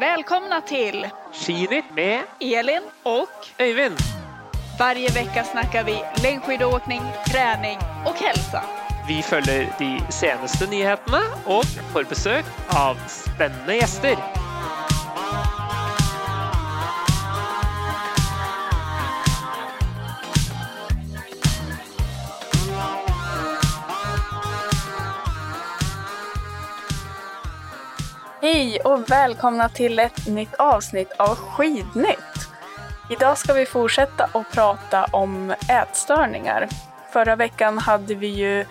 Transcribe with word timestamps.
Välkomna 0.00 0.60
till 0.60 1.08
Skinitt 1.32 1.84
med 1.94 2.22
Elin 2.40 2.82
och 3.02 3.48
Øyvind. 3.60 3.96
varje 4.78 5.08
vecka 5.08 5.44
snackar 5.44 5.84
vi 5.84 6.02
längdskidåkning, 6.22 7.02
träning 7.32 7.78
och 8.06 8.14
hälsa. 8.14 8.62
Vi 9.08 9.22
følger 9.22 9.74
de 9.78 10.12
seneste 10.12 10.66
nyhetene 10.66 11.20
og 11.46 11.64
får 11.92 12.04
besøk 12.04 12.44
av 12.68 12.96
spennende 13.08 13.74
gjester. 13.74 14.35
Hej 28.46 28.80
och 28.80 29.10
välkomna 29.10 29.68
till 29.68 29.98
ett 29.98 30.26
nytt 30.26 30.54
avsnitt 30.54 31.12
av 31.12 31.34
Skidnytt. 31.34 32.48
Idag 33.10 33.38
ska 33.38 33.52
vi 33.52 33.66
fortsätta 33.66 34.24
att 34.24 34.52
prata 34.52 35.04
om 35.04 35.54
ätstörningar. 35.68 36.68
Förra 37.12 37.36
veckan 37.36 37.78
hade 37.78 38.14
vi 38.14 38.26
ju 38.26 38.64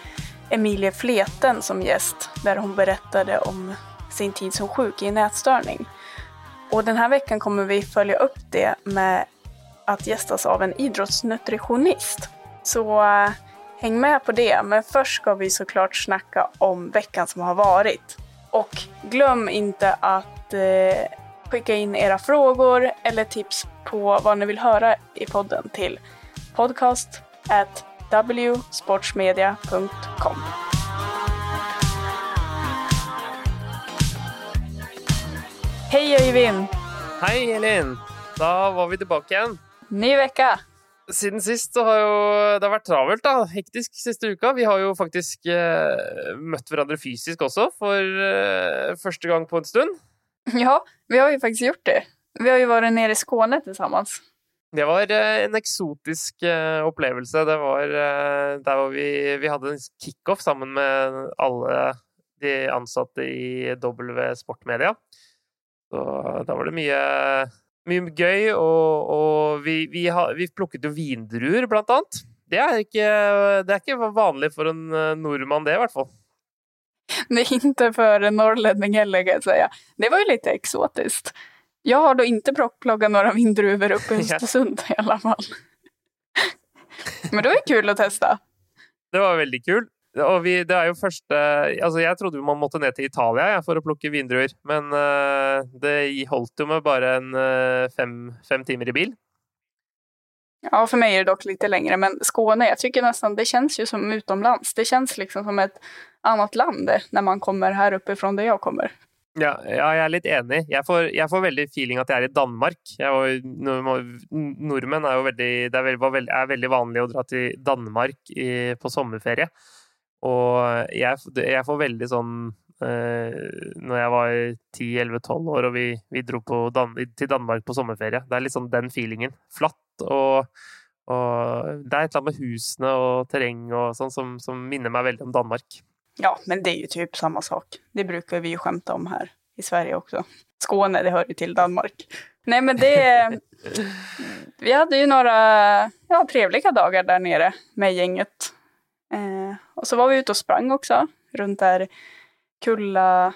Emilie 0.49 0.91
Fleten 0.91 1.61
som 1.61 1.81
gäst 1.81 2.29
där 2.43 2.55
hon 2.55 2.75
berättade 2.75 3.39
om 3.39 3.73
sin 4.11 4.31
tid 4.31 4.53
som 4.53 4.67
sjuk 4.67 5.01
i 5.01 5.07
en 5.07 5.17
ätstörning. 5.17 5.85
Och 6.71 6.83
den 6.83 6.97
här 6.97 7.09
veckan 7.09 7.39
kommer 7.39 7.63
vi 7.63 7.81
följa 7.81 8.17
upp 8.17 8.39
det 8.49 8.75
med 8.83 9.25
att 9.85 10.07
gästas 10.07 10.45
av 10.45 10.63
en 10.63 10.81
idrottsnutritionist. 10.81 12.29
Så 12.63 13.03
äh, 13.03 13.29
häng 13.79 13.99
med 13.99 14.23
på 14.23 14.31
det, 14.31 14.61
men 14.63 14.83
först 14.83 15.21
ska 15.21 15.33
vi 15.35 15.49
såklart 15.49 15.95
snacka 15.95 16.49
om 16.57 16.89
veckan 16.89 17.27
som 17.27 17.41
har 17.41 17.55
varit. 17.55 18.17
Och 18.55 18.77
glöm 19.01 19.49
inte 19.49 19.93
att 19.93 20.53
eh, 20.53 20.59
skicka 21.49 21.75
in 21.75 21.95
era 21.95 22.17
frågor 22.17 22.91
eller 23.03 23.23
tips 23.23 23.67
på 23.85 24.19
vad 24.23 24.37
ni 24.37 24.45
vill 24.45 24.59
höra 24.59 24.95
i 25.15 25.25
podden 25.25 25.69
till 25.69 25.99
podcast 26.55 27.21
at 27.49 27.85
wsportsmedia.com. 28.71 30.35
Hej 35.91 36.27
Øyvind! 36.27 36.67
Hei, 37.21 37.51
Elin. 37.51 37.97
Da 38.37 38.71
var 38.71 38.87
vi 38.87 38.97
tilbake 38.97 39.33
igjen. 39.33 39.57
Ny 39.87 40.15
vecka! 40.15 40.59
Siden 41.13 41.41
sist 41.43 41.75
så 41.75 41.83
har 41.85 41.99
jo 42.01 42.13
det 42.57 42.65
har 42.65 42.73
vært 42.73 42.87
travelt, 42.87 43.21
da. 43.25 43.45
Hektisk 43.51 43.93
siste 43.99 44.31
uka. 44.33 44.55
Vi 44.57 44.65
har 44.65 44.81
jo 44.81 44.95
faktisk 44.97 45.45
eh, 45.53 46.33
møtt 46.41 46.71
hverandre 46.71 46.97
fysisk 46.97 47.45
også, 47.45 47.69
for 47.77 48.21
eh, 48.29 48.95
første 49.01 49.29
gang 49.29 49.45
på 49.49 49.61
en 49.61 49.67
stund. 49.69 49.97
Ja, 50.53 50.79
vi 51.09 51.21
har 51.21 51.31
ju 51.33 51.41
faktiskt 51.41 51.67
gjort 51.67 51.85
det. 51.89 51.99
Vi 52.41 52.49
har 52.49 52.57
ju 52.57 52.65
varit 52.69 52.93
nere 52.93 53.13
i 53.13 53.19
Skåne 53.19 53.61
tillsammans. 53.65 54.17
Det 54.75 54.85
var 54.87 55.11
eh, 55.11 55.45
en 55.45 55.55
eksotisk 55.55 56.43
eh, 56.43 56.81
opplevelse. 56.85 57.45
Det 57.47 57.57
var 57.61 57.83
eh, 57.85 58.55
der 58.65 58.79
hvor 58.79 58.91
vi, 58.93 59.07
vi 59.41 59.51
hadde 59.51 59.75
en 59.75 59.85
kickoff 60.01 60.41
sammen 60.43 60.73
med 60.75 61.21
alle 61.41 61.93
de 62.43 62.55
ansatte 62.73 63.23
i 63.23 63.75
W 63.79 64.33
Sportmedia. 64.35 64.95
Så 65.93 66.01
da 66.47 66.57
var 66.57 66.67
det 66.67 66.75
mye, 66.75 66.99
mye 67.89 68.11
gøy, 68.17 68.51
og, 68.53 69.11
og 69.15 69.65
vi, 69.65 69.85
vi, 69.91 70.07
har, 70.13 70.33
vi 70.37 70.47
plukket 70.49 70.85
jo 70.85 70.93
vindruer, 70.95 71.67
blant 71.71 71.91
annet. 71.93 72.21
Det 72.49 72.59
er, 72.61 72.77
ikke, 72.83 73.07
det 73.65 73.73
er 73.73 73.81
ikke 73.81 74.11
vanlig 74.13 74.51
for 74.53 74.69
en 74.69 74.85
eh, 74.93 75.15
nordmann, 75.17 75.65
det, 75.65 75.77
i 75.77 75.81
hvert 75.81 75.93
fall. 75.93 76.09
Det 77.29 77.41
är 77.41 77.65
inte 77.65 77.93
för 77.93 78.21
en 78.21 78.35
norrlänning 78.35 78.93
heller 78.93 79.23
kan 79.23 79.33
jag 79.33 79.43
säga. 79.43 79.69
Det 79.97 80.09
var 80.09 80.19
ju 80.19 80.25
lite 80.25 80.49
exotiskt. 80.49 81.33
Jag 81.81 81.97
har 81.97 82.15
då 82.15 82.23
inte 82.23 82.53
plockat 82.53 83.11
några 83.11 83.31
vindruvor 83.31 83.91
uppe 83.91 84.15
i. 84.15 84.19
Östersund 84.19 84.81
i 84.89 84.93
alla 84.97 85.19
fall. 85.19 85.43
Men 87.31 87.43
det 87.43 87.49
var 87.49 87.55
ju 87.55 87.75
kul 87.75 87.89
att 87.89 87.97
testa. 87.97 88.39
Det 89.11 89.19
var 89.19 89.37
veldig 89.37 89.65
kult. 89.65 89.89
Og 90.23 90.45
vi, 90.45 90.61
det 90.63 90.75
er 90.75 90.87
jo 90.87 90.95
første 90.95 91.35
Altså, 91.83 91.99
jeg 91.99 92.15
trodde 92.19 92.43
man 92.45 92.59
måtte 92.61 92.79
ned 92.79 92.95
til 92.95 93.09
Italia 93.09 93.49
jeg, 93.55 93.65
for 93.67 93.75
å 93.75 93.83
plukke 93.83 94.11
vindruer, 94.13 94.53
men 94.67 94.87
eh, 94.95 95.67
det 95.81 95.97
holdt 96.31 96.63
jo 96.63 96.69
med 96.69 96.85
bare 96.85 97.17
en 97.19 97.35
eh, 97.35 97.91
fem, 97.95 98.31
fem 98.47 98.63
timer 98.67 98.91
i 98.91 98.95
bil. 98.95 99.15
Ja, 100.71 100.87
för 100.87 100.97
mig 100.97 101.13
är 101.15 101.17
det 101.17 101.31
dock 101.31 101.45
lite 101.45 101.67
längre, 101.67 101.97
men 101.97 102.17
Skåne, 102.21 102.67
jag 102.67 102.77
tycker 102.77 103.01
nästan, 103.01 103.35
det 103.35 103.45
känns 103.45 103.79
ju 103.79 103.85
som 103.85 104.11
utomlands. 104.11 104.73
Det 104.73 104.85
känns 104.85 105.17
liksom 105.17 105.43
som 105.43 105.59
ett 105.59 105.79
annat 106.21 106.55
land 106.55 106.89
när 107.09 107.21
man 107.21 107.39
kommer 107.39 107.71
här 107.71 107.91
uppifrån 107.91 108.35
där 108.35 108.43
jag 108.43 108.61
kommer. 108.61 108.91
Ja, 109.35 109.57
ja, 109.67 109.87
jeg 109.91 109.99
er 109.99 110.11
litt 110.13 110.27
enig. 110.31 110.61
Jeg 110.71 110.87
får, 110.87 111.09
jeg 111.11 111.27
får 111.27 111.41
veldig 111.43 111.63
feeling 111.67 111.97
at 111.99 112.07
jeg 112.07 112.23
er 112.23 112.27
i 112.29 112.35
Danmark. 112.37 112.77
Jeg 112.95 113.11
var, 113.11 113.33
nordmenn 114.31 115.07
er 115.09 115.17
jo 115.17 115.25
veldig, 115.25 115.49
det 115.73 115.81
er 115.81 115.97
var 115.99 116.13
veldig, 116.13 116.31
er 116.31 116.47
veldig 116.53 116.69
vanlig 116.71 117.01
å 117.03 117.09
dra 117.11 117.23
til 117.27 117.57
Danmark 117.59 118.31
i, 118.31 118.47
på 118.79 118.91
sommerferie. 118.93 119.49
Og 120.25 120.93
jeg, 120.95 121.21
jeg 121.37 121.65
får 121.67 121.81
veldig 121.81 122.07
sånn 122.09 122.35
eh, 122.83 123.35
Når 123.77 123.99
jeg 123.99 124.13
var 124.13 124.37
10-11-12 124.77 125.51
år 125.55 125.69
og 125.69 125.75
vi, 125.75 125.87
vi 126.13 126.23
dro 126.25 126.41
på 126.45 126.61
Dan 126.75 126.95
til 127.17 127.29
Danmark 127.31 127.65
på 127.67 127.75
sommerferie. 127.77 128.23
Det 128.25 128.37
er 128.37 128.45
litt 128.45 128.55
sånn 128.55 128.71
den 128.73 128.89
feelingen. 128.93 129.35
Flatt 129.53 130.05
og, 130.05 130.47
og 131.11 131.83
Det 131.85 131.93
er 131.93 132.07
et 132.07 132.15
eller 132.15 132.21
annet 132.21 132.31
med 132.31 132.39
husene 132.41 132.95
og 133.01 133.29
terreng 133.31 133.67
og 133.73 133.91
sånn 133.97 134.13
som, 134.13 134.37
som 134.41 134.65
minner 134.71 134.93
meg 134.93 135.11
veldig 135.11 135.29
om 135.29 135.35
Danmark. 135.35 135.83
Ja, 136.17 136.39
men 136.47 136.63
det 136.63 136.69
är 136.69 136.75
ju 136.75 136.87
typ 136.87 137.15
samma 137.15 137.41
sak. 137.41 137.65
Det 137.91 138.03
brukar 138.03 138.39
vi 138.39 138.49
ju 138.49 138.57
skämta 138.57 138.93
om 138.93 139.07
här 139.07 139.31
i 139.57 139.61
Sverige 139.61 139.95
också. 139.95 140.23
Skåne, 140.63 141.03
det 141.03 141.11
hör 141.11 141.25
ju 141.27 141.33
till 141.33 141.53
Danmark. 141.53 142.07
Nej, 142.45 142.61
men 142.61 142.77
det... 142.77 143.39
Vi 144.59 144.71
hade 144.73 144.97
ju 144.97 145.05
några 145.05 145.31
ja, 146.07 146.27
trevliga 146.31 146.71
dagar 146.71 147.03
där 147.03 147.19
nere 147.19 147.53
med 147.73 147.93
gänget. 147.93 148.54
Eh, 149.13 149.55
och 149.75 149.87
så 149.87 149.95
var 149.95 150.07
vi 150.07 150.17
ute 150.17 150.31
och 150.31 150.37
sprang 150.37 150.71
också, 150.71 151.07
runt 151.33 151.59
där 151.59 151.87
Kulla... 152.65 153.33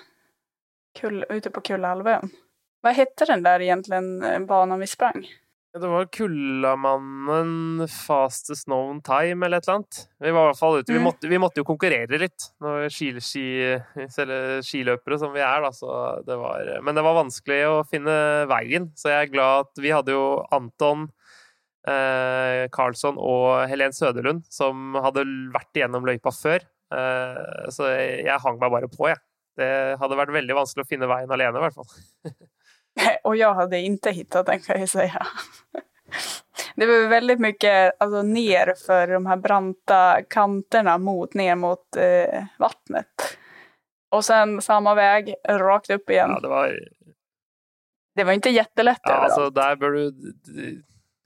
Kull, 1.00 1.25
ute 1.30 1.50
på 1.50 1.62
Kullahalvön. 1.62 2.30
Vad 2.81 2.94
hette 2.94 3.25
den 3.25 3.44
där 3.44 3.59
egentligen, 3.62 4.24
eh, 4.24 4.40
banan 4.40 4.80
vi 4.80 4.88
sprang? 4.88 5.28
Ja, 5.74 5.80
Det 5.80 5.88
var 5.88 6.06
Kullamannen 6.06 7.88
fastest 8.07 8.66
known 8.66 9.02
time, 9.02 9.46
eller 9.46 9.57
et 9.57 9.68
eller 9.68 9.75
annet. 9.75 10.09
Vi 10.19 10.31
var 10.31 10.44
i 10.44 10.47
hvert 10.50 10.59
fall 10.59 10.80
ute. 10.80 10.91
Vi 10.91 10.97
Mm. 10.97 11.03
måtte, 11.03 11.28
vi 11.28 11.38
måtte 11.40 11.59
jo 11.59 11.63
konkurrere 11.63 12.18
litt, 12.18 12.47
når 12.59 12.90
ski, 12.90 13.12
ski, 13.22 13.46
selv 14.09 14.63
skiløpere 14.66 15.19
som 15.19 15.34
vi 15.34 15.40
er, 15.40 15.62
da. 15.62 15.72
Så 15.72 16.24
det 16.25 16.36
var, 16.38 16.80
men 16.81 16.96
det 16.96 17.03
var 17.03 17.24
vanskelig 17.24 17.62
å 17.68 17.84
finne 17.90 18.46
veien, 18.50 18.91
så 18.96 19.09
jeg 19.09 19.28
er 19.28 19.31
glad 19.34 19.59
at 19.68 19.78
vi 19.84 19.90
hadde 19.91 20.12
jo 20.12 20.46
Anton 20.51 21.09
Karlsson 22.75 23.17
og 23.17 23.67
Helen 23.72 23.94
Søderlund 23.95 24.44
som 24.50 24.94
hadde 25.01 25.23
vært 25.53 25.75
igjennom 25.79 26.05
løypa 26.07 26.31
før. 26.35 26.66
Eh, 26.95 27.69
så 27.73 27.89
jeg, 27.94 28.39
hang 28.44 28.59
meg 28.61 28.72
bare 28.73 28.89
på, 28.91 29.07
jeg. 29.11 29.17
Det 29.59 29.69
hadde 30.00 30.17
vært 30.17 30.31
veldig 30.33 30.55
vanskelig 30.55 30.85
å 30.85 30.89
finne 30.89 31.09
veien 31.11 31.31
alene, 31.35 31.57
i 31.59 31.66
hvert 31.66 31.75
fall. 31.75 31.89
Och 33.23 33.35
jag 33.35 33.53
hade 33.53 33.79
inte 33.79 34.11
hittat 34.11 34.45
den 34.45 34.59
kan 34.59 34.79
jag 34.79 34.89
säga. 35.00 35.27
Det 36.75 36.85
var 36.85 37.07
väldigt 37.07 37.39
mycket 37.39 37.94
alltså, 38.00 38.21
ner 38.21 38.73
för 38.85 39.07
de 39.07 39.25
här 39.25 39.38
branta 39.38 40.21
kanterna 40.29 40.97
mot, 40.97 41.33
ner 41.33 41.56
mot 41.56 41.95
eh, 41.97 42.44
vattnet. 42.59 43.38
Och 44.11 44.25
sen 44.25 44.61
samma 44.61 44.95
väg, 44.95 45.35
rakt 45.50 45.89
upp 45.89 46.09
igen. 46.09 46.29
Ja, 46.29 46.39
det 46.39 46.47
var 46.47 46.79
Det 48.16 48.23
var 48.23 48.33
inte 48.33 48.50
jättelätt 48.50 49.00
Ja, 49.03 49.11
överallt. 49.11 49.31
altså 49.31 49.50
der 49.50 49.75
bør 49.75 49.89
du 49.91 50.11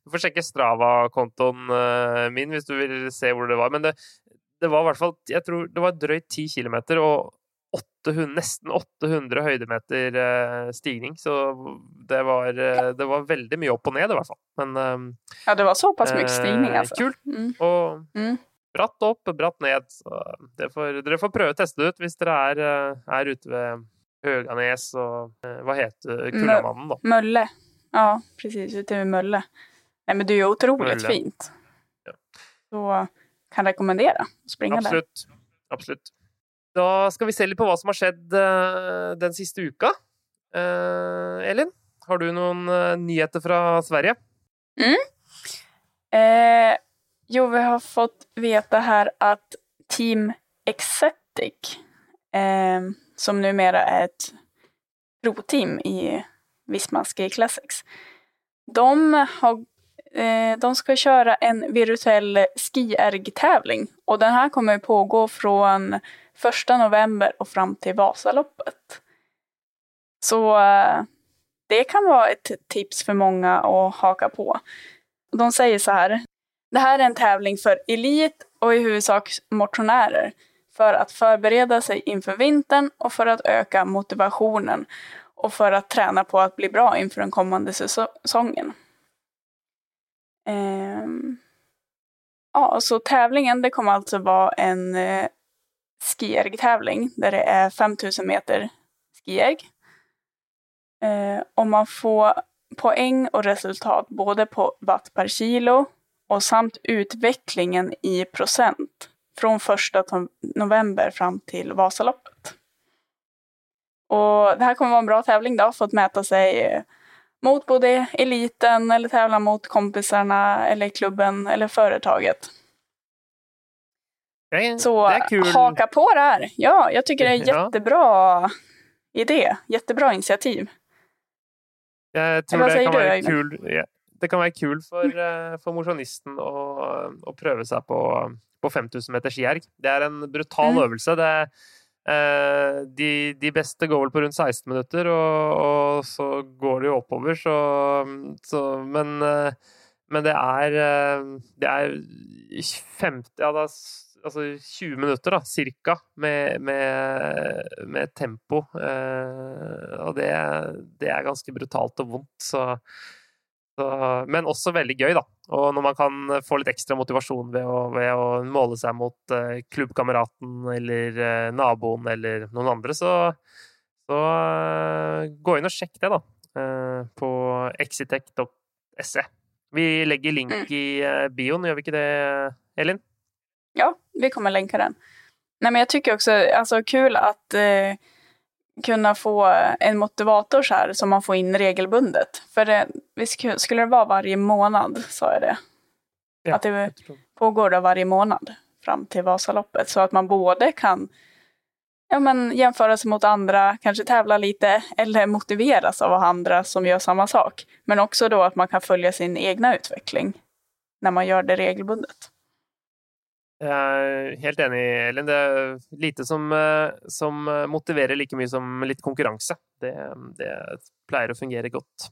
Du 0.04 0.12
får 0.14 0.26
sjekke 0.26 0.44
Strava-kontoen 0.44 1.70
eh, 1.72 2.26
min 2.36 2.52
hvis 2.52 2.66
du 2.68 2.74
vil 2.78 3.08
se 3.14 3.32
hvor 3.36 3.48
det 3.48 3.56
var. 3.60 3.72
Men 3.74 3.86
det, 3.86 3.94
det 4.62 4.70
var 4.72 4.84
i 4.84 4.90
hvert 4.92 5.00
fall 5.00 5.16
Jeg 5.32 5.44
tror 5.48 5.70
det 5.72 5.84
var 5.84 5.96
drøyt 6.00 6.28
10 6.28 6.50
km 6.58 6.76
og 7.00 7.32
800, 7.74 8.28
nesten 8.36 8.70
800 8.76 9.42
høydemeter 9.48 10.18
eh, 10.20 10.72
stigning. 10.76 11.16
Så 11.18 11.32
det 12.10 12.20
var, 12.28 12.52
eh, 12.54 12.90
det 13.00 13.08
var 13.10 13.24
veldig 13.30 13.58
mye 13.64 13.72
opp 13.74 13.88
og 13.90 13.96
ned, 13.96 14.12
i 14.12 14.18
hvert 14.20 14.30
fall. 14.30 14.42
Men 14.62 15.14
Ja, 15.48 15.56
det 15.58 15.66
var 15.66 15.80
så 15.80 15.94
pass 15.98 16.14
mycket 16.14 16.36
stigning 16.36 16.76
alltså. 16.78 17.00
Kult. 17.00 17.18
Mm. 17.26 17.48
Og 17.64 18.04
Mm. 18.20 18.38
bratt 18.76 19.08
opp, 19.08 19.24
bratt 19.38 19.58
ned. 19.64 19.88
Så 19.90 20.20
det 20.60 20.70
får, 20.76 21.02
dere 21.06 21.18
får 21.22 21.32
prøve 21.34 21.56
å 21.56 21.58
teste 21.58 21.82
det 21.82 21.94
ut 21.96 22.04
hvis 22.06 22.20
dere 22.22 22.38
er, 22.52 22.64
er 23.08 23.26
ute 23.34 23.50
ved 23.50 23.88
Høganes 24.24 24.86
og 25.00 25.34
eh, 25.44 25.58
Hva 25.66 25.74
heter 25.80 26.28
Kullamannen, 26.36 26.92
da? 26.94 27.00
Mölle. 27.16 27.48
Ja, 27.94 28.08
precis. 28.38 28.76
Ute 28.76 29.02
vid 29.02 29.10
Mölle. 29.16 29.42
Nej, 30.08 30.18
men 30.18 30.28
det 30.28 30.34
är 30.34 30.38
ju 30.38 30.46
otroligt 30.46 31.08
fint. 31.08 31.52
Ja. 32.04 32.14
Så 32.70 33.08
kan 33.56 33.66
rekommendera 33.66 34.22
att 34.46 34.52
springa 34.52 34.76
där. 34.76 34.88
Absolutt. 34.88 35.28
Absolutt. 35.70 36.10
Da 36.76 37.12
skal 37.12 37.28
vi 37.28 37.34
se 37.34 37.48
litt 37.48 37.58
på 37.58 37.66
hva 37.68 37.78
som 37.78 37.92
har 37.92 37.98
skjedd 37.98 38.34
eh, 38.34 39.12
den 39.22 39.34
siste 39.34 39.62
uka. 39.62 39.92
Eh, 40.56 41.50
Elin, 41.50 41.72
har 42.08 42.18
du 42.18 42.32
noen 42.34 42.70
eh, 42.70 42.96
nyheter 42.98 43.42
fra 43.42 43.82
Sverige? 43.86 44.16
Eh, 46.14 46.78
jo, 47.28 47.48
vi 47.48 47.62
har 47.62 47.80
fått 47.80 48.28
veta 48.36 48.80
här 48.80 49.12
att 49.20 49.56
Team 49.88 50.34
Exetic 50.66 51.80
eh, 52.34 52.82
som 53.16 53.42
numera 53.42 53.84
är 53.84 54.06
ett 54.06 54.34
provteam 55.24 55.80
i 55.80 56.24
Visma 56.68 57.06
Ski 57.06 57.30
Classics. 57.30 57.84
De, 58.76 59.14
har, 59.14 59.66
eh, 60.14 60.58
de 60.58 60.76
ska 60.76 60.96
köra 60.96 61.36
en 61.36 61.74
virtuell 61.74 62.46
skierg-tävling 62.56 63.88
och 64.06 64.20
den 64.20 64.34
här 64.34 64.50
kommer 64.50 64.78
pågå 64.78 65.28
från 65.28 65.94
1 65.94 66.02
november 66.70 67.34
och 67.40 67.48
fram 67.48 67.76
till 67.76 67.94
Vasaloppet. 67.94 69.02
Så 70.26 70.60
eh, 70.60 71.04
det 71.68 71.84
kan 71.84 72.06
vara 72.06 72.28
ett 72.28 72.52
tips 72.68 73.04
för 73.04 73.14
många 73.14 73.60
att 73.60 73.96
haka 73.96 74.30
på. 74.30 74.60
De 75.32 75.52
säger 75.52 75.80
så 75.80 75.92
här. 75.92 76.22
Det 76.72 76.80
här 76.80 77.00
är 77.00 77.04
en 77.04 77.16
tävling 77.16 77.58
för 77.58 77.80
elit 77.88 78.46
och 78.60 78.76
i 78.76 78.80
huvudsak 78.80 79.30
motionärer 79.50 80.32
för 80.76 80.94
att 80.94 81.12
förbereda 81.12 81.82
sig 81.82 82.04
inför 82.06 82.38
vintern 82.38 82.92
och 82.98 83.14
för 83.14 83.26
att 83.26 83.42
öka 83.46 83.86
motivationen 83.86 84.86
och 85.36 85.54
för 85.54 85.72
att 85.72 85.90
träna 85.90 86.24
på 86.24 86.40
att 86.40 86.56
bli 86.56 86.70
bra 86.70 86.98
inför 86.98 87.22
den 87.22 87.32
kommande 87.32 87.74
säsongen. 87.74 88.74
Ehm, 90.46 91.38
ja, 92.54 92.82
så 92.82 93.00
tävlingen 93.00 93.62
det 93.62 93.70
kommer 93.70 93.92
alltså 93.92 94.18
vara 94.18 94.50
en 94.50 94.96
eh, 94.96 95.28
skierg-tävling 96.04 97.10
där 97.16 97.32
det 97.32 97.44
är 97.44 97.70
5000 97.70 98.28
meter 98.28 98.70
skierg. 99.26 99.58
Eh, 101.02 101.44
och 101.56 101.68
man 101.68 101.86
får 101.86 102.34
poäng 102.78 103.28
och 103.28 103.44
resultat 103.44 104.08
både 104.10 104.46
på 104.46 104.76
watt 104.80 105.14
per 105.14 105.28
kilo 105.28 105.86
och 106.28 106.44
samt 106.44 106.78
utvecklingen 106.84 107.94
i 108.02 108.26
procent 108.26 109.10
från 109.38 109.60
första 109.60 110.04
november 110.56 111.12
fram 111.12 111.40
till 111.40 111.74
Vasaloppet. 111.74 112.54
Och 114.08 114.58
det 114.58 114.66
här 114.66 114.76
kommer 114.76 114.92
vara 114.92 115.00
en 115.00 115.06
bra 115.06 115.24
tävling 115.24 115.58
då, 115.58 115.72
för 115.72 115.86
att 115.86 115.92
mäta 115.92 116.24
sig 116.24 116.62
eh, 116.62 116.82
mot 117.44 117.66
både 117.66 118.06
eliten 118.14 118.92
eller 118.92 119.10
tävla 119.10 119.40
mot 119.40 119.68
kompisarna 119.68 120.68
eller 120.68 120.90
klubben 120.90 121.48
eller 121.48 121.68
företaget. 121.68 122.50
Är, 124.52 124.78
Så 124.78 125.06
är 125.08 125.54
haka 125.54 125.88
på 125.88 126.12
det 126.14 126.20
här. 126.20 126.50
Ja, 126.58 126.92
jag 126.92 127.06
tycker 127.06 127.26
det 127.26 127.32
är 127.32 127.44
Ja. 127.48 127.66
jättebra 127.66 128.50
idé. 129.14 129.56
Jättebra 129.68 130.14
initiativ. 130.14 130.70
Jeg 132.14 132.48
tror 132.48 132.68
det 132.70 132.86
kan 132.86 132.96
Øyvind? 132.96 133.26
kul 133.28 133.60
ja, 133.74 133.84
Det 134.22 134.28
kan 134.30 134.40
være 134.40 134.52
kul 134.52 134.82
for, 134.82 135.06
eh, 135.06 135.58
for 135.64 135.74
mosjonisten 135.74 136.38
å, 136.40 136.52
å 137.28 137.34
prøve 137.36 137.66
seg 137.66 137.82
på, 137.90 137.98
på 138.62 138.70
5000 138.72 139.12
meter 139.18 139.30
skierg. 139.34 139.66
Det 139.82 139.90
er 139.90 140.06
en 140.06 140.22
brutal 140.32 140.72
Mm. 140.78 140.84
øvelse. 140.84 141.16
Det, 141.18 141.32
eh, 141.42 141.48
Eh, 142.04 142.82
de, 143.00 143.12
de 143.40 143.52
beste 143.56 143.88
går 143.88 144.02
vel 144.02 144.12
på 144.12 144.24
rundt 144.26 144.36
16 144.36 144.68
minutter, 144.68 145.08
og, 145.08 145.62
og 145.64 146.08
så 146.08 146.28
går 146.60 146.84
det 146.84 146.90
jo 146.90 146.98
oppover, 147.00 147.38
så, 147.40 147.56
så 148.44 148.64
Men, 148.84 149.16
eh, 149.24 149.78
men 150.12 150.26
det 150.26 150.34
er 150.36 150.76
eh, 150.84 151.30
Det 151.64 151.70
er 151.70 151.96
50 153.00 153.32
Ja, 153.40 153.54
det 153.56 153.64
er 153.64 153.78
altså 154.24 154.44
20 154.56 155.00
minutter, 155.00 155.36
da, 155.36 155.42
cirka, 155.48 155.98
med, 156.16 156.62
med, 156.64 157.74
med 157.92 158.14
tempo. 158.16 158.62
Og 158.72 160.14
det, 160.16 160.30
det 161.02 161.10
er 161.12 161.26
ganske 161.26 161.52
brutalt 161.52 162.00
og 162.00 162.14
vondt, 162.14 162.32
så, 162.40 162.62
så 163.80 163.86
Men 164.30 164.46
også 164.50 164.74
veldig 164.76 164.96
gøy, 165.00 165.14
da. 165.18 165.24
Og 165.54 165.72
når 165.76 165.86
man 165.86 165.96
kan 165.98 166.34
få 166.46 166.60
litt 166.62 166.70
ekstra 166.72 166.96
motivasjon 167.00 167.52
ved 167.54 167.66
å, 167.66 167.78
ved 167.94 168.12
å 168.14 168.28
måle 168.46 168.78
seg 168.80 168.96
mot 168.96 169.34
eh, 169.34 169.64
klubbkameraten 169.74 170.68
eller 170.76 171.18
eh, 171.18 171.50
naboen 171.56 172.08
eller 172.14 172.46
noen 172.54 172.70
andre, 172.78 172.96
så, 172.96 173.14
så 174.08 174.20
eh, 174.20 175.32
gå 175.42 175.58
inn 175.58 175.70
og 175.70 175.74
sjekk 175.74 175.98
det, 176.00 176.12
da. 176.14 176.22
eh, 176.62 177.00
på 177.18 177.32
exitec.se. 177.84 179.26
Vi 179.74 179.88
legger 180.06 180.38
link 180.38 180.70
i 180.72 180.86
eh, 181.02 181.28
bioen, 181.34 181.66
gjør 181.66 181.80
vi 181.80 181.86
ikke 181.88 181.98
det, 181.98 182.08
Elin? 182.78 183.02
Ja, 183.74 183.90
vi 184.22 184.30
kommer 184.30 184.54
länka 184.54 184.78
den. 184.78 184.96
Nej, 185.62 185.72
men 185.72 185.80
jag 185.80 185.90
tycker 185.90 186.14
också 186.14 186.32
alltså 186.32 186.84
kul 186.84 187.16
att 187.16 187.54
eh, 187.54 187.96
kunna 188.84 189.16
få 189.16 189.46
en 189.80 189.98
motivator 189.98 190.62
så 190.62 190.74
här 190.74 190.94
som 190.94 191.10
man 191.10 191.22
får 191.22 191.36
in 191.36 191.58
regelbundet. 191.58 192.38
För 192.54 192.66
det, 192.66 192.88
vi 193.16 193.26
sk- 193.26 193.58
skulle 193.58 193.82
det 193.82 193.86
vara 193.86 194.06
varje 194.06 194.38
månad, 194.38 195.04
sa 195.10 195.34
jag 195.34 195.42
det. 195.42 195.58
Ja, 196.44 196.56
Att 196.56 196.62
det 196.62 196.94
pågår 197.40 197.70
då 197.70 197.80
varje 197.80 198.06
månad 198.06 198.54
fram 198.86 199.06
till 199.06 199.24
Vasaloppet. 199.24 199.90
Så 199.90 200.00
att 200.00 200.12
man 200.12 200.28
både 200.28 200.72
kan 200.72 201.10
ja, 202.10 202.20
men 202.20 202.52
jämföra 202.56 202.98
sig 202.98 203.10
mot 203.10 203.24
andra, 203.24 203.78
kanske 203.82 204.04
tävla 204.06 204.38
lite 204.38 204.84
eller 204.98 205.26
motiveras 205.28 206.02
av 206.02 206.14
andra 206.14 206.64
som 206.64 206.86
gör 206.86 207.00
samma 207.00 207.28
sak. 207.28 207.66
Men 207.86 208.00
också 208.00 208.30
då 208.30 208.44
att 208.44 208.56
man 208.56 208.68
kan 208.68 208.82
följa 208.82 209.12
sin 209.12 209.38
egna 209.38 209.76
utveckling 209.76 210.34
när 211.02 211.12
man 211.12 211.28
gör 211.28 211.44
det 211.44 211.56
regelbundet. 211.56 212.30
Jeg 213.64 214.06
er 214.06 214.38
helt 214.44 214.64
enig, 214.66 214.82
Elin. 215.10 215.28
Det 215.30 215.36
er 215.40 215.76
lite 216.04 216.26
som, 216.28 216.50
eh, 216.52 216.96
som 217.08 217.46
motiverer 217.72 218.20
like 218.20 218.36
mye 218.40 218.52
som 218.52 218.84
litt 218.88 219.04
konkurranse. 219.06 219.56
Det, 219.82 219.94
det 220.40 220.54
pleier 221.10 221.32
å 221.32 221.38
fungere 221.38 221.72
godt. 221.74 222.12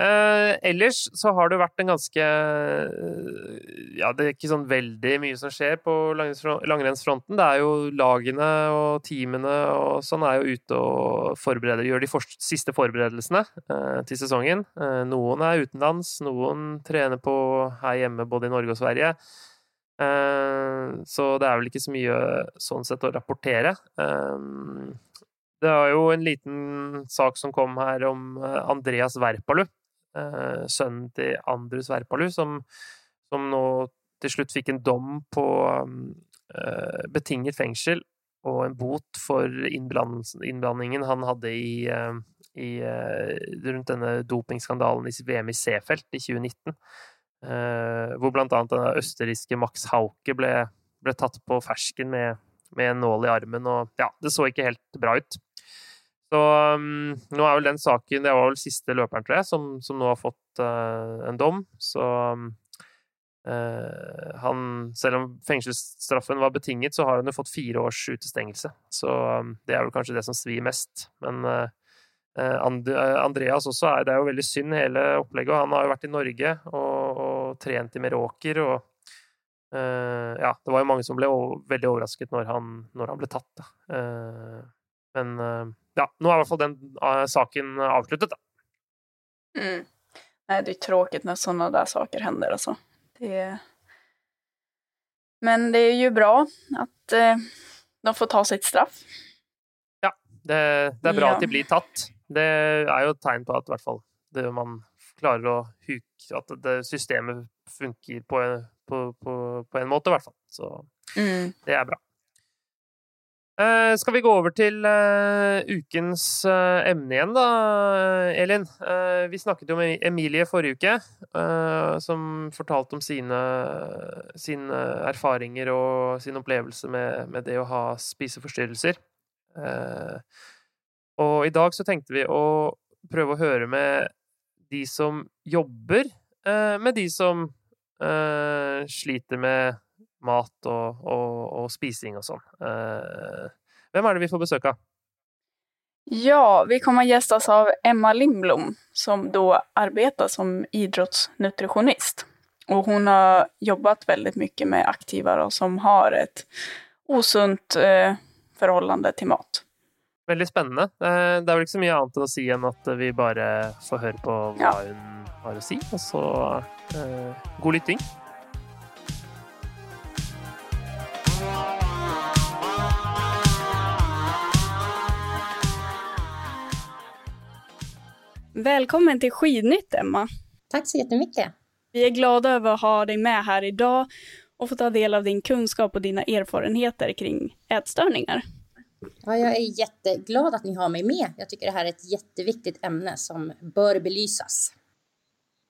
Eh, 0.00 0.56
ellers 0.64 1.04
så 1.20 1.34
har 1.36 1.50
det 1.52 1.58
vært 1.60 1.82
en 1.82 1.90
ganske 1.92 2.24
eh, 2.24 3.96
Ja, 4.00 4.08
det 4.16 4.24
er 4.24 4.30
ikke 4.32 4.48
sånn 4.48 4.64
veldig 4.70 5.18
mye 5.20 5.36
som 5.36 5.52
skjer 5.52 5.76
på 5.84 5.92
langrennsfronten. 6.16 7.36
Det 7.36 7.44
er 7.44 7.60
jo 7.60 7.74
lagene 7.92 8.48
og 8.72 9.04
teamene 9.04 9.52
og 9.76 10.00
sånn 10.06 10.24
er 10.24 10.40
jo 10.40 10.56
ute 10.56 10.80
og 10.80 11.36
forbereder, 11.38 11.84
gjør 11.84 12.02
de 12.02 12.08
for, 12.08 12.24
siste 12.40 12.72
forberedelsene 12.76 13.44
eh, 13.44 14.00
til 14.08 14.22
sesongen. 14.24 14.64
Eh, 14.80 15.02
noen 15.12 15.44
er 15.44 15.66
utenlands, 15.66 16.16
noen 16.24 16.80
trener 16.88 17.20
på 17.20 17.36
her 17.84 18.00
hjemme 18.06 18.26
både 18.32 18.48
i 18.48 18.54
Norge 18.56 18.72
og 18.72 18.80
Sverige. 18.80 19.12
Eh, 20.00 21.02
så 21.04 21.26
det 21.40 21.48
er 21.48 21.58
vel 21.58 21.70
ikke 21.70 21.82
så 21.82 21.94
mye 21.94 22.18
sånn 22.60 22.86
sett 22.88 23.04
å 23.04 23.12
rapportere. 23.14 23.74
Eh, 24.00 24.46
det 25.62 25.70
var 25.70 25.92
jo 25.92 26.06
en 26.10 26.24
liten 26.26 27.02
sak 27.12 27.38
som 27.38 27.54
kom 27.54 27.78
her 27.82 28.06
om 28.08 28.36
eh, 28.40 28.60
Andreas 28.72 29.18
Verpalu, 29.20 29.66
sønnen 30.68 31.06
til 31.16 31.38
Andrus 31.48 31.86
Verpalu, 31.88 32.26
som, 32.28 32.58
som 33.32 33.46
nå 33.48 33.64
til 34.20 34.32
slutt 34.34 34.52
fikk 34.52 34.68
en 34.68 34.82
dom 34.84 35.22
på 35.32 35.44
betinget 37.08 37.56
fengsel 37.56 38.02
og 38.44 38.58
en 38.66 38.74
bot 38.76 39.16
for 39.16 39.48
innblandingen 39.70 41.06
han 41.08 41.24
hadde 41.24 41.54
i, 41.56 41.88
i, 41.88 42.70
rundt 43.64 43.88
denne 43.88 44.10
dopingskandalen 44.28 45.08
i 45.08 45.14
VM 45.24 45.48
i 45.48 45.56
Seefeld 45.56 46.04
i 46.12 46.20
2019. 46.20 46.76
Eh, 47.42 48.14
hvor 48.22 48.30
blant 48.34 48.52
annet 48.54 48.70
den 48.70 49.00
østerrikske 49.00 49.58
Max 49.58 49.88
Hauke 49.90 50.34
ble, 50.38 50.52
ble 51.02 51.14
tatt 51.18 51.40
på 51.48 51.58
fersken 51.64 52.12
med, 52.12 52.38
med 52.78 52.92
en 52.92 53.02
nål 53.02 53.26
i 53.26 53.32
armen, 53.32 53.66
og 53.66 53.90
ja, 53.98 54.12
det 54.22 54.30
så 54.34 54.46
ikke 54.46 54.68
helt 54.70 55.00
bra 55.02 55.16
ut. 55.18 55.40
Så 56.32 56.40
um, 56.78 57.12
nå 57.36 57.44
er 57.44 57.58
vel 57.58 57.66
den 57.66 57.78
saken 57.80 58.24
Det 58.24 58.32
var 58.32 58.46
vel 58.46 58.56
siste 58.56 58.94
løperen, 58.96 59.24
tror 59.26 59.40
jeg, 59.40 59.48
som, 59.50 59.66
som 59.84 59.98
nå 60.00 60.06
har 60.08 60.16
fått 60.16 60.62
uh, 60.64 61.26
en 61.28 61.36
dom. 61.36 61.60
Så 61.76 62.00
um, 62.00 62.46
uh, 63.44 64.30
han 64.40 64.62
Selv 64.96 65.18
om 65.18 65.26
fengselsstraffen 65.44 66.40
var 66.40 66.54
betinget, 66.54 66.96
så 66.96 67.04
har 67.04 67.20
han 67.20 67.28
jo 67.28 67.36
fått 67.36 67.52
fire 67.52 67.84
års 67.84 68.00
utestengelse. 68.08 68.72
Så 68.88 69.12
um, 69.12 69.58
det 69.68 69.76
er 69.76 69.84
vel 69.84 69.92
kanskje 69.92 70.16
det 70.16 70.24
som 70.24 70.38
svir 70.38 70.64
mest. 70.64 71.10
Men 71.20 71.44
uh, 71.44 71.68
And 72.40 72.88
eh, 72.88 73.16
Andreas 73.20 73.66
også 73.68 73.90
er 73.90 74.04
Det 74.04 74.12
er 74.14 74.22
jo 74.22 74.28
veldig 74.30 74.44
synd, 74.46 74.74
hele 74.74 75.02
opplegget. 75.20 75.54
Han 75.54 75.74
har 75.76 75.84
jo 75.84 75.90
vært 75.92 76.06
i 76.08 76.12
Norge 76.12 76.52
og, 76.72 77.20
og 77.24 77.58
trent 77.60 77.96
i 77.98 78.00
Meråker, 78.00 78.60
og 78.64 78.74
eh, 79.74 80.32
Ja, 80.40 80.54
det 80.56 80.72
var 80.72 80.80
jo 80.84 80.88
mange 80.88 81.04
som 81.04 81.18
ble 81.18 81.28
veldig 81.68 81.90
overrasket 81.90 82.32
når 82.32 82.48
han, 82.48 82.70
når 82.96 83.12
han 83.12 83.20
ble 83.20 83.28
tatt. 83.32 83.64
Eh, 83.92 84.62
men 85.18 85.34
eh, 85.44 85.74
ja, 86.00 86.08
nå 86.20 86.30
er 86.30 86.38
i 86.38 86.40
hvert 86.40 86.52
fall 86.54 86.62
den 86.62 86.78
eh, 87.02 87.24
saken 87.28 87.74
avsluttet, 87.84 88.32
da. 88.32 88.40
Mm. 89.58 89.84
Nej, 90.48 90.62
det 90.62 90.70
är 90.70 90.74
tråkigt 90.74 91.24
när 91.24 91.34
sådana 91.34 91.70
där 91.70 91.84
saker 91.84 92.20
händer 92.20 92.50
alltså. 92.50 92.76
Det 93.18 93.36
är... 93.36 93.58
Men 95.40 95.72
det 95.72 95.78
är 95.78 95.94
ju 95.94 96.10
bra 96.10 96.46
att 96.78 97.12
eh, 97.12 97.36
de 98.02 98.14
får 98.14 98.26
ta 98.26 98.44
sitt 98.44 98.64
straff. 98.64 99.02
Det, 100.44 100.90
det 101.02 101.08
er 101.08 101.14
bra 101.14 101.26
Ja. 101.26 101.34
at 101.34 101.40
de 101.40 101.46
blir 101.46 101.64
tatt. 101.64 102.08
Det 102.28 102.44
er 102.88 103.04
jo 103.06 103.14
et 103.16 103.20
tegn 103.24 103.44
på 103.48 103.56
at 103.56 103.66
i 103.68 103.72
hvert 103.74 103.84
fall 103.84 104.00
det, 104.32 104.46
man 104.54 104.78
klarer 105.20 105.48
å 105.50 105.56
huke 105.88 106.36
At 106.38 106.54
det 106.62 106.78
systemet 106.88 107.44
funker 107.78 108.22
på, 108.28 108.38
en- 108.40 108.64
på, 108.88 109.02
på, 109.20 109.34
på 109.70 109.78
en 109.82 109.88
måte, 109.90 110.08
i 110.10 110.14
hvert 110.16 110.24
fall. 110.30 110.38
Så 110.50 110.70
Mm. 111.18 111.50
Det 111.66 111.74
er 111.76 111.84
bra. 111.84 111.98
Eh, 113.60 113.92
skal 114.00 114.14
vi 114.14 114.22
gå 114.24 114.30
over 114.32 114.48
til 114.56 114.78
eh, 114.88 115.60
ukens 115.68 116.22
eh, 116.48 116.86
emne 116.88 117.12
igjen, 117.12 117.34
da, 117.36 117.42
Elin? 118.40 118.64
Vi 119.28 119.38
snakket 119.42 119.68
jo 119.68 119.76
med 119.76 120.00
Emilie 120.08 120.46
forrige 120.48 120.78
uke, 120.78 120.94
eh, 121.36 121.98
som 122.00 122.48
fortalte 122.56 122.96
om 122.96 123.02
sine, 123.04 123.42
sine 124.40 124.80
erfaringer 125.12 125.68
og 125.74 126.22
sin 126.24 126.40
opplevelse 126.40 126.88
med, 126.88 127.28
med 127.34 127.44
det 127.50 127.58
å 127.60 127.68
ha 127.68 127.82
spiseforstyrrelser 128.00 128.96
og 131.20 131.46
i 131.46 131.52
dag 131.54 131.74
så 131.74 131.84
tenkte 131.84 132.14
vi 132.16 132.24
å 132.24 132.72
prøve 133.12 133.34
å 133.34 133.40
høre 133.40 133.66
med 133.70 134.08
de 134.72 134.84
som 134.88 135.24
jobber 135.44 136.06
eh, 136.46 136.78
med 136.80 136.94
de 136.96 137.08
som 137.10 137.44
eh, 138.00 138.86
sliter 138.88 139.40
med 139.40 139.80
mat 140.22 140.70
og, 140.70 141.02
og, 141.02 141.36
og 141.62 141.68
spising 141.72 142.16
og 142.16 142.24
sånn. 142.24 142.42
Eh, 142.62 143.50
hvem 143.92 144.08
er 144.08 144.16
det 144.16 144.24
vi 144.24 144.30
får 144.32 144.42
besøk 144.46 144.70
av? 144.72 144.80
Ja, 146.04 146.64
vi 146.68 146.80
kommer 146.80 147.02
gästas 147.02 147.48
av 147.48 147.68
Emma 147.84 148.12
Lindblom 148.12 148.74
som 148.92 149.32
då 149.32 149.62
arbetar 149.72 150.28
som 150.28 150.66
idrottsnutritionist. 150.72 152.26
Och 152.66 152.86
hon 152.86 153.06
har 153.06 153.48
jobbat 153.58 154.08
väldigt 154.08 154.36
mycket 154.36 154.68
med 154.68 154.88
aktiva 154.88 155.50
som 155.50 155.78
har 155.78 156.12
ett 156.12 156.46
osunt 157.08 157.76
eh, 157.76 158.14
förhållande 158.56 159.12
till 159.12 159.26
mat. 159.26 159.64
Väldigt 160.26 160.48
spännande. 160.48 160.82
Eh, 160.82 160.88
det 160.98 161.06
är 161.08 161.40
väl 161.42 161.60
inte 161.60 161.72
så 161.72 161.78
mycket 161.78 161.94
annat 161.94 162.16
att 162.16 162.30
säga 162.30 162.54
än 162.54 162.64
att 162.64 162.88
vi 162.98 163.12
bara 163.12 163.72
får 163.72 163.98
höra 163.98 164.12
på 164.12 164.30
vad 164.30 164.56
ja. 164.58 164.82
hon 164.86 165.26
har 165.42 165.54
att 165.54 165.64
säga 165.64 165.80
och 165.92 166.00
så 166.00 166.54
eh, 166.94 167.36
god 167.62 167.74
lyssning. 167.74 167.98
Välkommen 178.54 179.20
till 179.20 179.30
Skidnytt, 179.30 179.94
Emma. 179.94 180.28
Tack 180.70 180.82
så 180.86 180.98
jättemycket. 180.98 181.52
Vi 181.92 182.06
är 182.06 182.10
glada 182.10 182.50
över 182.50 182.74
att 182.74 182.80
ha 182.80 183.06
dig 183.06 183.16
med 183.16 183.44
här 183.44 183.64
idag 183.64 184.06
och 184.56 184.68
få 184.68 184.76
ta 184.76 184.90
del 184.90 185.14
av 185.14 185.24
din 185.24 185.42
kunskap 185.42 185.94
och 185.94 186.02
dina 186.02 186.22
erfarenheter 186.22 187.12
kring 187.12 187.56
ätstörningar. 187.68 188.42
Ja, 189.22 189.36
jag 189.38 189.56
är 189.56 189.78
jätteglad 189.78 190.54
att 190.54 190.64
ni 190.64 190.74
har 190.74 190.88
mig 190.88 191.02
med. 191.02 191.32
Jag 191.38 191.48
tycker 191.48 191.66
det 191.66 191.72
här 191.72 191.84
är 191.84 191.88
ett 191.88 192.12
jätteviktigt 192.12 192.84
ämne 192.84 193.16
som 193.16 193.52
bör 193.60 194.00
belysas. 194.00 194.72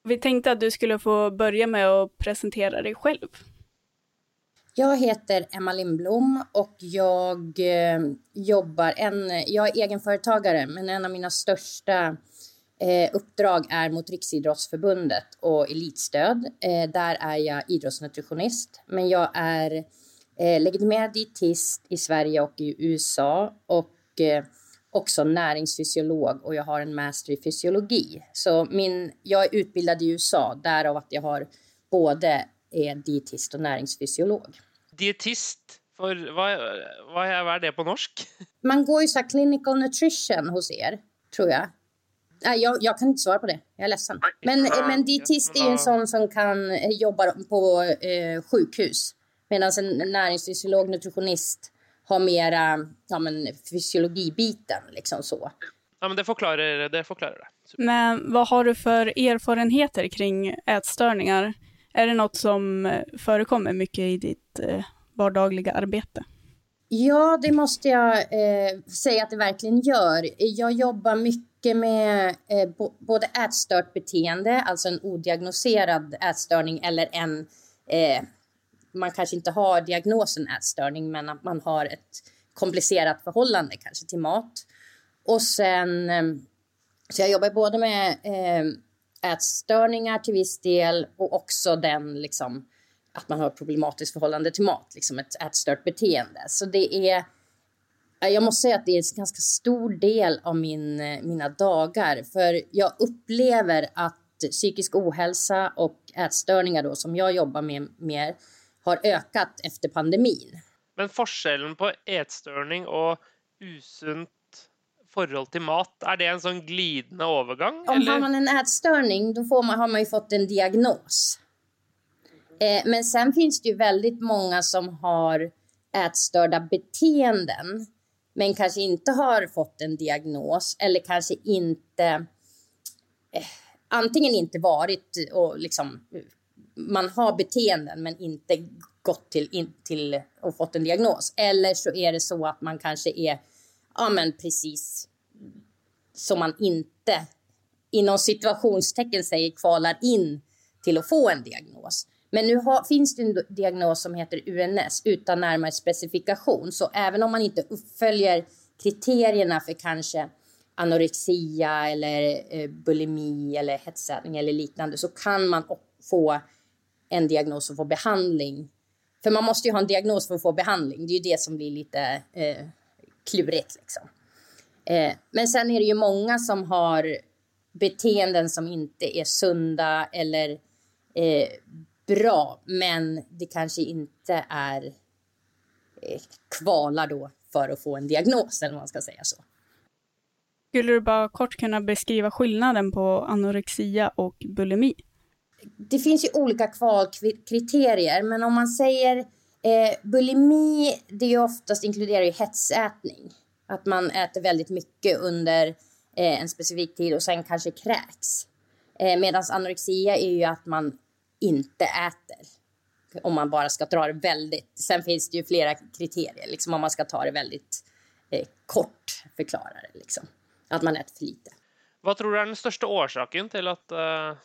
Vi 0.04 0.16
tänkte 0.16 0.52
att 0.52 0.60
du 0.60 0.70
skulle 0.70 0.98
få 0.98 1.30
börja 1.30 1.66
med 1.66 1.88
att 1.88 2.18
presentera 2.18 2.82
dig 2.82 2.94
själv. 2.94 3.28
Jag 4.74 4.96
heter 4.96 5.46
Emma 5.50 5.72
Lindblom 5.72 6.44
och 6.52 6.76
jag 6.78 7.58
eh, 7.58 8.00
jobbar 8.34 8.94
en, 8.96 9.30
jag 9.46 9.68
är 9.68 9.82
egenföretagare 9.82 10.66
men 10.66 10.88
en 10.88 11.04
av 11.04 11.10
mina 11.10 11.30
största 11.30 12.16
Eh, 12.82 13.10
uppdrag 13.12 13.66
är 13.70 13.90
mot 13.90 14.10
Riksidrottsförbundet 14.10 15.24
och 15.40 15.70
elitstöd. 15.70 16.46
Eh, 16.60 16.90
där 16.90 17.16
är 17.20 17.36
jag 17.36 17.62
idrottsnutritionist, 17.68 18.82
men 18.86 19.08
jag 19.08 19.30
är 19.34 19.84
legitimerad 20.38 21.12
dietist 21.12 21.86
i 21.88 21.96
Sverige 21.96 22.40
och 22.40 22.54
i 22.56 22.74
USA 22.78 23.54
och 23.66 24.20
eh, 24.20 24.44
också 24.90 25.24
näringsfysiolog 25.24 26.44
och 26.44 26.54
jag 26.54 26.64
har 26.64 26.80
en 26.80 26.94
master 26.94 27.32
i 27.32 27.42
fysiologi. 27.42 28.22
Så 28.32 28.64
min, 28.64 29.12
jag 29.22 29.44
är 29.44 29.48
utbildad 29.52 30.02
i 30.02 30.10
USA, 30.10 30.60
därav 30.62 30.96
att 30.96 31.06
jag 31.08 31.22
har 31.22 31.48
både 31.90 32.48
är 32.70 32.94
dietist 32.94 33.54
och 33.54 33.60
näringsfysiolog. 33.60 34.58
Dietist, 34.92 35.60
för 35.96 36.34
vad, 36.34 36.58
vad, 37.14 37.26
är, 37.26 37.44
vad 37.44 37.54
är 37.54 37.60
det 37.60 37.72
på 37.72 37.84
norsk? 37.84 38.26
Man 38.62 38.84
går 38.84 39.02
ju 39.02 39.08
så 39.08 39.18
här 39.18 39.28
clinical 39.28 39.78
nutrition 39.78 40.48
hos 40.48 40.70
er, 40.70 40.98
tror 41.36 41.48
jag. 41.48 41.68
Nej, 42.44 42.60
jag, 42.60 42.76
jag, 42.80 42.98
kan 42.98 43.08
inte 43.08 43.18
svara 43.18 43.38
på 43.38 43.46
det. 43.46 43.60
Jag 43.76 43.84
är 43.84 43.88
ledsen. 43.88 44.20
Men, 44.44 44.62
men 44.62 45.04
dietist 45.04 45.56
är 45.56 45.64
ju 45.64 45.70
en 45.70 45.78
sån 45.78 46.06
som 46.06 46.28
kan 46.28 46.70
eh, 46.70 46.90
jobba 46.90 47.32
på 47.48 47.82
eh, 47.82 48.42
sjukhus. 48.42 49.14
Medan 49.52 49.72
en 49.78 50.12
näringsfysiolog, 50.12 50.88
nutritionist 50.88 51.72
har 52.04 52.18
mera 52.18 52.86
ja, 53.08 53.18
men, 53.18 53.46
fysiologibiten. 53.70 54.82
Liksom 54.90 55.22
så. 55.22 55.50
Ja, 56.00 56.08
men 56.08 56.16
det 56.16 56.24
förklarar 56.24 56.88
det. 56.88 57.04
Förklarar 57.04 57.38
det. 57.38 57.84
Men 57.84 58.32
vad 58.32 58.48
har 58.48 58.64
du 58.64 58.74
för 58.74 59.06
erfarenheter 59.06 60.08
kring 60.08 60.54
ätstörningar? 60.66 61.54
Är 61.94 62.06
det 62.06 62.14
något 62.14 62.36
som 62.36 62.92
förekommer 63.18 63.72
mycket 63.72 63.98
i 63.98 64.16
ditt 64.16 64.58
eh, 64.58 64.84
vardagliga 65.14 65.72
arbete? 65.72 66.24
Ja, 66.88 67.38
det 67.42 67.52
måste 67.52 67.88
jag 67.88 68.12
eh, 68.12 68.80
säga 69.02 69.22
att 69.22 69.30
det 69.30 69.36
verkligen 69.36 69.80
gör. 69.80 70.26
Jag 70.38 70.72
jobbar 70.72 71.16
mycket 71.16 71.76
med 71.76 72.28
eh, 72.28 72.88
både 72.98 73.26
ätstört 73.26 73.92
beteende, 73.92 74.60
alltså 74.60 74.88
en 74.88 75.00
odiagnoserad 75.02 76.14
ätstörning 76.20 76.80
eller 76.84 77.08
en 77.12 77.46
eh, 77.86 78.22
man 78.92 79.10
kanske 79.10 79.36
inte 79.36 79.50
har 79.50 79.80
diagnosen 79.80 80.48
ätstörning 80.48 81.10
men 81.10 81.28
att 81.28 81.44
man 81.44 81.60
har 81.60 81.86
ett 81.86 82.22
komplicerat 82.54 83.24
förhållande 83.24 83.76
kanske 83.76 84.06
till 84.06 84.18
mat. 84.18 84.52
Och 85.24 85.42
sen, 85.42 86.10
ehm, 86.10 86.46
så 87.08 87.22
jag 87.22 87.30
jobbar 87.30 87.50
både 87.50 87.78
med 87.78 88.18
ehm, 88.22 88.82
ätstörningar 89.22 90.18
till 90.18 90.34
viss 90.34 90.60
del 90.60 91.06
och 91.16 91.32
också 91.32 91.76
den 91.76 92.22
liksom 92.22 92.68
att 93.14 93.28
man 93.28 93.40
har 93.40 93.46
ett 93.46 93.56
problematiskt 93.56 94.12
förhållande 94.12 94.50
till 94.50 94.64
mat, 94.64 94.92
liksom 94.94 95.18
ett 95.18 95.42
ätstört 95.42 95.84
beteende. 95.84 96.44
Så 96.48 96.66
det 96.66 96.94
är 96.94 97.24
jag 98.28 98.42
måste 98.42 98.60
säga 98.60 98.76
att 98.76 98.86
det 98.86 98.92
är 98.92 98.96
en 98.96 99.16
ganska 99.16 99.40
stor 99.40 99.90
del 99.90 100.40
av 100.42 100.56
min, 100.56 101.00
eh, 101.00 101.22
mina 101.22 101.48
dagar. 101.48 102.22
För 102.22 102.60
jag 102.70 102.92
upplever 102.98 103.86
att 103.94 104.18
psykisk 104.50 104.94
ohälsa 104.94 105.72
och 105.76 105.98
ätstörningar 106.14 106.82
då, 106.82 106.94
som 106.94 107.16
jag 107.16 107.32
jobbar 107.32 107.62
med 107.62 107.88
mer 107.98 108.36
har 108.84 109.00
ökat 109.04 109.60
efter 109.64 109.88
pandemin. 109.88 110.60
Men 110.96 111.08
skillnaden 111.08 111.76
på 111.76 111.92
ätstörning 112.06 112.86
och 112.86 113.18
usunt 113.60 114.30
förhåll 115.14 115.46
till 115.46 115.60
mat, 115.60 116.02
är 116.02 116.16
det 116.16 116.26
en 116.26 116.40
sån 116.40 116.66
glidande 116.66 117.24
övergång? 117.24 117.84
Om 117.88 117.96
eller? 117.96 118.12
har 118.12 118.20
man 118.20 118.34
en 118.34 118.48
ätstörning, 118.48 119.34
då 119.34 119.44
får 119.44 119.62
man, 119.62 119.78
har 119.78 119.88
man 119.88 120.00
ju 120.00 120.06
fått 120.06 120.32
en 120.32 120.46
diagnos. 120.46 121.38
Eh, 122.60 122.82
men 122.84 123.04
sen 123.04 123.32
finns 123.32 123.62
det 123.62 123.68
ju 123.68 123.74
väldigt 123.74 124.20
många 124.20 124.62
som 124.62 124.88
har 124.88 125.50
ätstörda 125.96 126.60
beteenden 126.60 127.86
men 128.34 128.54
kanske 128.54 128.80
inte 128.80 129.10
har 129.10 129.46
fått 129.46 129.80
en 129.80 129.96
diagnos 129.96 130.76
eller 130.78 131.00
kanske 131.00 131.34
inte 131.44 132.26
eh, 133.32 133.44
antingen 133.88 134.34
inte 134.34 134.58
varit 134.58 135.16
och 135.32 135.58
liksom 135.58 136.06
man 136.88 137.08
har 137.08 137.36
beteenden 137.36 138.02
men 138.02 138.18
inte 138.18 138.68
gått 139.02 139.30
till, 139.30 139.48
in, 139.52 139.72
till 139.84 140.20
och 140.40 140.56
fått 140.56 140.76
en 140.76 140.84
diagnos. 140.84 141.32
Eller 141.36 141.74
så 141.74 141.94
är 141.94 142.12
det 142.12 142.20
så 142.20 142.46
att 142.46 142.60
man 142.60 142.78
kanske 142.78 143.10
är, 143.10 143.40
ja 143.94 144.10
men 144.10 144.32
precis 144.32 145.08
som 146.14 146.38
man 146.38 146.54
inte 146.58 147.26
inom 147.90 148.18
situationstecken 148.18 149.24
säger 149.24 149.50
kvalar 149.50 149.98
in 150.02 150.40
till 150.84 150.98
att 150.98 151.08
få 151.08 151.30
en 151.30 151.42
diagnos. 151.42 152.06
Men 152.30 152.46
nu 152.46 152.56
har, 152.56 152.84
finns 152.84 153.16
det 153.16 153.22
en 153.22 153.36
diagnos 153.48 154.02
som 154.02 154.14
heter 154.14 154.48
UNS 154.48 155.02
utan 155.04 155.40
närmare 155.40 155.72
specifikation. 155.72 156.72
Så 156.72 156.90
även 156.94 157.22
om 157.22 157.32
man 157.32 157.42
inte 157.42 157.62
uppföljer 157.68 158.44
kriterierna 158.82 159.60
för 159.60 159.72
kanske 159.72 160.28
anorexia 160.74 161.88
eller 161.90 162.42
eh, 162.50 162.70
bulimi 162.70 163.56
eller 163.56 163.78
hetsätning 163.78 164.36
eller 164.36 164.52
liknande 164.52 164.98
så 164.98 165.08
kan 165.08 165.48
man 165.48 165.64
få 166.10 166.40
en 167.12 167.28
diagnos 167.28 167.70
och 167.70 167.76
få 167.76 167.84
behandling. 167.84 168.68
För 169.22 169.30
man 169.30 169.44
måste 169.44 169.68
ju 169.68 169.72
ha 169.72 169.80
en 169.80 169.86
diagnos 169.86 170.28
för 170.28 170.34
att 170.34 170.42
få 170.42 170.52
behandling. 170.52 171.06
Det 171.06 171.12
är 171.12 171.16
ju 171.16 171.30
det 171.30 171.40
som 171.40 171.56
blir 171.56 171.70
lite 171.70 172.22
eh, 172.32 172.66
klurigt. 173.30 173.76
Liksom. 173.80 174.02
Eh, 174.84 175.12
men 175.30 175.48
sen 175.48 175.70
är 175.70 175.80
det 175.80 175.86
ju 175.86 175.94
många 175.94 176.38
som 176.38 176.64
har 176.64 177.16
beteenden 177.72 178.50
som 178.50 178.66
inte 178.66 179.18
är 179.18 179.24
sunda 179.24 180.08
eller 180.12 180.50
eh, 181.14 181.48
bra, 182.06 182.60
men 182.64 183.24
det 183.30 183.46
kanske 183.46 183.82
inte 183.82 184.44
är 184.48 184.84
eh, 186.02 186.20
kvalar 186.58 187.06
då 187.06 187.30
för 187.52 187.68
att 187.68 187.82
få 187.82 187.96
en 187.96 188.08
diagnos, 188.08 188.62
eller 188.62 188.72
vad 188.72 188.80
man 188.80 188.88
ska 188.88 189.00
säga 189.00 189.20
så. 189.22 189.36
Skulle 190.68 190.92
du 190.92 191.00
bara 191.00 191.28
kort 191.28 191.56
kunna 191.56 191.80
beskriva 191.80 192.30
skillnaden 192.30 192.92
på 192.92 193.24
anorexia 193.28 194.08
och 194.08 194.36
bulimi? 194.48 194.94
Det 195.76 195.98
finns 195.98 196.24
ju 196.24 196.28
olika 196.34 196.66
kvalkriterier, 196.66 198.22
men 198.22 198.42
om 198.42 198.52
man 198.52 198.68
säger 198.68 199.16
eh, 199.62 199.94
bulimi, 200.02 201.02
det 201.08 201.24
är 201.24 201.30
ju 201.30 201.38
oftast 201.38 201.84
inkluderar 201.84 202.24
ju 202.24 202.30
hetsätning. 202.30 203.32
Att 203.66 203.86
man 203.86 204.10
äter 204.10 204.40
väldigt 204.40 204.70
mycket 204.70 205.20
under 205.20 205.66
eh, 206.16 206.40
en 206.40 206.48
specifik 206.48 206.94
tid 206.94 207.14
och 207.14 207.22
sen 207.22 207.44
kanske 207.44 207.70
kräks. 207.70 208.46
Eh, 208.98 209.18
Medan 209.18 209.42
anorexia 209.50 210.16
är 210.16 210.30
ju 210.30 210.44
att 210.44 210.66
man 210.66 210.98
inte 211.40 211.84
äter. 211.84 212.46
Om 213.22 213.34
man 213.34 213.50
bara 213.50 213.68
ska 213.68 213.84
dra 213.84 214.06
det 214.06 214.12
väldigt. 214.12 214.78
Sen 214.78 215.02
finns 215.02 215.30
det 215.30 215.36
ju 215.36 215.44
flera 215.44 215.74
kriterier, 215.74 216.46
liksom 216.48 216.74
om 216.74 216.80
man 216.80 216.90
ska 216.90 217.04
ta 217.04 217.24
det 217.24 217.30
väldigt 217.30 217.84
eh, 218.30 218.46
kort 218.66 219.24
förklara 219.36 219.74
det. 219.92 219.98
Liksom. 219.98 220.26
Att 220.68 220.82
man 220.82 220.96
äter 220.96 221.14
för 221.18 221.24
lite. 221.24 221.50
Vad 222.00 222.16
tror 222.16 222.32
du 222.32 222.40
är 222.40 222.46
den 222.46 222.56
största 222.56 222.86
orsaken 222.86 223.48
till 223.48 223.68
att 223.68 223.92
uh, 223.92 224.38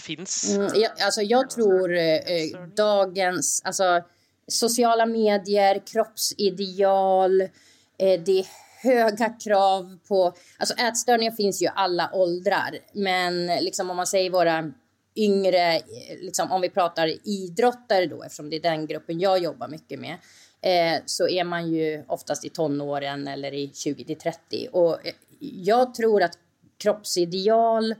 finns? 0.00 0.54
Mm, 0.54 0.70
jag, 0.74 0.90
alltså 1.00 1.22
jag 1.22 1.50
tror 1.50 1.96
eh, 1.96 2.16
eh, 2.16 2.66
dagens, 2.76 3.62
alltså 3.64 4.02
sociala 4.48 5.06
medier, 5.06 5.82
kroppsideal, 5.86 7.48
Eh, 7.98 8.20
det 8.20 8.38
är 8.38 8.46
höga 8.82 9.28
krav 9.28 9.98
på... 10.08 10.34
Alltså 10.58 10.74
ätstörningar 10.74 11.32
finns 11.32 11.62
ju 11.62 11.66
i 11.66 11.70
alla 11.74 12.10
åldrar, 12.12 12.78
men 12.92 13.46
liksom 13.46 13.90
om 13.90 13.96
man 13.96 14.06
säger 14.06 14.30
våra 14.30 14.72
yngre, 15.16 15.76
eh, 15.76 15.82
liksom 16.20 16.52
om 16.52 16.60
vi 16.60 16.70
pratar 16.70 17.28
idrottare 17.28 18.06
då, 18.06 18.22
eftersom 18.22 18.50
det 18.50 18.56
är 18.56 18.60
den 18.60 18.86
gruppen 18.86 19.20
jag 19.20 19.38
jobbar 19.38 19.68
mycket 19.68 20.00
med, 20.00 20.16
eh, 20.60 21.02
så 21.06 21.28
är 21.28 21.44
man 21.44 21.70
ju 21.70 22.04
oftast 22.08 22.44
i 22.44 22.48
tonåren 22.48 23.28
eller 23.28 23.54
i 23.54 23.70
20 23.74 24.04
till 24.04 24.18
30. 24.18 24.68
Och 24.72 25.06
eh, 25.06 25.14
jag 25.38 25.94
tror 25.94 26.22
att 26.22 26.38
kroppsideal, 26.78 27.94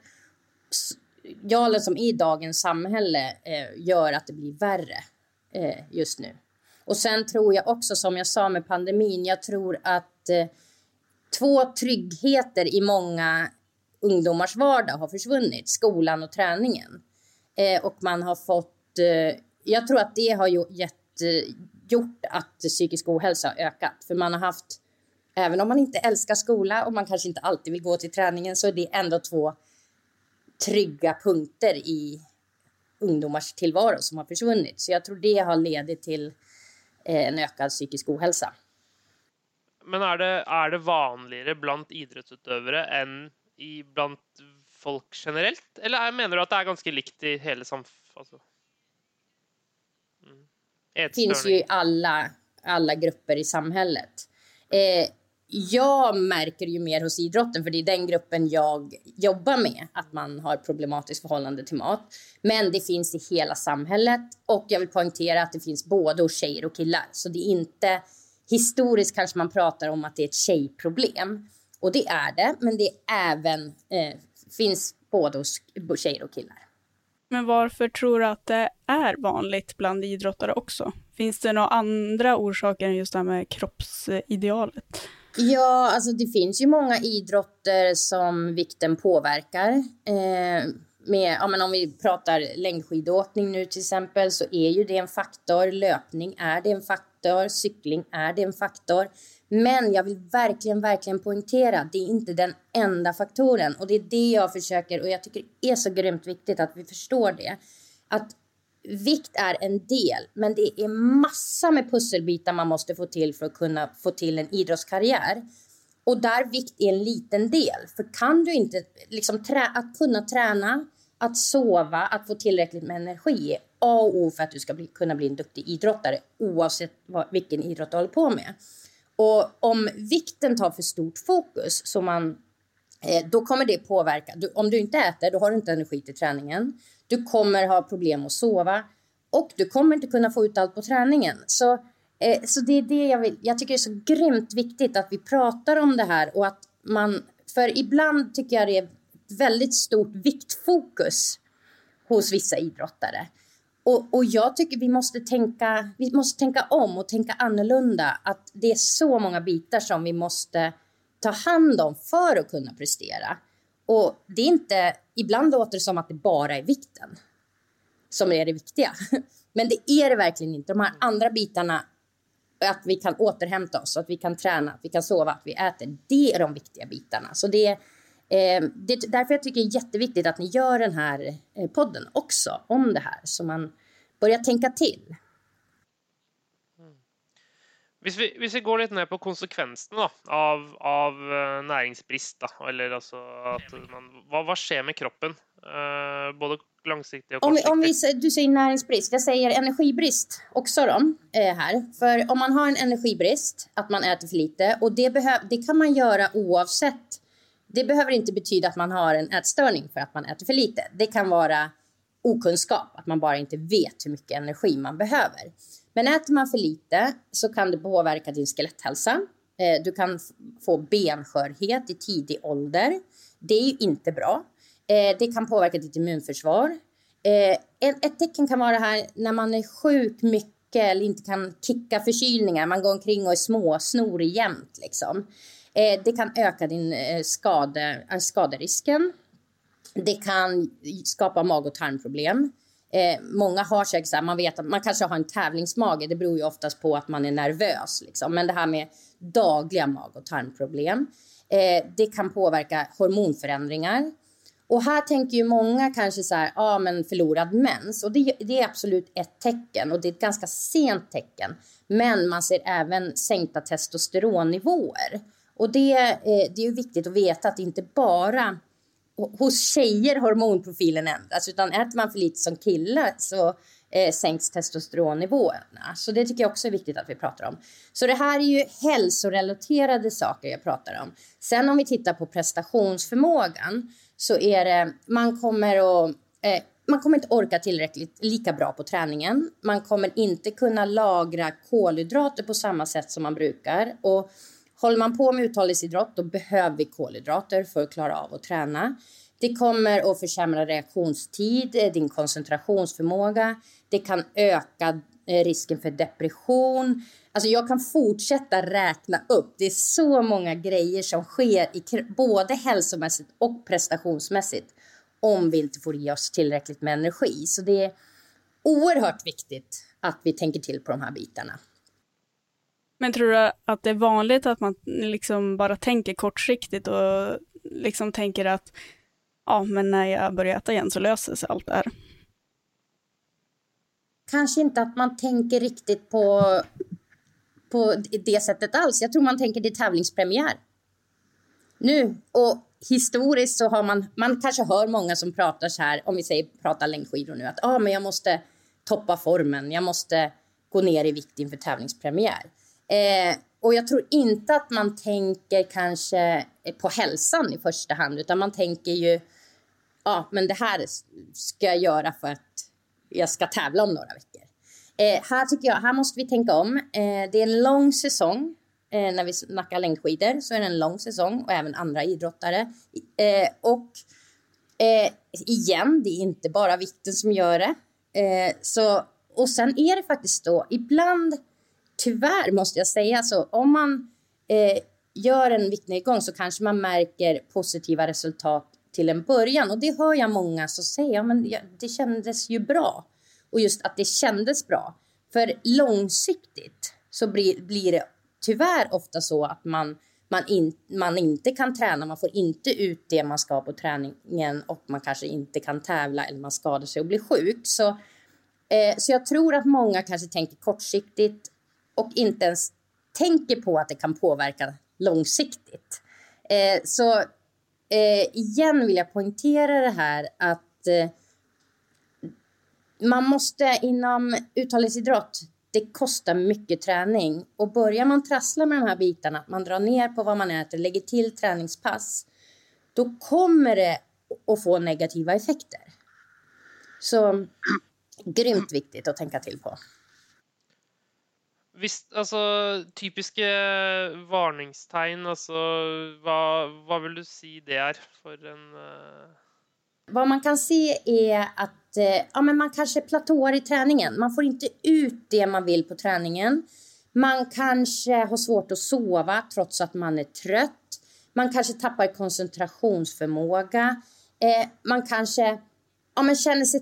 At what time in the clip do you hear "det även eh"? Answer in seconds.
72.77-74.19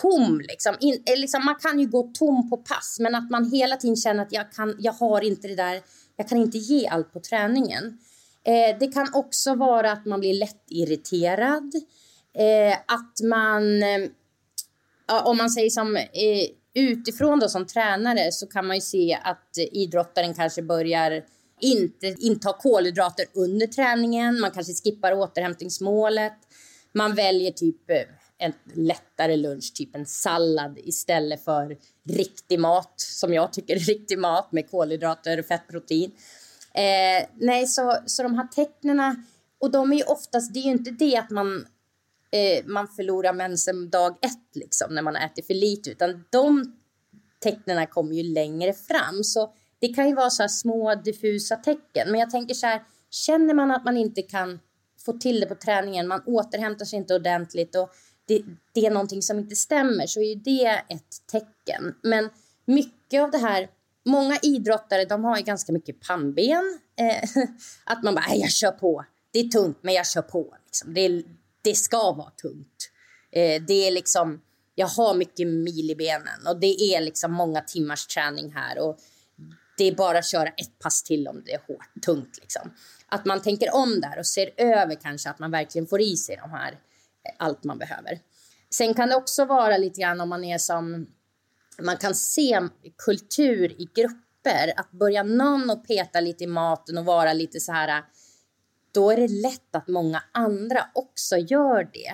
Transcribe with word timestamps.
tom. 0.00 0.40
Liksom. 0.40 0.76
In, 0.80 1.02
liksom. 1.06 1.44
Man 1.44 1.54
kan 1.54 1.80
ju 1.80 1.86
gå 1.86 2.02
tom 2.02 2.50
på 2.50 2.56
pass, 2.56 2.96
men 3.00 3.14
att 3.14 3.30
man 3.30 3.50
hela 3.50 3.76
tiden 3.76 3.96
känner 3.96 4.22
att 4.22 4.32
jag, 4.32 4.52
kan, 4.52 4.76
jag 4.78 4.92
har 4.92 5.24
inte 5.24 5.48
det 5.48 5.54
där, 5.56 5.80
jag 6.16 6.28
kan 6.28 6.38
inte 6.38 6.58
ge 6.58 6.86
allt 6.86 7.12
på 7.12 7.20
träningen. 7.20 7.98
Eh, 8.44 8.78
det 8.80 8.86
kan 8.86 9.14
också 9.14 9.54
vara 9.54 9.92
att 9.92 10.06
man 10.06 10.20
blir 10.20 10.34
lättirriterad. 10.34 11.72
Eh, 12.38 12.72
att 12.72 13.20
man 13.22 13.82
eh, 13.82 14.08
om 15.24 15.36
man 15.36 15.50
säger 15.50 15.70
som 15.70 15.96
eh, 15.96 16.02
utifrån 16.74 17.38
då 17.40 17.48
som 17.48 17.66
tränare 17.66 18.32
så 18.32 18.46
kan 18.46 18.66
man 18.66 18.76
ju 18.76 18.80
se 18.80 19.18
att 19.24 19.58
idrottaren 19.72 20.34
kanske 20.34 20.62
börjar 20.62 21.24
inte 21.60 22.06
inta 22.06 22.52
kolhydrater 22.52 23.26
under 23.34 23.66
träningen. 23.66 24.40
Man 24.40 24.50
kanske 24.50 24.72
skippar 24.72 25.12
återhämtningsmålet. 25.12 26.32
Man 26.94 27.14
väljer 27.14 27.50
typ 27.50 27.90
eh, 27.90 27.96
en 28.42 28.52
lättare 28.74 29.36
lunch, 29.36 29.74
typ 29.74 29.96
en 29.96 30.06
sallad 30.06 30.78
istället 30.78 31.44
för 31.44 31.76
riktig 32.08 32.60
mat, 32.60 32.94
som 32.96 33.34
jag 33.34 33.52
tycker 33.52 33.76
är 33.76 33.80
riktig 33.94 34.18
mat 34.18 34.52
med 34.52 34.70
kolhydrater 34.70 35.38
och 35.38 35.46
fettprotein. 35.46 36.10
Eh, 36.74 37.28
nej, 37.34 37.66
så, 37.66 37.96
så 38.06 38.22
de 38.22 38.34
här 38.34 38.46
tecknen, 38.46 39.26
och 39.60 39.70
de 39.70 39.92
är 39.92 39.96
ju 39.96 40.02
oftast, 40.02 40.54
det 40.54 40.60
är 40.60 40.64
ju 40.64 40.70
inte 40.70 40.90
det 40.90 41.16
att 41.16 41.30
man 41.30 41.66
eh, 42.32 42.64
man 42.66 42.88
förlorar 42.88 43.32
mensen 43.32 43.90
dag 43.90 44.12
ett 44.12 44.56
liksom, 44.56 44.94
när 44.94 45.02
man 45.02 45.16
äter 45.16 45.42
för 45.42 45.54
lite, 45.54 45.90
utan 45.90 46.24
de 46.30 46.76
tecknen 47.42 47.86
kommer 47.86 48.14
ju 48.14 48.22
längre 48.22 48.72
fram. 48.72 49.24
Så 49.24 49.54
det 49.78 49.88
kan 49.88 50.08
ju 50.08 50.14
vara 50.14 50.30
så 50.30 50.48
små 50.48 50.94
diffusa 50.94 51.56
tecken. 51.56 52.10
Men 52.10 52.20
jag 52.20 52.30
tänker 52.30 52.54
så 52.54 52.66
här, 52.66 52.82
känner 53.10 53.54
man 53.54 53.70
att 53.70 53.84
man 53.84 53.96
inte 53.96 54.22
kan 54.22 54.60
få 55.04 55.12
till 55.12 55.40
det 55.40 55.46
på 55.46 55.54
träningen, 55.54 56.08
man 56.08 56.22
återhämtar 56.26 56.84
sig 56.84 56.98
inte 56.98 57.14
ordentligt 57.14 57.76
och 57.76 57.90
det, 58.32 58.42
det 58.72 58.86
är 58.86 58.90
någonting 58.90 59.22
som 59.22 59.38
inte 59.38 59.56
stämmer, 59.56 60.06
så 60.06 60.20
är 60.20 60.24
ju 60.24 60.34
det 60.34 60.82
ett 60.88 61.26
tecken. 61.32 61.94
Men 62.02 62.30
mycket 62.64 63.22
av 63.22 63.30
det 63.30 63.38
här, 63.38 63.68
många 64.04 64.38
idrottare, 64.42 65.04
de 65.04 65.24
har 65.24 65.36
ju 65.36 65.42
ganska 65.42 65.72
mycket 65.72 66.00
pannben. 66.00 66.78
Eh, 66.96 67.28
att 67.84 68.02
man 68.02 68.14
bara, 68.14 68.34
jag 68.34 68.50
kör 68.50 68.70
på. 68.70 69.04
Det 69.32 69.38
är 69.38 69.48
tungt, 69.48 69.78
men 69.80 69.94
jag 69.94 70.06
kör 70.06 70.22
på. 70.22 70.56
Liksom. 70.64 70.94
Det, 70.94 71.22
det 71.62 71.74
ska 71.74 72.12
vara 72.12 72.30
tungt. 72.30 72.90
Eh, 73.32 73.62
det 73.62 73.86
är 73.86 73.90
liksom, 73.90 74.40
jag 74.74 74.86
har 74.86 75.14
mycket 75.14 75.46
mil 75.46 75.90
i 75.90 75.94
benen 75.94 76.46
och 76.48 76.60
det 76.60 76.94
är 76.94 77.00
liksom 77.00 77.32
många 77.32 77.60
timmars 77.60 78.06
träning 78.06 78.52
här 78.52 78.78
och 78.78 78.98
det 79.78 79.84
är 79.84 79.94
bara 79.94 80.18
att 80.18 80.26
köra 80.26 80.48
ett 80.48 80.78
pass 80.78 81.02
till 81.02 81.28
om 81.28 81.42
det 81.46 81.52
är 81.52 81.60
hårt, 81.68 82.02
tungt 82.04 82.38
liksom. 82.40 82.70
Att 83.06 83.24
man 83.24 83.42
tänker 83.42 83.74
om 83.74 84.00
där 84.00 84.18
och 84.18 84.26
ser 84.26 84.50
över 84.56 84.94
kanske 84.94 85.30
att 85.30 85.38
man 85.38 85.50
verkligen 85.50 85.86
får 85.86 86.00
i 86.00 86.16
sig 86.16 86.36
de 86.36 86.50
här, 86.50 86.72
eh, 86.72 86.78
allt 87.38 87.64
man 87.64 87.78
behöver. 87.78 88.18
Sen 88.70 88.94
kan 88.94 89.08
det 89.08 89.16
också 89.16 89.44
vara 89.44 89.76
lite 89.76 90.00
grann 90.00 90.20
om 90.20 90.28
man 90.28 90.44
är 90.44 90.58
som, 90.58 91.06
man 91.82 91.96
kan 91.96 92.14
se 92.14 92.60
kultur 92.98 93.72
i 93.82 93.88
grupper, 93.94 94.72
att 94.76 94.90
börja 94.90 95.22
någon 95.22 95.70
och 95.70 95.86
peta 95.86 96.20
lite 96.20 96.44
i 96.44 96.46
maten 96.46 96.98
och 96.98 97.04
vara 97.04 97.32
lite 97.32 97.60
så 97.60 97.72
här 97.72 98.02
då 98.92 99.10
är 99.10 99.16
det 99.16 99.28
lätt 99.28 99.74
att 99.74 99.88
många 99.88 100.22
andra 100.32 100.84
också 100.94 101.36
gör 101.36 101.88
det. 101.92 102.08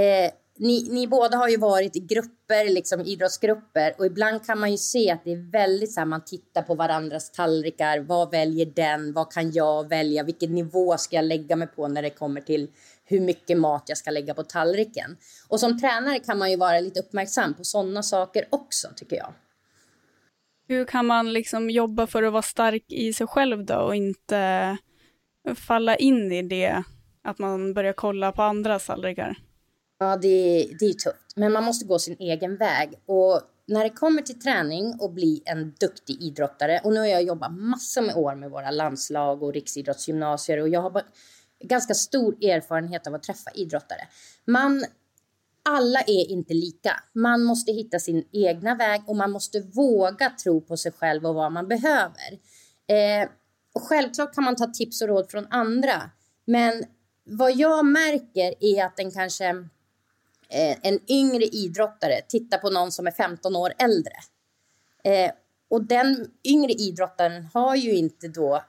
Eh, 0.00 0.30
ni, 0.56 0.88
ni 0.90 1.06
båda 1.06 1.36
har 1.36 1.48
ju 1.48 1.56
varit 1.56 1.96
i 1.96 2.00
grupper, 2.00 2.70
liksom 2.70 3.00
idrottsgrupper 3.00 3.94
och 3.98 4.06
ibland 4.06 4.46
kan 4.46 4.60
man 4.60 4.70
ju 4.70 4.78
se 4.78 5.10
att 5.10 5.24
det 5.24 5.32
är 5.32 5.50
väldigt 5.52 5.92
så 5.92 6.00
här, 6.00 6.06
man 6.06 6.24
tittar 6.24 6.62
på 6.62 6.74
varandras 6.74 7.30
tallrikar. 7.30 7.98
Vad 7.98 8.30
väljer 8.30 8.66
den? 8.66 9.12
Vad 9.12 9.32
kan 9.32 9.52
jag 9.52 9.88
välja? 9.88 10.22
Vilken 10.22 10.54
nivå 10.54 10.96
ska 10.96 11.16
jag 11.16 11.24
lägga 11.24 11.56
mig 11.56 11.68
på 11.68 11.88
när 11.88 12.02
det 12.02 12.10
kommer 12.10 12.40
till 12.40 12.68
hur 13.10 13.20
mycket 13.20 13.58
mat 13.58 13.84
jag 13.86 13.98
ska 13.98 14.10
lägga 14.10 14.34
på 14.34 14.42
tallriken? 14.42 15.16
Och 15.48 15.60
som 15.60 15.80
tränare 15.80 16.18
kan 16.18 16.38
man 16.38 16.50
ju 16.50 16.56
vara 16.56 16.80
lite 16.80 17.00
uppmärksam 17.00 17.54
på 17.54 17.64
sådana 17.64 18.02
saker 18.02 18.44
också 18.50 18.88
tycker 18.96 19.16
jag. 19.16 19.32
Hur 20.68 20.84
kan 20.84 21.06
man 21.06 21.32
liksom 21.32 21.70
jobba 21.70 22.06
för 22.06 22.22
att 22.22 22.32
vara 22.32 22.42
stark 22.42 22.84
i 22.88 23.12
sig 23.12 23.26
själv 23.26 23.64
då 23.64 23.74
och 23.74 23.96
inte 23.96 24.78
falla 25.54 25.96
in 25.96 26.32
i 26.32 26.42
det 26.42 26.82
att 27.24 27.38
man 27.38 27.74
börjar 27.74 27.92
kolla 27.92 28.32
på 28.32 28.42
andras 28.42 28.86
tallrikar? 28.86 29.36
Ja, 29.98 30.16
det, 30.16 30.68
det 30.80 30.84
är 30.84 30.92
tufft, 30.92 31.36
men 31.36 31.52
man 31.52 31.64
måste 31.64 31.86
gå 31.86 31.98
sin 31.98 32.16
egen 32.18 32.56
väg. 32.56 32.90
Och 33.06 33.40
när 33.66 33.84
det 33.84 33.90
kommer 33.90 34.22
till 34.22 34.40
träning 34.40 34.94
och 35.00 35.12
bli 35.12 35.42
en 35.44 35.74
duktig 35.80 36.22
idrottare, 36.22 36.80
och 36.84 36.92
nu 36.92 37.00
har 37.00 37.06
jag 37.06 37.22
jobbat 37.22 37.52
massor 37.52 38.02
med 38.02 38.16
år 38.16 38.34
med 38.34 38.50
våra 38.50 38.70
landslag 38.70 39.42
och 39.42 39.52
riksidrottsgymnasier 39.52 40.60
och 40.60 40.68
jag 40.68 40.82
har 40.82 40.90
ganska 41.60 41.94
stor 41.94 42.44
erfarenhet 42.44 43.06
av 43.06 43.14
att 43.14 43.22
träffa 43.22 43.50
idrottare. 43.54 44.08
Man, 44.44 44.84
alla 45.62 46.00
är 46.00 46.30
inte 46.30 46.54
lika. 46.54 47.02
Man 47.12 47.42
måste 47.42 47.72
hitta 47.72 47.98
sin 47.98 48.28
egna 48.32 48.74
väg 48.74 49.02
och 49.06 49.16
man 49.16 49.30
måste 49.30 49.60
våga 49.60 50.30
tro 50.30 50.60
på 50.60 50.76
sig 50.76 50.92
själv 50.92 51.26
och 51.26 51.34
vad 51.34 51.52
man 51.52 51.68
behöver. 51.68 52.38
Eh, 52.86 53.28
och 53.72 53.82
självklart 53.82 54.34
kan 54.34 54.44
man 54.44 54.56
ta 54.56 54.66
tips 54.66 55.02
och 55.02 55.08
råd 55.08 55.30
från 55.30 55.46
andra, 55.50 56.10
men 56.44 56.84
vad 57.24 57.56
jag 57.56 57.86
märker 57.86 58.54
är 58.60 58.84
att 58.84 58.96
den 58.96 59.10
kanske 59.10 59.48
eh, 60.48 60.76
en 60.82 61.10
yngre 61.10 61.44
idrottare 61.44 62.20
tittar 62.28 62.58
på 62.58 62.70
någon 62.70 62.92
som 62.92 63.06
är 63.06 63.10
15 63.10 63.56
år 63.56 63.72
äldre. 63.78 64.14
Eh, 65.04 65.32
och 65.70 65.84
den 65.84 66.30
yngre 66.44 66.72
idrottaren 66.72 67.48
har 67.54 67.76
ju 67.76 67.94
inte 67.94 68.28
då 68.28 68.64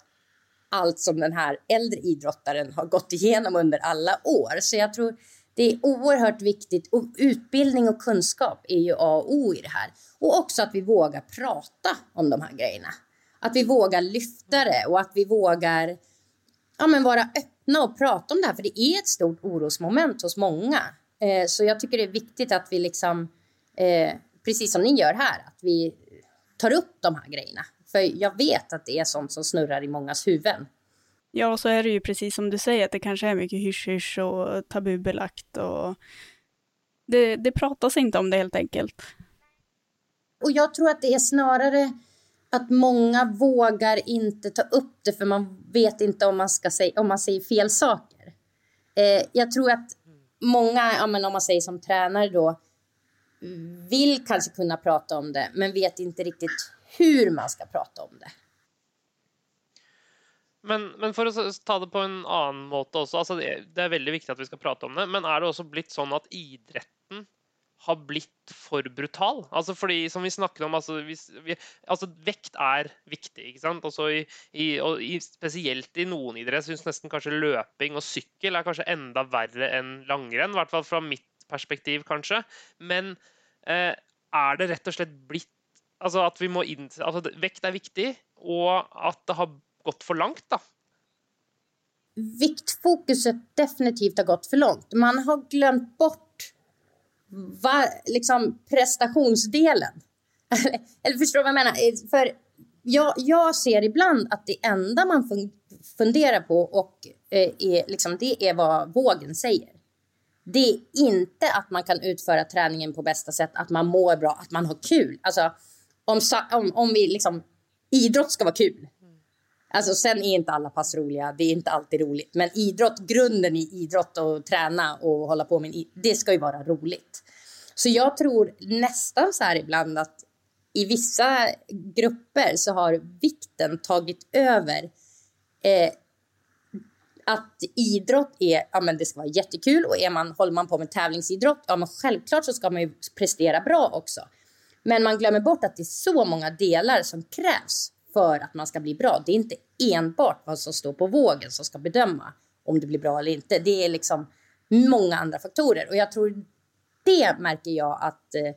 allt 0.72 1.00
som 1.00 1.20
den 1.20 1.34
här 1.34 1.58
äldre 1.68 2.00
idrottaren 2.00 2.74
har 2.74 2.86
gått 2.86 3.14
igenom 3.14 3.56
under 3.56 3.80
alla 3.80 4.20
år. 4.24 4.60
Så 4.60 4.76
jag 4.76 4.94
tror 4.94 5.16
det 5.54 5.72
är 5.72 5.80
oerhört 5.84 6.42
viktigt. 6.42 6.90
Och 6.92 7.04
utbildning 7.18 7.90
och 7.90 8.02
kunskap 8.02 8.66
är 8.68 8.80
ju 8.80 8.94
A 8.94 9.16
och 9.16 9.34
O 9.34 9.54
i 9.54 9.62
det 9.62 9.70
här. 9.70 9.94
Och 10.20 10.40
också 10.40 10.64
att 10.64 10.70
vi 10.74 10.82
vågar 10.82 11.22
prata 11.22 11.98
om 12.14 12.30
de 12.30 12.42
här 12.42 12.52
grejerna. 12.52 12.88
Att 13.40 13.56
vi 13.56 13.64
vågar 13.64 14.02
lyfta 14.02 14.66
det 14.66 14.86
och 14.88 15.00
att 15.00 15.12
vi 15.16 15.26
vågar 15.26 15.98
ja, 16.78 16.88
men 16.88 17.04
vara 17.04 17.22
öppna 17.22 17.84
och 17.84 17.98
prata 17.98 18.34
om 18.34 18.42
det 18.42 18.48
här. 18.48 18.56
För 18.56 18.64
det 18.64 18.80
är 18.80 19.00
ett 19.00 19.08
stort 19.08 19.40
orosmoment 19.42 20.22
hos 20.22 20.38
många. 20.38 20.82
Eh, 21.22 21.48
så 21.48 21.64
jag 21.64 21.80
tycker 21.80 21.98
det 21.98 22.04
är 22.04 22.08
viktigt 22.08 22.52
att 22.52 22.68
vi 22.72 22.80
liksom, 22.80 23.28
eh, 23.78 24.12
precis 24.46 24.72
som 24.72 24.82
ni 24.82 25.00
gör 25.00 25.14
här, 25.14 25.40
att 25.48 25.60
vi 25.62 25.94
tar 26.58 26.74
upp 26.74 26.98
de 27.02 27.16
här 27.16 27.28
grejerna. 27.28 27.62
För 27.92 28.22
jag 28.22 28.38
vet 28.38 28.74
att 28.74 28.86
det 28.86 29.00
är 29.00 29.04
sånt 29.04 29.32
som 29.32 29.44
snurrar 29.44 29.84
i 29.84 29.88
mångas 29.88 30.28
huvuden. 30.28 30.68
Ja, 31.32 31.58
så 31.58 31.70
är 31.70 31.84
det 31.84 31.90
ju 31.90 32.00
precis 32.00 32.36
som 32.36 32.50
du 32.50 32.58
säger, 32.58 32.86
att 32.86 32.92
det 32.92 33.00
kanske 33.00 33.28
är 33.28 33.36
mycket 33.36 33.60
hysch-hysch 33.60 34.20
och 34.20 34.68
tabubelagt 34.68 35.58
och 35.58 35.96
det, 37.08 37.36
det 37.36 37.52
pratas 37.52 37.98
inte 37.98 38.20
om 38.20 38.30
det 38.30 38.38
helt 38.38 38.56
enkelt. 38.56 39.02
Och 40.44 40.52
jag 40.52 40.74
tror 40.74 40.90
att 40.90 41.02
det 41.02 41.14
är 41.14 41.20
snarare 41.20 41.92
att 42.50 42.70
många 42.70 43.26
vågar 43.26 44.10
inte 44.10 44.50
ta 44.50 44.62
upp 44.62 45.00
det 45.06 45.18
för 45.18 45.26
man 45.26 45.64
vet 45.72 46.02
inte 46.02 46.26
om 46.26 46.38
man, 46.38 46.50
ska 46.50 46.72
säga, 46.72 47.02
om 47.02 47.08
man 47.08 47.20
säger 47.20 47.42
fel 47.42 47.70
saker. 47.70 48.34
Eh, 48.96 49.28
jag 49.32 49.52
tror 49.52 49.72
att 49.72 49.90
många, 50.42 50.92
ja, 51.00 51.08
men 51.08 51.26
om 51.26 51.32
man 51.32 51.42
säger 51.42 51.62
som 51.62 51.82
tränare 51.82 52.30
då, 52.30 52.60
vill 53.90 54.26
kanske 54.26 54.52
kunna 54.52 54.78
prata 54.78 55.18
om 55.18 55.34
det 55.34 55.50
men 55.54 55.74
vet 55.74 56.00
inte 56.00 56.24
riktigt 56.24 56.72
hur 56.98 57.32
man 57.32 57.50
ska 57.50 57.66
prata 57.66 58.02
om 58.04 58.20
det. 58.20 58.32
Men, 60.64 60.88
men 60.88 61.14
för 61.14 61.26
att 61.26 61.66
ta 61.66 61.80
det 61.80 61.88
på 61.88 62.00
en 62.00 62.26
annan 62.26 62.66
måte 62.66 62.98
också, 62.98 63.18
alltså 63.18 63.36
det, 63.36 63.64
det, 63.76 63.82
är 63.82 63.90
väldigt 63.90 64.14
viktigt 64.14 64.30
att 64.30 64.40
vi 64.40 64.46
ska 64.46 64.58
prata 64.58 64.86
om 64.86 64.96
det. 64.96 65.06
Men 65.06 65.26
är 65.26 65.42
det 65.42 65.48
också 65.48 65.64
blivit 65.64 65.92
så 65.92 66.16
att 66.16 66.28
idrotten 66.30 67.26
har 67.78 67.96
blivit 67.96 68.52
för 68.54 68.84
brutal? 68.84 69.46
Alltså 69.52 69.76
för 69.76 70.10
som 70.10 70.24
vi 70.24 70.32
snackade 70.32 70.66
om, 70.66 70.74
alltså, 70.74 70.94
vi, 70.94 71.16
vi, 71.44 71.56
altså 71.88 72.06
Vekt 72.06 72.56
er 72.56 72.92
viktig. 73.06 73.60
sant? 73.62 73.86
Alltså 73.86 74.12
i, 74.12 74.26
i, 74.52 74.80
og 74.80 75.02
i, 75.02 75.20
speciellt 75.20 75.98
i 75.98 76.06
noen 76.06 76.38
idrett 76.38 76.66
syns 76.66 76.86
nästan 76.86 77.10
kanske 77.10 77.32
løping 77.32 77.96
och 77.96 78.04
cykel 78.04 78.56
är 78.56 78.64
kanske 78.64 78.84
ända 78.84 79.24
värre 79.24 79.70
än 79.70 80.04
långrenn, 80.04 80.52
I 80.52 80.54
alla 80.54 80.66
fall 80.66 80.84
från 80.84 81.10
mitt 81.10 81.48
perspektiv, 81.50 82.04
kanske. 82.06 82.44
Men 82.78 83.16
eh, 83.66 83.96
är 84.32 84.58
det 84.58 84.68
rätt 84.68 84.88
och 84.88 84.94
slett 84.94 85.10
blivit 85.28 85.61
Altså 86.02 86.26
at 86.26 86.42
vi 86.42 86.50
må 86.50 86.64
inn, 86.66 86.90
altså 86.98 87.22
Vekt 87.42 87.66
er 87.68 87.76
viktig, 87.76 88.12
og 88.42 88.88
at 89.10 89.20
det 89.30 89.38
har 89.38 89.52
gått 89.86 90.04
för 90.04 90.18
långt 90.18 90.46
da. 90.50 90.58
Viktfokuset 92.16 93.36
definitivt 93.56 94.18
har 94.18 94.26
gått 94.26 94.48
för 94.48 94.58
långt. 94.58 94.94
Man 94.94 95.20
har 95.20 95.50
glömt 95.50 95.98
bort 95.98 96.54
var, 97.62 97.86
liksom 98.06 98.60
prestationsdelen. 98.70 100.02
Eller 101.04 101.18
förstår 101.18 101.40
du 101.40 101.44
vad 101.44 101.50
jag 101.50 101.66
menar? 101.66 101.72
Eh, 101.72 102.10
för 102.10 102.32
jag, 102.82 103.14
jag 103.18 103.56
ser 103.56 103.82
ibland 103.82 104.34
att 104.34 104.46
det 104.46 104.66
enda 104.66 105.06
man 105.06 105.30
funderar 105.98 106.40
på 106.40 106.62
och 106.62 107.08
eh, 107.30 107.52
är, 107.60 107.90
liksom, 107.90 108.18
det 108.20 108.44
är 108.50 108.54
vad 108.54 108.94
vågen 108.94 109.36
säger. 109.36 109.70
Det 110.44 110.70
är 110.70 110.80
inte 110.94 111.52
att 111.54 111.72
man 111.72 111.84
kan 111.84 112.02
utföra 112.02 112.44
träningen 112.44 112.94
på 112.94 113.02
bästa 113.02 113.32
sätt, 113.32 113.52
att 113.54 113.70
man 113.70 113.86
mår 113.86 114.16
bra, 114.16 114.40
att 114.42 114.52
man 114.52 114.66
har 114.66 114.78
kul. 114.90 115.20
Alltså, 115.22 115.52
om, 116.06 116.20
om, 116.52 116.72
om 116.76 116.94
vi 116.94 117.08
liksom, 117.08 117.44
idrott 117.92 118.32
ska 118.32 118.44
vara 118.44 118.56
kul. 118.56 118.88
Alltså 119.74 119.94
sen 119.94 120.18
är 120.18 120.36
inte 120.36 120.52
alla 120.52 120.70
pass 120.70 120.96
roliga, 120.96 121.36
det 121.38 121.44
är 121.44 121.52
inte 121.52 121.72
alltid 121.72 122.02
roligt. 122.02 122.36
Men 122.36 122.50
idrott, 122.58 123.00
grunden 123.00 123.56
i 123.56 123.70
idrott 123.72 124.18
och 124.18 124.46
träna 124.46 124.96
och 124.96 125.28
hålla 125.28 125.46
på 125.46 125.60
med, 125.60 125.86
det 125.94 126.16
ska 126.16 126.32
ju 126.32 126.38
vara 126.38 126.64
roligt. 126.64 127.24
Så 127.76 127.90
jag 127.90 128.18
tror 128.18 128.56
nästan 128.60 129.34
så 129.34 129.44
här 129.44 129.56
ibland 129.56 129.98
att 129.98 130.16
i 130.74 130.86
vissa 130.86 131.48
grupper 131.96 132.56
så 132.56 132.74
har 132.74 133.02
vikten 133.22 133.82
tagit 133.82 134.30
över 134.32 134.84
eh, 135.64 135.92
att 137.26 137.58
idrott 137.76 138.36
är, 138.40 138.64
ja 138.72 138.82
men 138.82 138.98
det 138.98 139.06
ska 139.06 139.20
vara 139.20 139.32
jättekul 139.36 139.86
och 139.86 139.98
är 139.98 140.10
man, 140.10 140.32
håller 140.32 140.52
man 140.52 140.68
på 140.68 140.78
med 140.78 140.92
tävlingsidrott, 140.92 141.64
ja 141.68 141.76
men 141.76 141.88
självklart 141.88 142.46
så 142.46 142.54
ska 142.54 142.70
man 142.70 142.82
ju 142.82 142.94
prestera 143.16 143.62
bra 143.62 143.90
också. 143.94 144.22
Men 144.84 145.04
man 145.04 145.18
glömmer 145.18 145.40
bort 145.40 145.64
att 145.64 145.76
det 145.76 145.82
är 145.82 145.86
så 145.86 146.26
många 146.26 146.50
delar 146.50 147.04
som 147.04 147.24
krävs 147.24 147.92
för 148.14 148.40
att 148.40 148.54
man 148.54 148.68
ska 148.68 148.80
bli 148.80 148.96
bra. 148.96 149.24
Det 149.26 149.32
är 149.32 149.36
inte 149.36 149.56
enbart 149.94 150.44
vad 150.46 150.60
som 150.60 150.74
står 150.74 150.94
på 150.94 151.08
vågen 151.08 151.52
som 151.52 151.66
ska 151.66 151.80
bedöma 151.80 152.34
om 152.66 152.80
det 152.80 152.88
blir 152.88 153.00
bra 153.00 153.20
eller 153.20 153.32
inte. 153.32 153.60
Det 153.60 153.86
är 153.86 153.90
liksom 153.90 154.28
många 154.70 155.16
andra 155.16 155.40
faktorer 155.40 155.90
och 155.90 155.96
jag 155.96 156.12
tror 156.12 156.46
det 157.04 157.36
märker 157.40 157.72
jag 157.72 157.98
att 158.02 158.36
eh, 158.36 158.48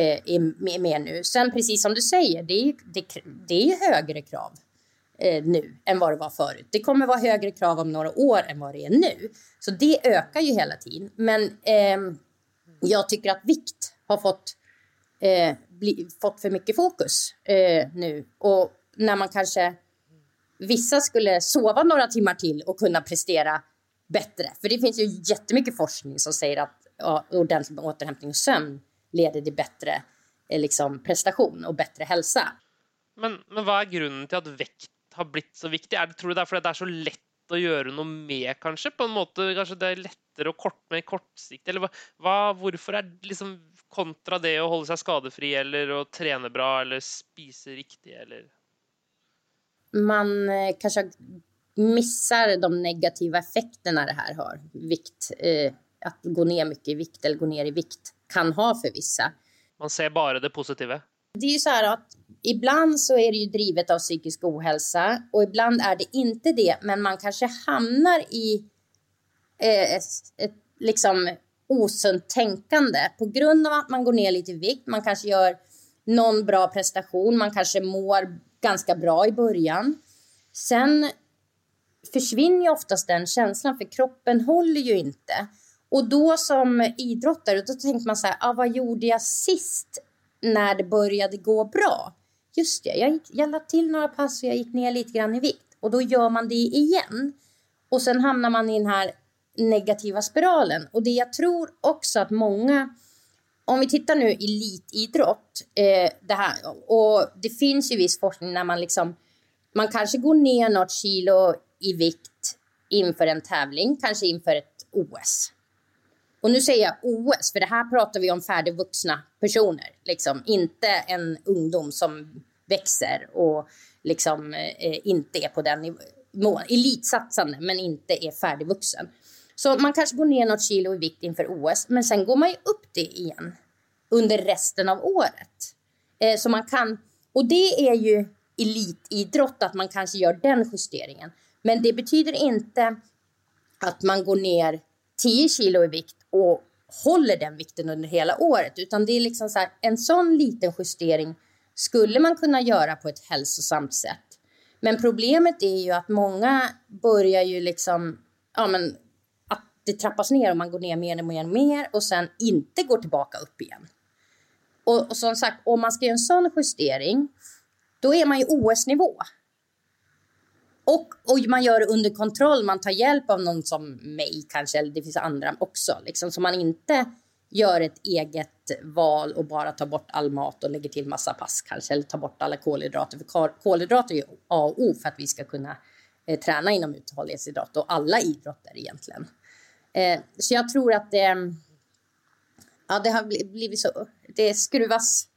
eh 0.00 0.20
är 0.26 0.78
med 0.78 1.02
nu. 1.02 1.24
Sen 1.24 1.50
precis 1.52 1.82
som 1.82 1.94
du 1.94 2.02
säger, 2.02 2.42
det 2.42 2.54
är, 2.54 2.74
det, 2.94 3.06
det 3.48 3.72
är 3.72 3.92
högre 3.92 4.22
krav 4.22 4.52
eh, 5.18 5.44
nu 5.44 5.76
än 5.84 5.98
vad 5.98 6.12
det 6.12 6.16
var 6.16 6.30
förut. 6.30 6.66
Det 6.70 6.80
kommer 6.80 7.06
vara 7.06 7.18
högre 7.18 7.50
krav 7.50 7.78
om 7.78 7.92
några 7.92 8.18
år 8.18 8.40
än 8.48 8.60
vad 8.60 8.74
det 8.74 8.86
är 8.86 8.90
nu. 8.90 9.30
Så 9.60 9.70
det 9.70 10.06
ökar 10.06 10.40
ju 10.40 10.52
hela 10.52 10.76
tiden. 10.76 11.10
Men 11.16 11.42
eh, 11.42 12.16
jag 12.80 13.08
tycker 13.08 13.30
att 13.30 13.40
vikt 13.44 13.94
har 14.06 14.16
fått 14.16 14.56
eh, 15.20 15.56
bli, 15.68 16.08
fått 16.20 16.40
för 16.40 16.50
mycket 16.50 16.76
fokus 16.76 17.34
eh, 17.44 17.88
nu. 17.94 18.24
Och 18.38 18.72
när 18.96 19.16
man 19.16 19.28
kanske... 19.28 19.74
Vissa 20.58 21.00
skulle 21.00 21.40
sova 21.40 21.82
några 21.82 22.06
timmar 22.06 22.34
till 22.34 22.62
och 22.66 22.78
kunna 22.78 23.00
prestera 23.00 23.62
bättre. 24.06 24.52
För 24.60 24.68
det 24.68 24.78
finns 24.78 24.98
ju 24.98 25.04
jättemycket 25.34 25.76
forskning 25.76 26.18
som 26.18 26.32
säger 26.32 26.62
att 26.62 26.86
ja, 26.96 27.26
ordentlig 27.30 27.78
återhämtning 27.78 28.28
och 28.28 28.36
sömn 28.36 28.80
leder 29.12 29.40
till 29.40 29.54
bättre 29.54 30.02
eh, 30.48 30.60
liksom, 30.60 31.02
prestation 31.02 31.64
och 31.64 31.74
bättre 31.74 32.04
hälsa. 32.04 32.52
Men, 33.16 33.38
men 33.50 33.64
vad 33.64 33.80
är 33.80 33.84
grunden 33.84 34.26
till 34.26 34.38
att 34.38 34.46
vikt 34.46 34.90
har 35.12 35.24
blivit 35.24 35.56
så 35.56 35.68
viktigt? 35.68 35.92
Är 35.92 36.06
det, 36.06 36.12
tror 36.12 36.28
du 36.28 36.34
det 36.34 36.40
är 36.40 36.44
för 36.44 36.56
att 36.56 36.62
det 36.62 36.68
är 36.68 36.74
så 36.74 36.84
lätt 36.84 37.20
att 37.52 37.60
göra 37.60 37.90
något 37.92 38.06
med 38.06 38.60
kanske? 38.60 38.90
På 38.90 39.04
en 39.04 39.10
måte, 39.10 39.52
kanske 39.54 39.74
det 39.74 39.86
är 39.86 39.96
lättare 39.96 40.48
och 40.48 40.56
kort, 40.56 40.90
med 40.90 41.04
kortsiktigt? 41.04 41.68
Eller 41.68 41.80
vad, 41.80 41.90
vad, 42.16 42.56
varför 42.56 42.92
är 42.92 43.18
liksom 43.22 43.72
kontra 43.88 44.38
det 44.38 44.58
att 44.58 44.68
hålla 44.68 44.86
sig 44.86 44.96
skadefri 44.96 45.54
eller 45.54 46.00
att 46.00 46.10
träna 46.10 46.50
bra 46.50 46.80
eller 46.80 47.00
spisa 47.00 47.70
riktigt? 47.70 48.14
Eller? 48.14 48.44
Man 49.92 50.48
eh, 50.48 50.76
kanske 50.80 51.10
missar 51.74 52.60
de 52.60 52.82
negativa 52.82 53.38
effekterna 53.38 54.06
det 54.06 54.12
här 54.12 54.34
har. 54.34 54.60
Vikt, 54.72 55.30
eh, 55.38 55.72
att 56.00 56.18
gå 56.22 56.44
ner 56.44 56.64
mycket 56.64 56.88
i 56.88 56.94
vikt 56.94 57.24
eller 57.24 57.36
gå 57.36 57.46
ner 57.46 57.64
i 57.64 57.70
vikt 57.70 58.14
kan 58.26 58.52
ha 58.52 58.74
för 58.74 58.92
vissa. 58.92 59.32
Man 59.78 59.90
ser 59.90 60.10
bara 60.10 60.40
det 60.40 60.50
positiva. 60.50 61.00
Det 61.34 61.46
är 61.46 61.50
ju 61.50 61.58
så 61.58 61.70
här 61.70 61.92
att 61.92 62.16
ibland 62.42 63.00
så 63.00 63.18
är 63.18 63.32
det 63.32 63.38
ju 63.38 63.46
drivet 63.46 63.90
av 63.90 63.98
psykisk 63.98 64.44
ohälsa 64.44 65.22
och 65.32 65.42
ibland 65.42 65.80
är 65.80 65.96
det 65.96 66.06
inte 66.12 66.52
det, 66.52 66.76
men 66.82 67.02
man 67.02 67.16
kanske 67.16 67.46
hamnar 67.66 68.20
i 68.34 68.64
eh, 69.58 69.94
ett, 69.94 70.02
ett, 70.36 70.54
liksom 70.80 71.30
osunt 71.68 72.28
tänkande 72.28 72.98
på 73.18 73.26
grund 73.26 73.66
av 73.66 73.72
att 73.72 73.90
man 73.90 74.04
går 74.04 74.12
ner 74.12 74.32
lite 74.32 74.52
i 74.52 74.58
vikt. 74.58 74.86
Man 74.86 75.02
kanske 75.02 75.28
gör 75.28 75.56
någon 76.04 76.44
bra 76.44 76.68
prestation, 76.68 77.38
man 77.38 77.50
kanske 77.50 77.80
mår 77.80 78.38
ganska 78.62 78.96
bra 78.96 79.26
i 79.26 79.32
början. 79.32 79.98
Sen 80.52 81.10
försvinner 82.12 82.64
ju 82.64 82.70
oftast 82.70 83.08
den 83.08 83.26
känslan 83.26 83.78
för 83.78 83.92
kroppen 83.92 84.40
håller 84.40 84.80
ju 84.80 84.98
inte. 84.98 85.48
Och 85.88 86.08
då 86.08 86.36
som 86.36 86.94
idrottare, 86.98 87.62
då 87.62 87.74
tänker 87.74 88.06
man 88.06 88.16
så 88.16 88.26
här, 88.26 88.36
ah, 88.40 88.52
vad 88.52 88.76
gjorde 88.76 89.06
jag 89.06 89.22
sist 89.22 89.98
när 90.42 90.74
det 90.74 90.84
började 90.84 91.36
gå 91.36 91.64
bra? 91.64 92.16
Just 92.56 92.84
det, 92.84 92.90
jag, 92.90 93.10
gick, 93.10 93.22
jag 93.32 93.50
lade 93.50 93.64
till 93.64 93.90
några 93.90 94.08
pass 94.08 94.42
och 94.42 94.48
jag 94.48 94.56
gick 94.56 94.74
ner 94.74 94.92
lite 94.92 95.12
grann 95.12 95.34
i 95.34 95.40
vikt. 95.40 95.76
Och 95.80 95.90
då 95.90 96.02
gör 96.02 96.30
man 96.30 96.48
det 96.48 96.54
igen. 96.54 97.32
Och 97.88 98.02
sen 98.02 98.20
hamnar 98.20 98.50
man 98.50 98.70
i 98.70 98.78
den 98.78 98.86
här 98.86 99.10
negativa 99.58 100.22
spiralen. 100.22 100.88
Och 100.92 101.02
det 101.02 101.10
jag 101.10 101.32
tror 101.32 101.70
också 101.80 102.20
att 102.20 102.30
många, 102.30 102.94
om 103.64 103.80
vi 103.80 103.88
tittar 103.88 104.14
nu 104.14 104.30
elitidrott, 104.30 105.62
eh, 105.74 106.10
det 106.20 106.34
här, 106.34 106.54
och 106.86 107.30
det 107.42 107.50
finns 107.50 107.92
ju 107.92 107.96
viss 107.96 108.20
forskning 108.20 108.52
när 108.52 108.64
man 108.64 108.80
liksom, 108.80 109.16
man 109.74 109.88
kanske 109.88 110.18
går 110.18 110.34
ner 110.34 110.68
något 110.68 110.90
kilo 110.90 111.54
i 111.80 111.92
vikt 111.92 112.58
inför 112.90 113.26
en 113.26 113.40
tävling, 113.40 113.96
kanske 113.96 114.26
inför 114.26 114.56
ett 114.56 114.86
OS. 114.90 115.52
Och 116.40 116.50
nu 116.50 116.60
säger 116.60 116.84
jag 116.84 116.94
OS, 117.02 117.52
för 117.52 117.60
det 117.60 117.66
här 117.66 117.90
pratar 117.90 118.20
vi 118.20 118.30
om 118.30 118.42
färdigvuxna 118.42 119.22
personer, 119.40 119.90
liksom 120.04 120.42
inte 120.46 120.88
en 120.88 121.38
ungdom 121.44 121.92
som 121.92 122.42
växer 122.66 123.28
och 123.32 123.68
liksom 124.02 124.54
eh, 124.54 124.98
inte 125.04 125.44
är 125.44 125.48
på 125.48 125.62
den 125.62 125.82
nivån. 125.82 126.62
Elitsatsande, 126.68 127.58
men 127.60 127.78
inte 127.78 128.26
är 128.26 128.32
färdigvuxen. 128.32 129.08
Så 129.54 129.78
man 129.78 129.92
kanske 129.92 130.16
går 130.16 130.24
ner 130.24 130.46
något 130.46 130.62
kilo 130.62 130.94
i 130.94 130.98
vikt 130.98 131.22
inför 131.22 131.46
OS, 131.48 131.88
men 131.88 132.04
sen 132.04 132.24
går 132.24 132.36
man 132.36 132.48
ju 132.48 132.54
upp 132.54 132.88
det 132.92 133.00
igen 133.00 133.56
under 134.08 134.38
resten 134.38 134.88
av 134.88 135.04
året. 135.04 135.74
Eh, 136.18 136.38
så 136.38 136.48
man 136.48 136.66
kan, 136.66 136.98
och 137.32 137.48
det 137.48 137.88
är 137.88 137.94
ju 137.94 138.28
elitidrott 138.58 139.62
att 139.62 139.74
man 139.74 139.88
kanske 139.88 140.18
gör 140.18 140.34
den 140.42 140.70
justeringen. 140.72 141.32
Men 141.62 141.82
det 141.82 141.92
betyder 141.92 142.32
inte 142.32 142.96
att 143.78 144.02
man 144.02 144.24
går 144.24 144.36
ner 144.36 144.80
10 145.22 145.48
kilo 145.48 145.84
i 145.84 145.86
vikt 145.86 146.16
och 146.30 146.62
håller 147.04 147.36
den 147.36 147.56
vikten 147.56 147.88
under 147.88 148.08
hela 148.08 148.38
året, 148.38 148.72
utan 148.76 149.06
det 149.06 149.12
är 149.12 149.20
liksom 149.20 149.48
så 149.48 149.58
här, 149.58 149.68
en 149.80 149.98
sån 149.98 150.38
liten 150.38 150.72
justering 150.78 151.34
skulle 151.76 152.20
man 152.20 152.36
kunna 152.36 152.60
göra 152.60 152.96
på 152.96 153.08
ett 153.08 153.24
hälsosamt 153.28 153.94
sätt. 153.94 154.38
Men 154.80 155.00
problemet 155.00 155.62
är 155.62 155.84
ju 155.84 155.90
att 155.90 156.08
många 156.08 156.70
börjar 157.02 157.42
ju 157.42 157.60
liksom, 157.60 158.18
ja 158.56 158.66
men 158.66 158.96
att 159.48 159.62
det 159.84 159.92
trappas 159.92 160.30
ner 160.30 160.50
och 160.50 160.56
man 160.56 160.70
går 160.70 160.80
ner 160.80 160.96
mer 160.96 161.18
och 161.18 161.24
mer 161.24 161.44
och 161.44 161.50
mer 161.50 161.88
och 161.92 162.02
sen 162.02 162.28
inte 162.38 162.82
går 162.82 162.98
tillbaka 162.98 163.38
upp 163.38 163.60
igen. 163.60 163.86
Och, 164.84 165.10
och 165.10 165.16
som 165.16 165.36
sagt, 165.36 165.62
om 165.64 165.80
man 165.80 165.92
ska 165.92 166.04
göra 166.04 166.12
en 166.12 166.18
sån 166.18 166.50
justering, 166.56 167.28
då 168.00 168.14
är 168.14 168.26
man 168.26 168.38
ju 168.38 168.44
OS-nivå. 168.48 169.16
Och, 170.84 171.08
och 171.24 171.38
man 171.48 171.62
gör 171.62 171.80
det 171.80 171.86
under 171.86 172.10
kontroll, 172.10 172.64
man 172.64 172.80
tar 172.80 172.90
hjälp 172.90 173.30
av 173.30 173.42
någon 173.42 173.62
som 173.62 173.90
mig 174.02 174.46
kanske, 174.48 174.78
eller 174.78 174.90
det 174.90 175.02
finns 175.02 175.16
andra 175.16 175.56
också, 175.60 175.98
liksom, 176.04 176.32
så 176.32 176.40
man 176.40 176.54
inte 176.54 177.04
gör 177.50 177.80
ett 177.80 178.06
eget 178.06 178.50
val 178.82 179.32
och 179.32 179.44
bara 179.44 179.72
tar 179.72 179.86
bort 179.86 180.06
all 180.08 180.30
mat 180.30 180.64
och 180.64 180.70
lägger 180.70 180.88
till 180.88 181.06
massa 181.06 181.34
pass 181.34 181.62
kanske, 181.62 181.94
eller 181.94 182.02
tar 182.02 182.18
bort 182.18 182.42
alla 182.42 182.56
kolhydrater. 182.56 183.18
För 183.18 183.48
kolhydrater 183.62 184.14
är 184.14 184.18
ju 184.18 184.24
A 184.48 184.64
och 184.64 184.78
O 184.78 184.94
för 184.94 185.08
att 185.08 185.14
vi 185.18 185.26
ska 185.26 185.44
kunna 185.44 185.76
eh, 186.26 186.38
träna 186.38 186.72
inom 186.72 186.94
uthållighetsidrott 186.94 187.76
och 187.76 187.92
alla 187.92 188.20
idrotter 188.20 188.78
egentligen. 188.78 189.26
Eh, 189.92 190.20
så 190.38 190.54
jag 190.54 190.68
tror 190.68 190.92
att 190.94 191.10
det, 191.10 191.52
ja, 192.88 192.98
det 192.98 193.10
har 193.10 193.22
blivit 193.52 193.80
så, 193.80 194.08
det 194.28 194.54
skruvas 194.54 195.28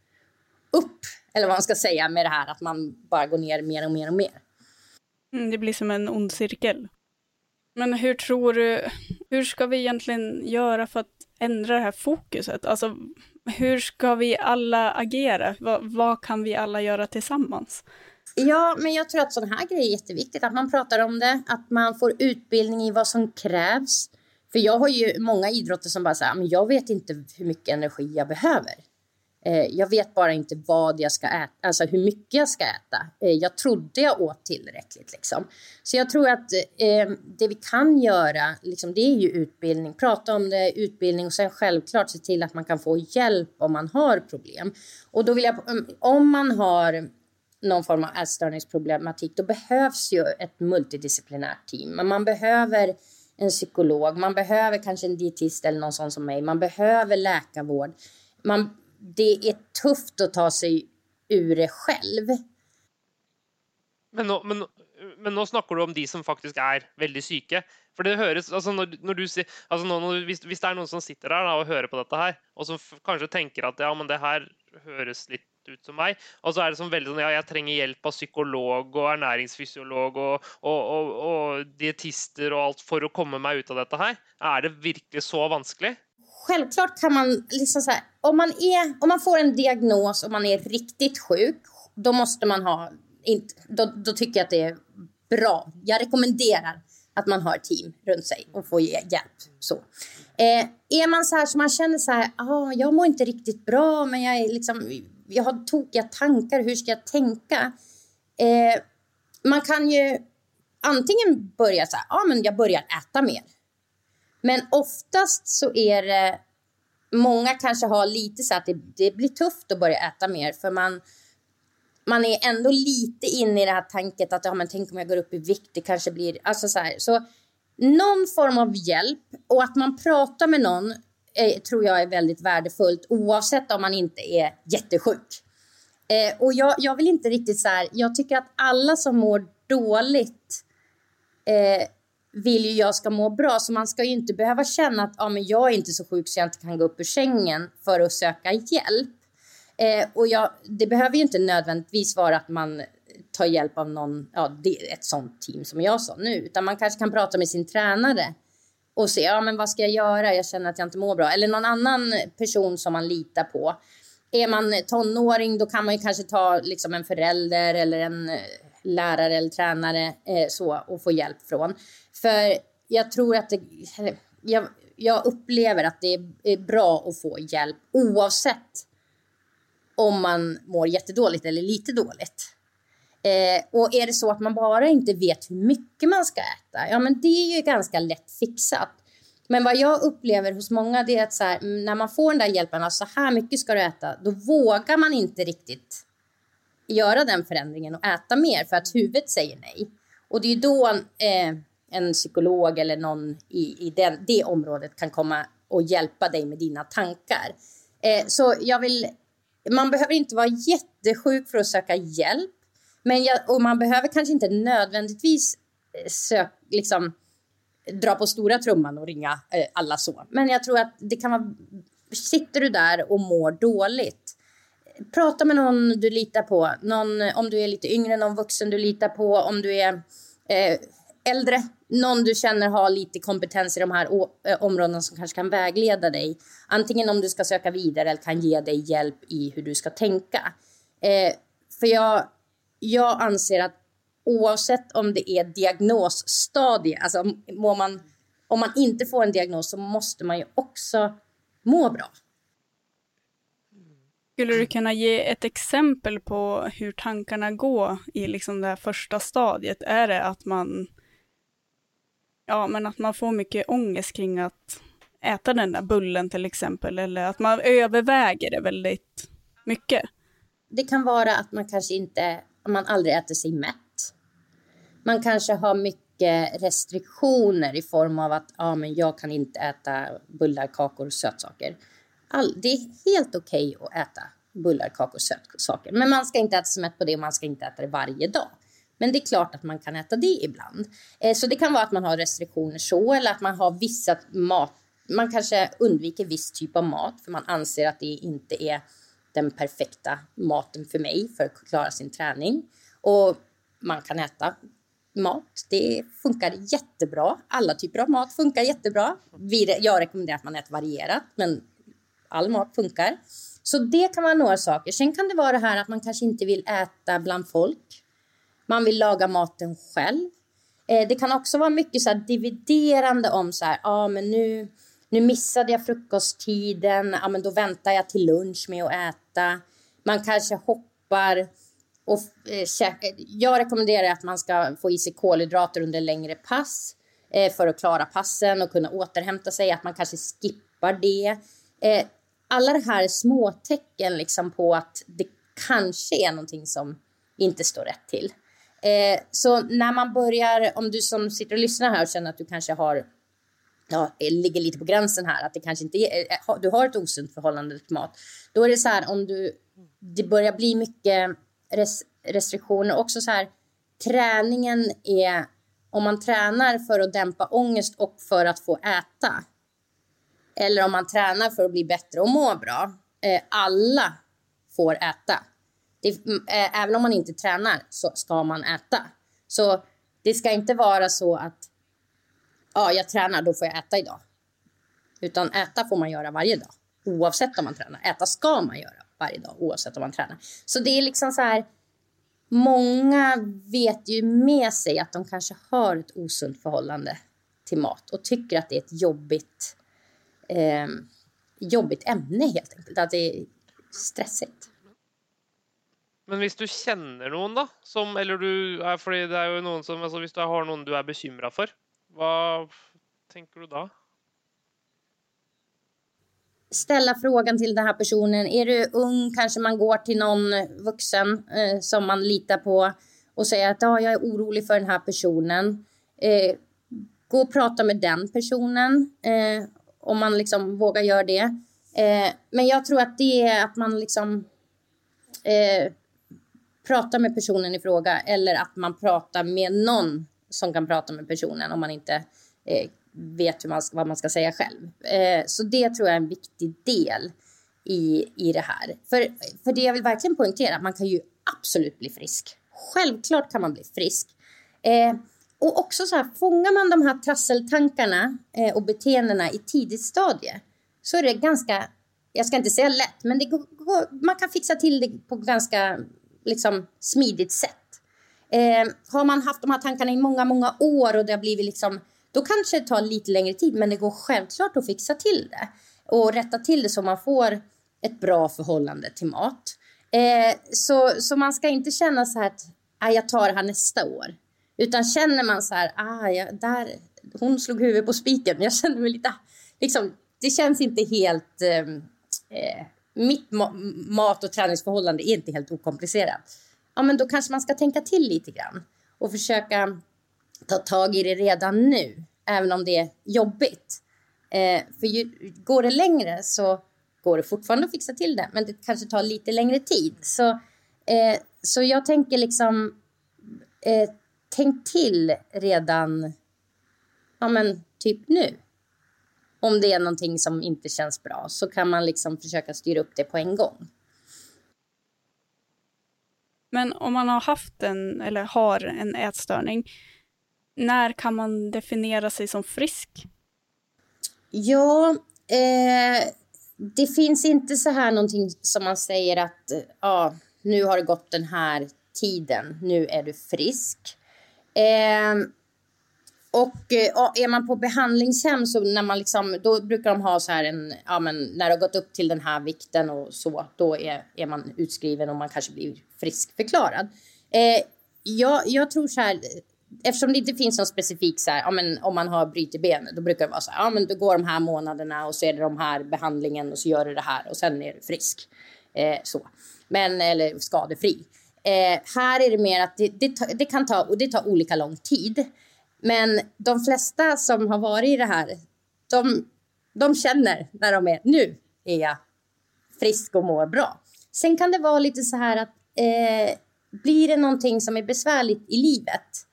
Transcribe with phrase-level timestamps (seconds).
[0.72, 1.00] upp,
[1.34, 3.91] eller vad man ska säga med det här att man bara går ner mer och
[3.91, 4.41] mer och mer.
[5.34, 6.88] Mm, det blir som en ond cirkel.
[7.76, 8.88] Men hur tror du,
[9.30, 11.08] hur ska vi egentligen göra för att
[11.39, 12.65] ändra det här fokuset?
[12.65, 12.95] Alltså,
[13.45, 15.56] hur ska vi alla agera?
[15.60, 17.84] vad, vad kan vi alla göra tillsammans?
[18.36, 20.43] Ja, men jag tror att sådana här grejer är jätteviktigt.
[20.43, 24.10] Att man pratar om det, att man får utbildning i vad som krävs.
[24.52, 27.69] För jag har ju många idrotter som bara säger, men jag vet inte hur mycket
[27.69, 28.73] energi jag behöver.
[29.45, 33.06] Eh, jag vet bara inte vad jag ska äta, alltså hur mycket jag ska äta.
[33.21, 35.12] Eh, jag trodde jag åt tillräckligt.
[35.12, 35.47] Liksom.
[35.84, 39.93] Så jag tror att eh, det vi kan göra, liksom, det är ju utbildning.
[39.93, 43.73] Prata om det, utbildning och sen självklart se till att man kan få hjälp om
[43.73, 44.73] man har problem.
[45.12, 45.56] Och då vill jag,
[45.99, 47.10] om man har
[47.62, 51.89] någon form av ätstörningsproblematik, då behövs ju ett multidisciplinärt team.
[51.89, 52.95] Men man behöver
[53.38, 57.93] en psykolog, man behöver kanske en dietist eller någon sån som mig, man behöver läkarvård.
[58.43, 60.85] Man det är tufft att ta sig
[61.29, 62.27] ur det själv.
[64.12, 64.65] Men nå, men,
[65.17, 67.63] men nu snackar du om de som faktiskt är väldigt sjuka.
[67.95, 70.88] För det hörs, alltså när, när du, ser, alltså när, hvis, visst det är någon
[70.88, 74.07] som sitter där och hör på detta här och som kanske tänker att ja, men
[74.07, 74.51] det här
[74.85, 77.75] hörs lite ut som mig och så är det som väldigt sånn ja, jag trenger
[77.75, 83.39] hjelp av psykolog och ernæringsfysiolog och och, och, och dietister och allt för att komma
[83.39, 84.15] mig ut av detta här.
[84.39, 85.95] Är det verkligen så vanskelig?
[86.49, 90.31] Självklart kan man liksom så här, om man är, om man får en diagnos och
[90.31, 91.62] man är riktigt sjuk,
[91.95, 92.91] då måste man ha,
[93.67, 94.77] då, då tycker jag att det är
[95.29, 95.71] bra.
[95.85, 96.81] Jag rekommenderar
[97.13, 99.38] att man har team runt sig och får hjälp.
[99.59, 99.75] Så.
[100.38, 103.65] Eh, är man så här så man känner så här, ah, jag mår inte riktigt
[103.65, 107.71] bra, men jag, är liksom, jag har tokiga tankar, hur ska jag tänka?
[108.39, 108.81] Eh,
[109.43, 110.17] man kan ju
[110.81, 113.41] antingen börja så här, ah, men jag börjar äta mer.
[114.41, 116.39] Men oftast så är det...
[117.12, 120.71] Många kanske har lite så att det, det blir tufft att börja äta mer för
[120.71, 121.02] man,
[122.06, 125.08] man är ändå lite inne i det här tanket att ja, men tänk om jag
[125.08, 126.38] går upp i vikt, det kanske blir...
[126.43, 126.95] Alltså så, här.
[126.97, 127.21] så
[127.78, 130.91] någon form av hjälp och att man pratar med någon
[131.34, 135.44] eh, tror jag är väldigt värdefullt oavsett om man inte är jättesjuk.
[136.08, 139.48] Eh, och jag, jag vill inte riktigt så här, jag tycker att alla som mår
[139.67, 140.63] dåligt
[141.46, 141.87] eh,
[142.34, 145.30] vill ju jag ska må bra, så man ska ju inte behöva känna att ah,
[145.30, 148.00] men jag är inte så sjuk så jag inte kan gå upp ur sängen för
[148.00, 149.10] att söka hjälp.
[149.77, 152.82] Eh, och jag, det behöver ju inte nödvändigtvis vara att man
[153.38, 154.58] tar hjälp av någon, ja,
[154.92, 158.34] ett sånt team som jag sa nu, utan man kanske kan prata med sin tränare
[158.94, 161.32] och se, ja men vad ska jag göra, jag känner att jag inte mår bra,
[161.32, 163.75] eller någon annan person som man litar på.
[164.32, 168.30] Är man tonåring då kan man ju kanske ta liksom en förälder eller en
[168.84, 171.75] lärare eller tränare eh, så och få hjälp från.
[172.21, 172.54] För
[172.88, 173.62] jag tror att det,
[174.42, 176.13] jag, jag upplever att det
[176.44, 178.86] är bra att få hjälp oavsett
[179.96, 182.56] om man mår jättedåligt eller lite dåligt.
[183.23, 186.90] Eh, och är det så att man bara inte vet hur mycket man ska äta,
[186.90, 188.90] ja men det är ju ganska lätt fixat.
[189.48, 192.40] Men vad jag upplever hos många det är att så här, när man får den
[192.40, 196.06] där hjälpen, så här mycket ska du äta, då vågar man inte riktigt
[196.90, 199.90] göra den förändringen och äta mer för att huvudet säger nej.
[200.27, 200.87] Och det är då
[201.17, 201.56] eh,
[201.92, 206.58] en psykolog eller någon i, i den, det området kan komma och hjälpa dig med
[206.58, 207.56] dina tankar.
[208.02, 209.08] Eh, så jag vill,
[209.71, 212.52] man behöver inte vara jättesjuk för att söka hjälp.
[213.04, 215.58] Men jag, och man behöver kanske inte nödvändigtvis
[215.94, 217.13] eh, sök, liksom,
[217.94, 220.25] dra på stora trumman och ringa eh, alla så.
[220.29, 221.56] Men jag tror att det kan vara...
[222.12, 224.29] Sitter du där och mår dåligt,
[225.13, 226.71] prata med någon du litar på.
[226.81, 229.35] Någon, om du är lite yngre, någon vuxen du litar på.
[229.35, 229.93] Om du är
[230.50, 230.79] eh,
[231.31, 234.06] äldre, någon du känner har lite kompetens i de här
[234.47, 236.37] eh, områdena som kanske kan vägleda dig.
[236.67, 239.89] Antingen om du ska söka vidare eller kan ge dig hjälp i hur du ska
[239.89, 240.54] tänka.
[241.02, 241.33] Eh,
[241.79, 242.27] för jag,
[242.79, 243.75] jag anser att
[244.25, 247.23] oavsett om det är diagnosstadie, alltså
[247.54, 248.02] må man,
[248.47, 251.13] om man inte får en diagnos så måste man ju också
[251.63, 252.12] må bra.
[254.40, 259.19] Skulle du kunna ge ett exempel på hur tankarna går i liksom det här första
[259.19, 259.81] stadiet?
[259.81, 260.87] Är det att man,
[262.46, 264.81] ja, men att man får mycket ångest kring att
[265.25, 269.29] äta den där bullen till exempel, eller att man överväger det väldigt
[269.65, 270.04] mycket?
[270.69, 274.13] Det kan vara att man kanske inte, man aldrig äter sig mätt.
[275.06, 280.08] Man kanske har mycket restriktioner i form av att ja, men jag kan inte äta
[280.27, 281.75] bullar, kakor och sötsaker
[282.30, 284.21] all, det är helt okej okay att äta
[284.54, 285.92] bullar, kakor, sötsaker.
[285.92, 287.88] Men man ska inte äta sig mätt på det och man ska inte äta det
[287.88, 288.50] varje dag.
[288.98, 290.88] Men det är klart att man kan äta det ibland.
[291.19, 294.17] Eh, så det kan vara att man har restriktioner så eller att man har vissa
[294.32, 294.73] mat.
[295.10, 298.82] Man kanske undviker viss typ av mat för man anser att det inte är
[299.34, 302.63] den perfekta maten för mig för att klara sin träning.
[303.02, 303.38] Och
[303.80, 304.56] man kan äta
[305.15, 305.65] mat.
[305.69, 307.38] Det funkar jättebra.
[307.48, 309.15] Alla typer av mat funkar jättebra.
[309.80, 311.62] Jag rekommenderar att man äter varierat, men
[312.30, 313.17] all mat funkar.
[313.63, 314.92] Så det kan vara några saker.
[314.92, 318.04] Sen kan det vara det här att man kanske inte vill äta bland folk.
[318.65, 320.30] Man vill laga maten själv.
[320.88, 324.67] Eh, det kan också vara mycket så dividerande om så här, ja ah, men nu,
[325.10, 329.62] nu missade jag frukosttiden, ja ah, men då väntar jag till lunch med att äta.
[330.04, 331.48] Man kanske hoppar
[332.06, 332.19] och
[332.50, 333.10] eh, käkar.
[333.17, 336.96] Jag rekommenderar att man ska få i sig kolhydrater under längre pass
[337.34, 341.38] eh, för att klara passen och kunna återhämta sig, att man kanske skippar det.
[341.82, 342.06] Eh,
[342.50, 345.25] alla det här småtecken liksom på att det
[345.67, 347.00] kanske är någonting som
[347.37, 348.33] inte står rätt till.
[348.81, 352.37] Eh, så när man börjar, om du som sitter och lyssnar här och känner att
[352.37, 353.06] du kanske har
[353.89, 356.85] ja, eh, ligger lite på gränsen här, att det kanske inte är, eh, du har
[356.85, 358.17] ett osunt förhållande till mat.
[358.54, 359.52] Då är det så här om du,
[360.00, 361.29] det börjar bli mycket
[361.71, 363.47] res, restriktioner, också så här,
[364.04, 365.45] träningen är,
[365.89, 369.43] om man tränar för att dämpa ångest och för att få äta,
[370.60, 372.93] eller om man tränar för att bli bättre och må bra.
[373.21, 374.13] Eh, alla
[374.75, 375.43] får äta.
[376.01, 379.05] Det, mm, eh, även om man inte tränar så ska man äta.
[379.47, 379.83] Så
[380.21, 381.57] det ska inte vara så att
[382.73, 384.19] ja, jag tränar, då får jag äta idag.
[385.21, 386.71] Utan äta får man göra varje dag,
[387.05, 388.01] oavsett om man tränar.
[388.03, 390.37] Äta ska man göra varje dag, oavsett om man tränar.
[390.65, 391.65] Så det är liksom så här,
[392.49, 393.35] många
[393.71, 397.17] vet ju med sig att de kanske har ett osunt förhållande
[397.63, 399.75] till mat och tycker att det är ett jobbigt
[400.50, 400.87] eh,
[401.60, 402.97] jobbigt ämne helt enkelt.
[402.97, 403.45] Att det är
[403.91, 404.69] stressigt.
[406.29, 410.02] Men om du känner någon då, som, eller du, för det är ju någon som,
[410.02, 411.69] alltså om du har någon du är bekymrad för,
[412.08, 412.69] vad
[413.33, 413.89] tänker du då?
[416.71, 418.47] Ställa frågan till den här personen.
[418.47, 420.41] Är du ung kanske man går till någon
[420.85, 422.93] vuxen eh, som man litar på
[423.33, 425.85] och säger att ah, jag är orolig för den här personen.
[426.17, 426.56] Eh,
[427.27, 429.63] gå och prata med den personen eh,
[430.10, 431.41] om man liksom vågar göra det.
[431.95, 434.45] Eh, men jag tror att det är att man liksom
[435.43, 435.91] eh,
[436.87, 441.27] pratar med personen i fråga eller att man pratar med någon som kan prata med
[441.27, 442.13] personen om man inte
[442.65, 444.89] eh, vet hur man, vad man ska säga själv.
[445.03, 447.31] Eh, så det tror jag är en viktig del
[447.83, 448.95] i, i det här.
[449.10, 449.27] För,
[449.63, 451.19] för det jag vill verkligen poängtera, man kan ju
[451.57, 452.57] absolut bli frisk.
[452.71, 454.27] Självklart kan man bli frisk.
[454.81, 455.13] Eh,
[455.60, 460.62] och också så här, fångar man de här trasseltankarna eh, och beteendena i tidigt stadie
[461.01, 461.89] så är det ganska,
[462.33, 465.99] jag ska inte säga lätt, men det går, man kan fixa till det på ganska
[466.45, 467.75] liksom, smidigt sätt.
[468.51, 471.65] Eh, har man haft de här tankarna i många, många år och det har blivit
[471.65, 471.99] liksom
[472.31, 475.69] Då kanske det tar lite längre tid, men det går självklart att fixa till det
[476.15, 477.62] och rätta till det så man får
[478.01, 479.63] ett bra förhållande till mat.
[480.12, 482.62] Eh, så, så man ska inte känna så här att
[483.13, 484.35] jag tar det här nästa år.
[484.80, 486.90] Utan känner man så här, ah, ja, där,
[487.40, 488.62] hon slog huvudet på spiken.
[488.62, 489.34] Jag känner mig lite,
[489.80, 491.62] liksom, det känns inte helt...
[491.62, 492.04] Ehm,
[492.50, 493.71] eh, mitt ma
[494.08, 496.58] mat och träningsförhållande är inte helt okomplicerat.
[496.96, 498.84] Ja, men då kanske man ska tänka till lite grann
[499.17, 500.02] och försöka
[500.65, 504.02] ta tag i det redan nu, även om det är jobbigt.
[504.50, 505.32] Eh, för ju,
[505.63, 506.82] går det längre så
[507.23, 510.15] går det fortfarande att fixa till det, men det kanske tar lite längre tid.
[510.21, 510.50] Så,
[511.06, 513.02] eh, så jag tänker liksom,
[513.82, 514.10] eh,
[514.60, 516.33] tänk till redan,
[517.39, 518.57] ja men typ nu.
[519.60, 523.15] Om det är någonting som inte känns bra så kan man liksom försöka styra upp
[523.15, 523.87] det på en gång.
[526.71, 529.89] Men om man har haft en, eller har en ätstörning,
[530.75, 533.10] när kan man definiera sig som frisk?
[534.49, 535.15] Ja,
[535.47, 536.27] eh,
[536.77, 541.31] det finns inte så här någonting som man säger att ja, nu har det gått
[541.31, 544.19] den här tiden, nu är du frisk.
[544.74, 545.36] Eh,
[546.52, 550.52] och eh, är man på behandlingshem så när man liksom, då brukar de ha så
[550.52, 553.65] här en, ja men när det har gått upp till den här vikten och så,
[553.76, 557.08] då är, är man utskriven och man kanske blir friskförklarad.
[557.52, 557.84] Eh,
[558.24, 559.40] jag, jag tror så här,
[560.04, 563.15] eftersom det inte finns någon specifik så här, ja, men om man har brutit benet,
[563.15, 565.46] då brukar det vara så här, ja men då går de här månaderna och så
[565.46, 568.02] är det de här behandlingen och så gör du det här och sen är du
[568.02, 568.50] frisk.
[568.94, 569.48] Eh, så.
[569.88, 571.24] Men, eller skadefri.
[571.63, 574.75] Eh, här är det mer att det, det, det, kan ta, och det tar olika
[574.75, 575.45] lång tid.
[576.01, 578.47] Men de flesta som har varit i det här,
[579.10, 579.45] de,
[579.93, 581.55] de känner när de är, nu
[581.85, 582.17] är jag
[582.99, 584.01] frisk och mår bra.
[584.31, 586.57] Sen kan det vara lite så här att eh,
[587.03, 589.45] blir det någonting som är besvärligt i livet,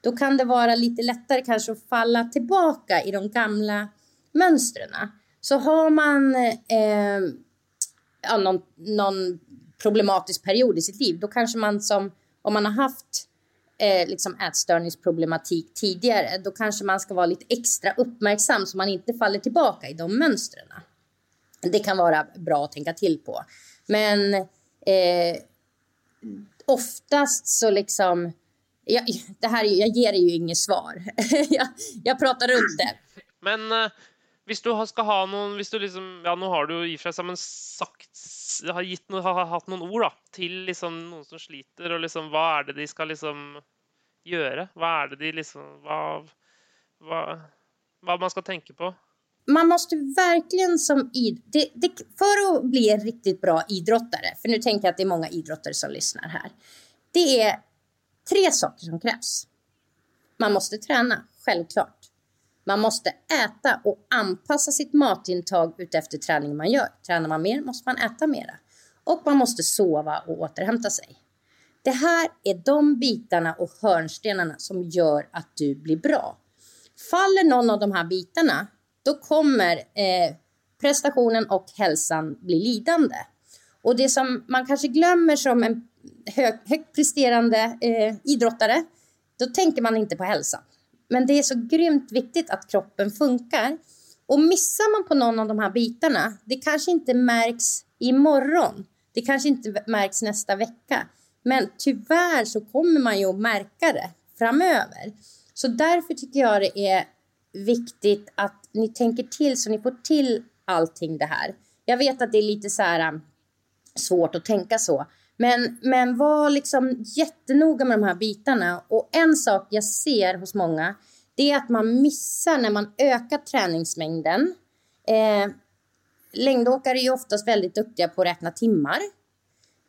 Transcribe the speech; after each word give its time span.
då 0.00 0.16
kan 0.16 0.36
det 0.36 0.44
vara 0.44 0.74
lite 0.74 1.02
lättare 1.02 1.42
kanske 1.42 1.72
att 1.72 1.88
falla 1.88 2.24
tillbaka 2.24 3.02
i 3.02 3.10
de 3.10 3.30
gamla 3.30 3.88
mönstren. 4.32 4.90
Så 5.40 5.58
har 5.58 5.90
man 5.90 6.34
eh, 6.36 7.20
ja, 8.22 8.36
någon, 8.36 8.62
någon 8.76 9.40
problematisk 9.82 10.42
period 10.42 10.78
i 10.78 10.82
sitt 10.82 11.00
liv, 11.00 11.18
då 11.18 11.28
kanske 11.28 11.58
man 11.58 11.80
som 11.80 12.12
om 12.42 12.52
man 12.54 12.64
har 12.64 12.72
haft 12.72 13.28
eh, 13.78 14.08
liksom 14.08 14.40
ätstörningsproblematik 14.40 15.74
tidigare, 15.74 16.38
då 16.38 16.50
kanske 16.50 16.84
man 16.84 17.00
ska 17.00 17.14
vara 17.14 17.26
lite 17.26 17.44
extra 17.48 17.92
uppmärksam 17.96 18.66
så 18.66 18.76
man 18.76 18.88
inte 18.88 19.14
faller 19.14 19.38
tillbaka 19.38 19.88
i 19.88 19.94
de 19.94 20.18
mönstren. 20.18 20.66
Det 21.60 21.78
kan 21.78 21.96
vara 21.96 22.26
bra 22.36 22.64
att 22.64 22.72
tänka 22.72 22.92
till 22.92 23.18
på. 23.18 23.44
Men 23.86 24.34
eh, 24.34 25.36
oftast 26.66 27.46
så 27.46 27.70
liksom 27.70 28.32
jag, 28.84 29.04
det 29.40 29.46
här, 29.46 29.64
jag 29.64 29.88
ger 29.88 30.12
ju 30.12 30.30
inget 30.30 30.58
svar. 30.58 31.02
jag, 31.50 31.68
jag 32.04 32.18
pratar 32.18 32.48
runt 32.48 32.78
det. 32.78 32.94
Men 33.40 33.72
eh, 33.72 33.90
hvis 34.44 34.60
du 34.64 34.70
skal 34.86 35.06
ha 35.08 35.18
noen 35.30 35.56
hvis 35.58 35.72
du 35.72 35.78
liksom, 35.80 36.08
ja 36.24 36.34
Nå 36.36 36.48
har 36.52 36.66
du 36.68 36.74
jo 36.74 36.84
i 36.84 36.96
och 36.96 37.00
för 37.00 37.12
sig 37.12 37.36
sagt, 37.36 38.10
har, 38.72 38.82
gitt 38.82 39.08
no, 39.08 39.20
har 39.20 39.46
hatt 39.46 39.66
noen 39.68 39.82
ord 39.82 40.02
da, 40.02 40.10
til 40.36 40.64
liksom 40.68 40.98
noen 41.10 41.24
som 41.24 41.40
sliter, 41.40 41.94
og 41.94 42.04
liksom, 42.04 42.28
hva 42.32 42.44
er 42.58 42.68
det 42.68 42.76
de 42.78 42.86
skal 42.90 43.08
liksom 43.12 43.58
gjøre? 44.28 44.68
Hva 44.76 44.92
er 45.02 45.14
det 45.14 45.20
de 45.22 45.32
liksom, 45.40 45.64
hva, 45.84 45.98
hva, 47.04 47.24
hva 48.04 48.18
man 48.20 48.32
skal 48.32 48.46
tenke 48.46 48.76
på? 48.76 48.92
Man 49.46 49.68
måste 49.68 49.96
verkligen 49.96 50.78
som 50.78 51.10
id 51.14 51.42
det, 51.52 51.70
det, 51.74 51.90
för 52.18 52.56
att 52.56 52.64
bli 52.64 52.90
en 52.90 53.00
riktigt 53.00 53.40
bra 53.40 53.62
idrottare, 53.68 54.36
för 54.42 54.48
nu 54.48 54.58
tänker 54.58 54.86
jag 54.86 54.92
att 54.92 54.96
det 54.96 55.02
är 55.02 55.16
många 55.16 55.28
idrottare 55.28 55.74
som 55.74 55.90
lyssnar 55.90 56.28
här. 56.28 56.50
Det 57.12 57.42
är 57.42 57.60
tre 58.28 58.52
saker 58.52 58.84
som 58.84 59.00
krävs. 59.00 59.46
Man 60.36 60.52
måste 60.52 60.78
träna, 60.78 61.26
självklart. 61.44 62.10
Man 62.66 62.80
måste 62.80 63.10
äta 63.44 63.80
och 63.84 63.98
anpassa 64.14 64.72
sitt 64.72 64.92
matintag 64.92 65.74
utefter 65.78 66.18
träningen 66.18 66.56
man 66.56 66.70
gör. 66.70 66.88
Tränar 67.06 67.28
man 67.28 67.42
mer 67.42 67.60
måste 67.60 67.88
man 67.88 67.96
äta 67.96 68.26
mera. 68.26 68.54
Och 69.04 69.22
man 69.24 69.36
måste 69.36 69.62
sova 69.62 70.18
och 70.26 70.40
återhämta 70.40 70.90
sig. 70.90 71.18
Det 71.82 71.90
här 71.90 72.28
är 72.44 72.54
de 72.64 72.98
bitarna 72.98 73.52
och 73.52 73.70
hörnstenarna 73.82 74.54
som 74.58 74.82
gör 74.82 75.28
att 75.32 75.48
du 75.56 75.74
blir 75.74 75.96
bra. 75.96 76.38
Faller 77.10 77.44
någon 77.44 77.70
av 77.70 77.80
de 77.80 77.92
här 77.92 78.04
bitarna, 78.04 78.66
då 79.04 79.14
kommer 79.14 79.76
eh, 79.76 80.36
prestationen 80.80 81.46
och 81.50 81.66
hälsan 81.76 82.38
bli 82.40 82.58
lidande. 82.64 83.16
Och 83.82 83.96
det 83.96 84.08
som 84.08 84.44
man 84.48 84.66
kanske 84.66 84.88
glömmer 84.88 85.36
som 85.36 85.62
en 85.62 85.88
hög, 86.26 86.54
högt 86.64 86.94
presterande 86.94 87.78
eh, 87.80 88.14
idrottare, 88.24 88.84
då 89.38 89.46
tänker 89.46 89.82
man 89.82 89.96
inte 89.96 90.16
på 90.16 90.24
hälsan. 90.24 90.60
Men 91.14 91.26
det 91.26 91.38
är 91.38 91.42
så 91.42 91.54
grymt 91.70 92.12
viktigt 92.12 92.50
att 92.50 92.70
kroppen 92.70 93.10
funkar. 93.10 93.78
Och 94.26 94.40
missar 94.40 94.92
man 94.92 95.08
på 95.08 95.14
någon 95.14 95.38
av 95.38 95.48
de 95.48 95.58
här 95.58 95.70
bitarna, 95.70 96.32
det 96.44 96.56
kanske 96.56 96.90
inte 96.90 97.14
märks 97.14 97.84
imorgon. 97.98 98.86
Det 99.12 99.20
kanske 99.20 99.48
inte 99.48 99.84
märks 99.86 100.22
nästa 100.22 100.56
vecka. 100.56 101.08
Men 101.42 101.68
tyvärr 101.78 102.44
så 102.44 102.60
kommer 102.60 103.00
man 103.00 103.18
ju 103.18 103.26
att 103.26 103.38
märka 103.38 103.92
det 103.92 104.10
framöver. 104.38 105.12
Så 105.54 105.68
därför 105.68 106.14
tycker 106.14 106.40
jag 106.40 106.60
det 106.60 106.78
är 106.78 107.04
viktigt 107.52 108.32
att 108.34 108.68
ni 108.72 108.88
tänker 108.88 109.22
till 109.22 109.62
så 109.62 109.70
ni 109.70 109.78
får 109.78 109.96
till 110.04 110.42
allting 110.64 111.18
det 111.18 111.26
här. 111.26 111.54
Jag 111.84 111.96
vet 111.96 112.22
att 112.22 112.32
det 112.32 112.38
är 112.38 112.42
lite 112.42 112.70
så 112.70 112.82
här 112.82 113.08
ähm, 113.08 113.22
svårt 113.94 114.34
att 114.34 114.44
tänka 114.44 114.78
så. 114.78 115.06
Men, 115.36 115.78
men 115.82 116.16
var 116.16 116.50
liksom 116.50 117.04
jättenoga 117.16 117.84
med 117.84 117.98
de 117.98 118.04
här 118.04 118.14
bitarna. 118.14 118.84
Och 118.88 119.08
en 119.12 119.36
sak 119.36 119.66
jag 119.70 119.84
ser 119.84 120.34
hos 120.34 120.54
många, 120.54 120.94
det 121.34 121.50
är 121.50 121.56
att 121.56 121.68
man 121.68 122.02
missar 122.02 122.58
när 122.58 122.70
man 122.70 122.92
ökar 122.98 123.38
träningsmängden. 123.38 124.54
Eh, 125.08 125.52
längdåkare 126.32 126.98
är 126.98 127.02
ju 127.02 127.10
oftast 127.10 127.48
väldigt 127.48 127.74
duktiga 127.74 128.08
på 128.08 128.22
att 128.22 128.28
räkna 128.28 128.50
timmar. 128.50 128.98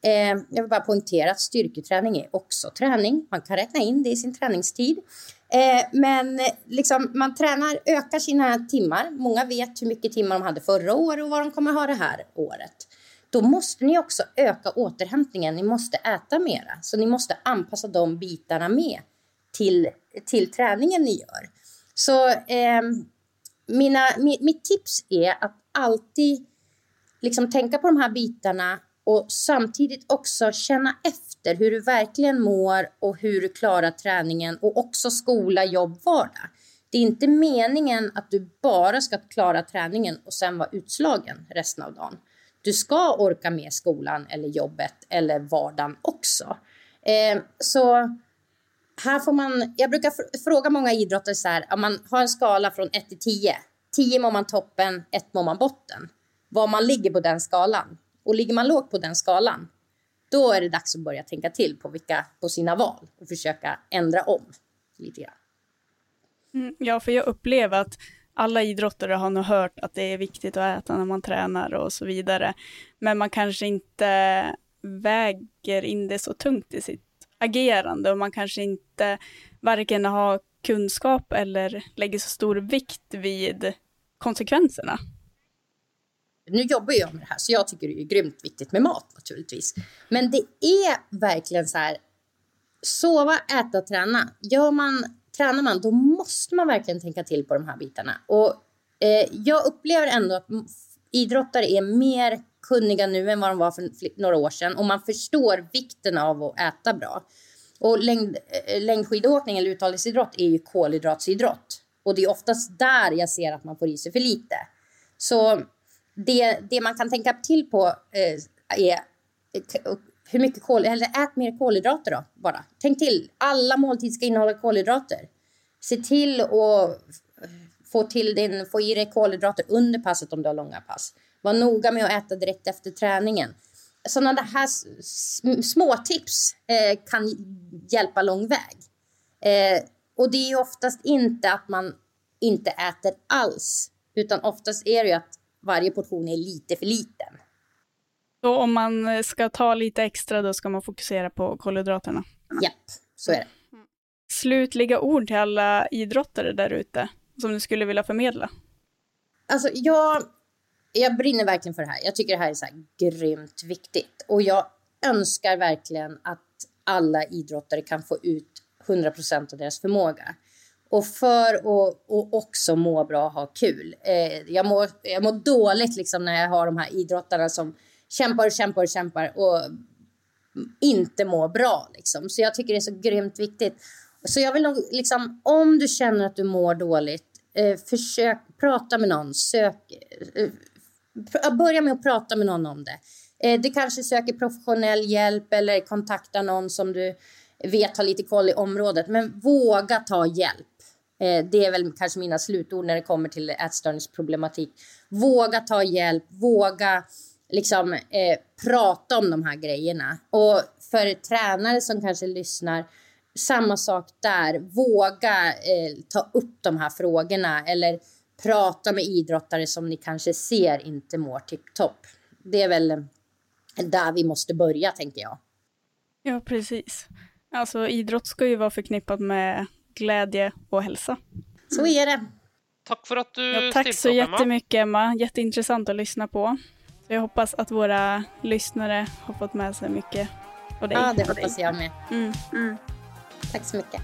Eh, 0.03 0.41
jag 0.49 0.63
vill 0.63 0.69
bara 0.69 0.79
poängtera 0.79 1.31
att 1.31 1.39
styrketräning 1.39 2.17
är 2.17 2.29
också 2.31 2.69
träning. 2.69 3.27
Man 3.31 3.41
kan 3.41 3.57
räkna 3.57 3.79
in 3.79 4.03
det 4.03 4.09
i 4.09 4.15
sin 4.15 4.33
träningstid. 4.33 4.97
Eh, 5.49 5.85
men 5.91 6.39
eh, 6.39 6.45
liksom, 6.65 7.11
man 7.13 7.35
tränar, 7.35 7.79
ökar 7.85 8.19
sina 8.19 8.59
timmar. 8.59 9.11
Många 9.11 9.45
vet 9.45 9.81
hur 9.81 9.87
mycket 9.87 10.13
timmar 10.13 10.35
de 10.35 10.41
hade 10.41 10.61
förra 10.61 10.93
året 10.93 11.23
och 11.23 11.29
vad 11.29 11.41
de 11.41 11.51
kommer 11.51 11.71
ha 11.71 11.87
det 11.87 11.93
här 11.93 12.25
året 12.35 12.87
då 13.35 13.41
måste 13.41 13.85
ni 13.85 13.97
också 13.99 14.23
öka 14.35 14.69
återhämtningen. 14.69 15.55
Ni 15.55 15.63
måste 15.63 15.97
äta 15.97 16.39
mera, 16.39 16.81
så 16.81 16.97
ni 16.97 17.05
måste 17.05 17.37
anpassa 17.43 17.87
de 17.87 18.17
bitarna 18.17 18.69
med 18.69 19.01
till, 19.57 19.89
till 20.25 20.51
träningen 20.51 21.01
ni 21.01 21.11
gör. 21.11 21.49
Så 21.93 22.27
eh, 22.29 22.81
mina, 23.67 23.99
mitt 24.17 24.63
tips 24.63 25.05
är 25.09 25.43
att 25.43 25.55
alltid 25.71 26.45
liksom 27.21 27.51
tänka 27.51 27.77
på 27.77 27.87
de 27.87 27.97
här 27.97 28.09
bitarna 28.09 28.79
och 29.03 29.25
samtidigt 29.31 30.11
också 30.11 30.51
känna 30.51 30.95
efter 31.03 31.55
hur 31.55 31.71
du 31.71 31.79
verkligen 31.79 32.41
mår 32.41 32.87
och 32.99 33.17
hur 33.17 33.41
du 33.41 33.49
klarar 33.49 33.91
träningen 33.91 34.57
och 34.61 34.77
också 34.77 35.11
skola, 35.11 35.65
jobb, 35.65 35.99
vardag. 36.05 36.49
Det 36.89 36.97
är 36.97 37.01
inte 37.01 37.27
meningen 37.27 38.11
att 38.15 38.31
du 38.31 38.49
bara 38.61 39.01
ska 39.01 39.17
klara 39.17 39.61
träningen 39.61 40.19
och 40.25 40.33
sen 40.33 40.57
vara 40.57 40.69
utslagen 40.71 41.47
resten 41.49 41.83
av 41.83 41.93
dagen. 41.93 42.17
Du 42.65 42.73
ska 42.73 43.15
orka 43.15 43.49
med 43.49 43.73
skolan 43.73 44.27
eller 44.29 44.47
jobbet 44.47 44.93
eller 45.09 45.39
vardagen 45.39 45.97
också. 46.01 46.57
Eh, 47.01 47.41
så 47.59 47.93
här 49.03 49.19
får 49.19 49.33
man, 49.33 49.73
jag 49.77 49.89
brukar 49.89 50.11
fråga 50.43 50.69
många 50.69 50.93
idrottare 50.93 51.35
så 51.35 51.47
här, 51.47 51.65
om 51.71 51.81
man 51.81 51.99
har 52.11 52.21
en 52.21 52.29
skala 52.29 52.71
från 52.71 52.89
1 52.93 53.09
till 53.09 53.19
10. 53.19 53.57
10 53.95 54.19
mår 54.19 54.31
man 54.31 54.47
toppen, 54.47 55.03
1 55.11 55.33
mår 55.33 55.43
man 55.43 55.57
botten. 55.57 56.09
Var 56.49 56.67
man 56.67 56.85
ligger 56.85 57.11
på 57.11 57.19
den 57.19 57.39
skalan. 57.39 57.97
Och 58.23 58.35
ligger 58.35 58.53
man 58.53 58.67
lågt 58.67 58.91
på 58.91 58.97
den 58.97 59.15
skalan, 59.15 59.67
då 60.31 60.51
är 60.51 60.61
det 60.61 60.69
dags 60.69 60.95
att 60.95 61.01
börja 61.01 61.23
tänka 61.23 61.49
till 61.49 61.77
på, 61.77 61.89
vilka, 61.89 62.25
på 62.41 62.49
sina 62.49 62.75
val 62.75 63.07
och 63.21 63.27
försöka 63.27 63.79
ändra 63.91 64.21
om 64.21 64.45
lite 64.97 65.21
grann. 65.21 65.33
Mm, 66.53 66.75
ja, 66.79 66.99
för 66.99 67.11
jag 67.11 67.25
upplever 67.25 67.81
att 67.81 67.97
alla 68.35 68.63
idrottare 68.63 69.13
har 69.13 69.29
nog 69.29 69.43
hört 69.43 69.79
att 69.79 69.93
det 69.93 70.01
är 70.01 70.17
viktigt 70.17 70.57
att 70.57 70.83
äta 70.83 70.97
när 70.97 71.05
man 71.05 71.21
tränar 71.21 71.73
och 71.73 71.93
så 71.93 72.05
vidare. 72.05 72.53
Men 72.99 73.17
man 73.17 73.29
kanske 73.29 73.67
inte 73.67 74.55
väger 74.81 75.81
in 75.81 76.07
det 76.07 76.19
så 76.19 76.33
tungt 76.33 76.73
i 76.73 76.81
sitt 76.81 77.01
agerande 77.37 78.11
och 78.11 78.17
man 78.17 78.31
kanske 78.31 78.63
inte 78.63 79.17
varken 79.61 80.05
har 80.05 80.39
kunskap 80.63 81.33
eller 81.33 81.83
lägger 81.95 82.19
så 82.19 82.29
stor 82.29 82.55
vikt 82.55 83.13
vid 83.13 83.73
konsekvenserna. 84.17 84.99
Nu 86.51 86.61
jobbar 86.61 86.93
jag 86.93 87.13
med 87.13 87.21
det 87.21 87.27
här, 87.29 87.37
så 87.37 87.51
jag 87.51 87.67
tycker 87.67 87.87
det 87.87 88.01
är 88.01 88.03
grymt 88.03 88.39
viktigt 88.43 88.71
med 88.71 88.81
mat 88.81 89.11
naturligtvis. 89.15 89.73
Men 90.09 90.31
det 90.31 90.37
är 90.61 91.19
verkligen 91.19 91.67
så 91.67 91.77
här, 91.77 91.97
sova, 92.81 93.37
äta, 93.37 93.81
träna. 93.81 94.29
Gör 94.41 94.71
man, 94.71 95.03
tränar 95.37 95.63
man, 95.63 95.81
då 95.81 95.91
måste 95.91 96.55
man 96.55 96.67
verkligen 96.67 97.01
tänka 97.01 97.23
till 97.23 97.45
på 97.45 97.53
de 97.53 97.67
här 97.67 97.77
bitarna. 97.77 98.21
Och 98.27 98.47
eh, 98.99 99.29
jag 99.31 99.65
upplever 99.65 100.07
ändå 100.07 100.35
att 100.35 100.47
idrottare 101.11 101.65
är 101.65 101.81
mer 101.81 102.39
kunniga 102.67 103.07
nu 103.07 103.31
än 103.31 103.39
vad 103.39 103.49
de 103.49 103.57
var 103.57 103.71
för 103.71 103.89
några 104.21 104.37
år 104.37 104.49
sedan 104.49 104.75
och 104.75 104.85
man 104.85 105.01
förstår 105.01 105.67
vikten 105.73 106.17
av 106.17 106.43
att 106.43 106.59
äta 106.59 106.93
bra. 106.93 107.23
Och 107.79 107.99
längd, 107.99 108.37
eh, 108.67 108.81
längdskidåkning 108.81 109.57
eller 109.57 109.69
uthållighetsidrott 109.69 110.35
är 110.37 110.47
ju 110.47 110.59
kolhydratsidrott. 110.59 111.81
Och 112.03 112.15
det 112.15 112.23
är 112.23 112.29
oftast 112.29 112.79
där 112.79 113.11
jag 113.11 113.29
ser 113.29 113.53
att 113.53 113.63
man 113.63 113.77
får 113.77 113.87
i 113.87 113.97
sig 113.97 114.11
för 114.11 114.19
lite. 114.19 114.55
Så 115.17 115.61
det, 116.13 116.59
det 116.69 116.81
man 116.81 116.95
kan 116.95 117.09
tänka 117.09 117.33
till 117.33 117.69
på 117.69 117.87
eh, 117.87 118.79
är 118.79 118.99
eh, 119.53 119.93
hur 120.29 120.39
mycket 120.39 120.63
kol, 120.63 120.85
eller 120.85 121.05
ät 121.05 121.35
mer 121.35 121.57
kolhydrater 121.57 122.11
då 122.11 122.23
bara. 122.33 122.65
Tänk 122.81 122.99
till, 122.99 123.31
alla 123.37 123.77
måltider 123.77 124.13
ska 124.13 124.25
innehålla 124.25 124.53
kolhydrater. 124.53 125.19
Se 125.79 125.97
till 125.97 126.41
att 126.41 127.01
få, 127.91 128.03
till 128.03 128.35
din, 128.35 128.65
få 128.65 128.81
i 128.81 128.93
dig 128.93 129.11
kolhydrater 129.13 129.65
under 129.67 129.99
passet 129.99 130.33
om 130.33 130.41
du 130.41 130.49
har 130.49 130.53
långa 130.53 130.81
pass. 130.81 131.13
Var 131.41 131.53
noga 131.53 131.91
med 131.91 132.05
att 132.05 132.25
äta 132.25 132.35
direkt 132.35 132.67
efter 132.67 132.91
träningen. 132.91 133.55
Sådana 134.09 134.41
här 134.41 134.67
små 135.61 135.97
tips 135.97 136.55
eh, 136.67 136.99
kan 137.05 137.35
hjälpa 137.89 138.21
lång 138.21 138.47
väg. 138.47 138.77
Eh, 139.41 139.83
och 140.17 140.31
det 140.31 140.51
är 140.51 140.59
oftast 140.59 140.99
inte 141.03 141.51
att 141.51 141.69
man 141.69 141.95
inte 142.39 142.69
äter 142.69 143.11
alls, 143.27 143.91
utan 144.15 144.39
oftast 144.39 144.87
är 144.87 145.03
det 145.03 145.09
ju 145.09 145.15
att 145.15 145.39
varje 145.61 145.91
portion 145.91 146.27
är 146.27 146.37
lite 146.37 146.75
för 146.75 146.85
liten. 146.85 147.33
Så 148.45 148.55
om 148.55 148.73
man 148.73 149.23
ska 149.23 149.49
ta 149.49 149.73
lite 149.73 150.03
extra, 150.03 150.41
då 150.41 150.53
ska 150.53 150.69
man 150.69 150.81
fokusera 150.81 151.29
på 151.29 151.57
kolhydraterna? 151.57 152.23
Japp, 152.63 152.73
så 153.15 153.31
är 153.31 153.35
det. 153.35 153.47
Slutliga 154.31 154.99
ord 154.99 155.27
till 155.27 155.35
alla 155.35 155.87
idrottare 155.87 156.53
där 156.53 156.69
ute, 156.69 157.09
som 157.41 157.51
du 157.51 157.59
skulle 157.59 157.85
vilja 157.85 158.03
förmedla? 158.03 158.49
Alltså, 159.53 159.69
jag, 159.73 160.23
jag 160.91 161.17
brinner 161.17 161.45
verkligen 161.45 161.73
för 161.73 161.81
det 161.81 161.87
här. 161.87 161.99
Jag 162.03 162.15
tycker 162.15 162.33
det 162.33 162.43
här 162.43 162.49
är 162.49 162.53
så 162.53 162.65
här 162.65 162.73
grymt 162.99 163.63
viktigt. 163.65 164.25
Och 164.27 164.41
jag 164.41 164.65
önskar 165.05 165.57
verkligen 165.57 166.11
att 166.23 166.47
alla 166.83 167.23
idrottare 167.23 167.81
kan 167.81 168.03
få 168.03 168.17
ut 168.23 168.51
100 168.87 169.11
procent 169.11 169.53
av 169.53 169.59
deras 169.59 169.81
förmåga. 169.81 170.35
Och 170.89 171.05
för 171.05 171.55
att 171.55 172.05
och 172.07 172.33
också 172.33 172.75
må 172.75 173.05
bra 173.05 173.25
och 173.25 173.31
ha 173.31 173.45
kul. 173.45 173.95
Eh, 174.01 174.53
jag, 174.53 174.65
mår, 174.65 174.89
jag 175.01 175.23
mår 175.23 175.33
dåligt 175.33 175.97
liksom 175.97 176.25
när 176.25 176.41
jag 176.41 176.49
har 176.49 176.65
de 176.65 176.77
här 176.77 176.93
idrottarna 176.95 177.49
som 177.49 177.75
kämpar 178.17 178.45
och 178.45 178.51
kämpar 178.51 178.81
och 178.81 178.89
kämpar 178.89 179.31
och 179.35 179.61
inte 180.81 181.25
mår 181.25 181.47
bra. 181.47 181.89
Liksom. 181.93 182.29
Så 182.29 182.41
jag 182.41 182.53
tycker 182.53 182.73
det 182.73 182.77
är 182.77 182.81
så 182.81 182.99
grymt 182.99 183.39
viktigt. 183.39 183.75
Så 184.27 184.39
jag 184.39 184.53
vill 184.53 184.63
nog, 184.63 184.77
liksom, 184.91 185.41
om 185.43 185.79
du 185.79 185.87
känner 185.87 186.25
att 186.25 186.35
du 186.35 186.43
mår 186.43 186.75
dåligt, 186.75 187.25
eh, 187.53 187.77
försök 187.77 188.37
prata 188.59 188.97
med 188.97 189.09
någon. 189.09 189.33
Sök, 189.33 189.91
eh, 190.35 190.43
eh, 190.43 191.55
börja 191.55 191.81
med 191.81 191.93
att 191.93 192.03
prata 192.03 192.35
med 192.35 192.45
någon 192.45 192.65
om 192.65 192.83
det. 192.83 192.99
Eh, 193.39 193.61
du 193.61 193.71
kanske 193.71 194.03
söker 194.03 194.33
professionell 194.33 195.09
hjälp 195.11 195.53
eller 195.53 195.79
kontakta 195.79 196.41
någon 196.41 196.69
som 196.69 196.93
du 196.93 197.15
vet 197.63 197.97
har 197.97 198.03
lite 198.03 198.23
koll 198.23 198.49
i 198.49 198.53
området. 198.53 199.07
Men 199.07 199.39
våga 199.39 199.99
ta 199.99 200.25
hjälp. 200.25 200.67
Eh, 201.19 201.45
det 201.51 201.65
är 201.65 201.71
väl 201.71 201.91
kanske 201.91 202.19
mina 202.19 202.39
slutord 202.39 202.85
när 202.85 202.95
det 202.95 203.01
kommer 203.01 203.29
till 203.29 203.49
ätstörningsproblematik. 203.49 204.69
Våga 205.09 205.59
ta 205.59 205.83
hjälp, 205.83 206.23
våga 206.29 207.03
liksom 207.49 207.93
eh, 207.93 208.37
prata 208.65 209.17
om 209.17 209.29
de 209.29 209.43
här 209.43 209.55
grejerna. 209.55 210.17
Och 210.29 210.61
för 210.91 211.13
tränare 211.13 211.81
som 211.81 212.01
kanske 212.01 212.27
lyssnar, 212.27 212.85
samma 213.35 213.77
sak 213.77 214.07
där. 214.19 214.59
Våga 214.59 215.47
eh, 215.47 215.95
ta 216.09 216.29
upp 216.33 216.57
de 216.61 216.77
här 216.77 216.89
frågorna 216.89 217.65
eller 217.67 217.99
prata 218.43 218.91
med 218.93 219.03
idrottare 219.03 219.67
som 219.67 219.89
ni 219.89 219.97
kanske 219.97 220.33
ser 220.33 220.87
inte 220.87 221.17
mår 221.17 221.39
tipptopp. 221.39 221.97
Det 222.43 222.61
är 222.61 222.69
väl 222.69 222.87
där 223.75 224.11
vi 224.11 224.23
måste 224.23 224.53
börja, 224.53 224.91
tänker 224.91 225.21
jag. 225.21 225.37
Ja, 226.23 226.41
precis. 226.45 227.07
Alltså 227.51 227.87
idrott 227.87 228.27
ska 228.27 228.47
ju 228.47 228.55
vara 228.55 228.69
förknippat 228.69 229.19
med 229.19 229.65
glädje 229.95 230.51
och 230.69 230.83
hälsa. 230.83 231.17
Så 231.67 231.87
är 231.87 232.05
det. 232.05 232.25
Tack 232.83 233.07
för 233.07 233.17
att 233.17 233.33
du 233.33 233.51
ja, 233.51 233.71
Tack 233.71 233.93
så 233.93 234.09
upp, 234.09 234.15
jättemycket 234.15 234.77
Emma. 234.77 235.15
Jätteintressant 235.15 235.89
att 235.89 235.95
lyssna 235.95 236.27
på. 236.27 236.57
Så 237.07 237.13
jag 237.13 237.21
hoppas 237.21 237.53
att 237.53 237.71
våra 237.71 238.23
lyssnare 238.41 239.05
har 239.21 239.33
fått 239.33 239.53
med 239.53 239.75
sig 239.75 239.89
mycket 239.89 240.29
av 240.81 240.89
dig. 240.89 240.97
Ja, 240.97 241.13
det 241.13 241.27
hoppas 241.27 241.59
jag 241.59 241.75
med. 241.75 241.91
Mm. 242.11 242.33
Mm. 242.53 242.77
Tack 243.51 243.63
så 243.63 243.77
mycket. 243.77 244.01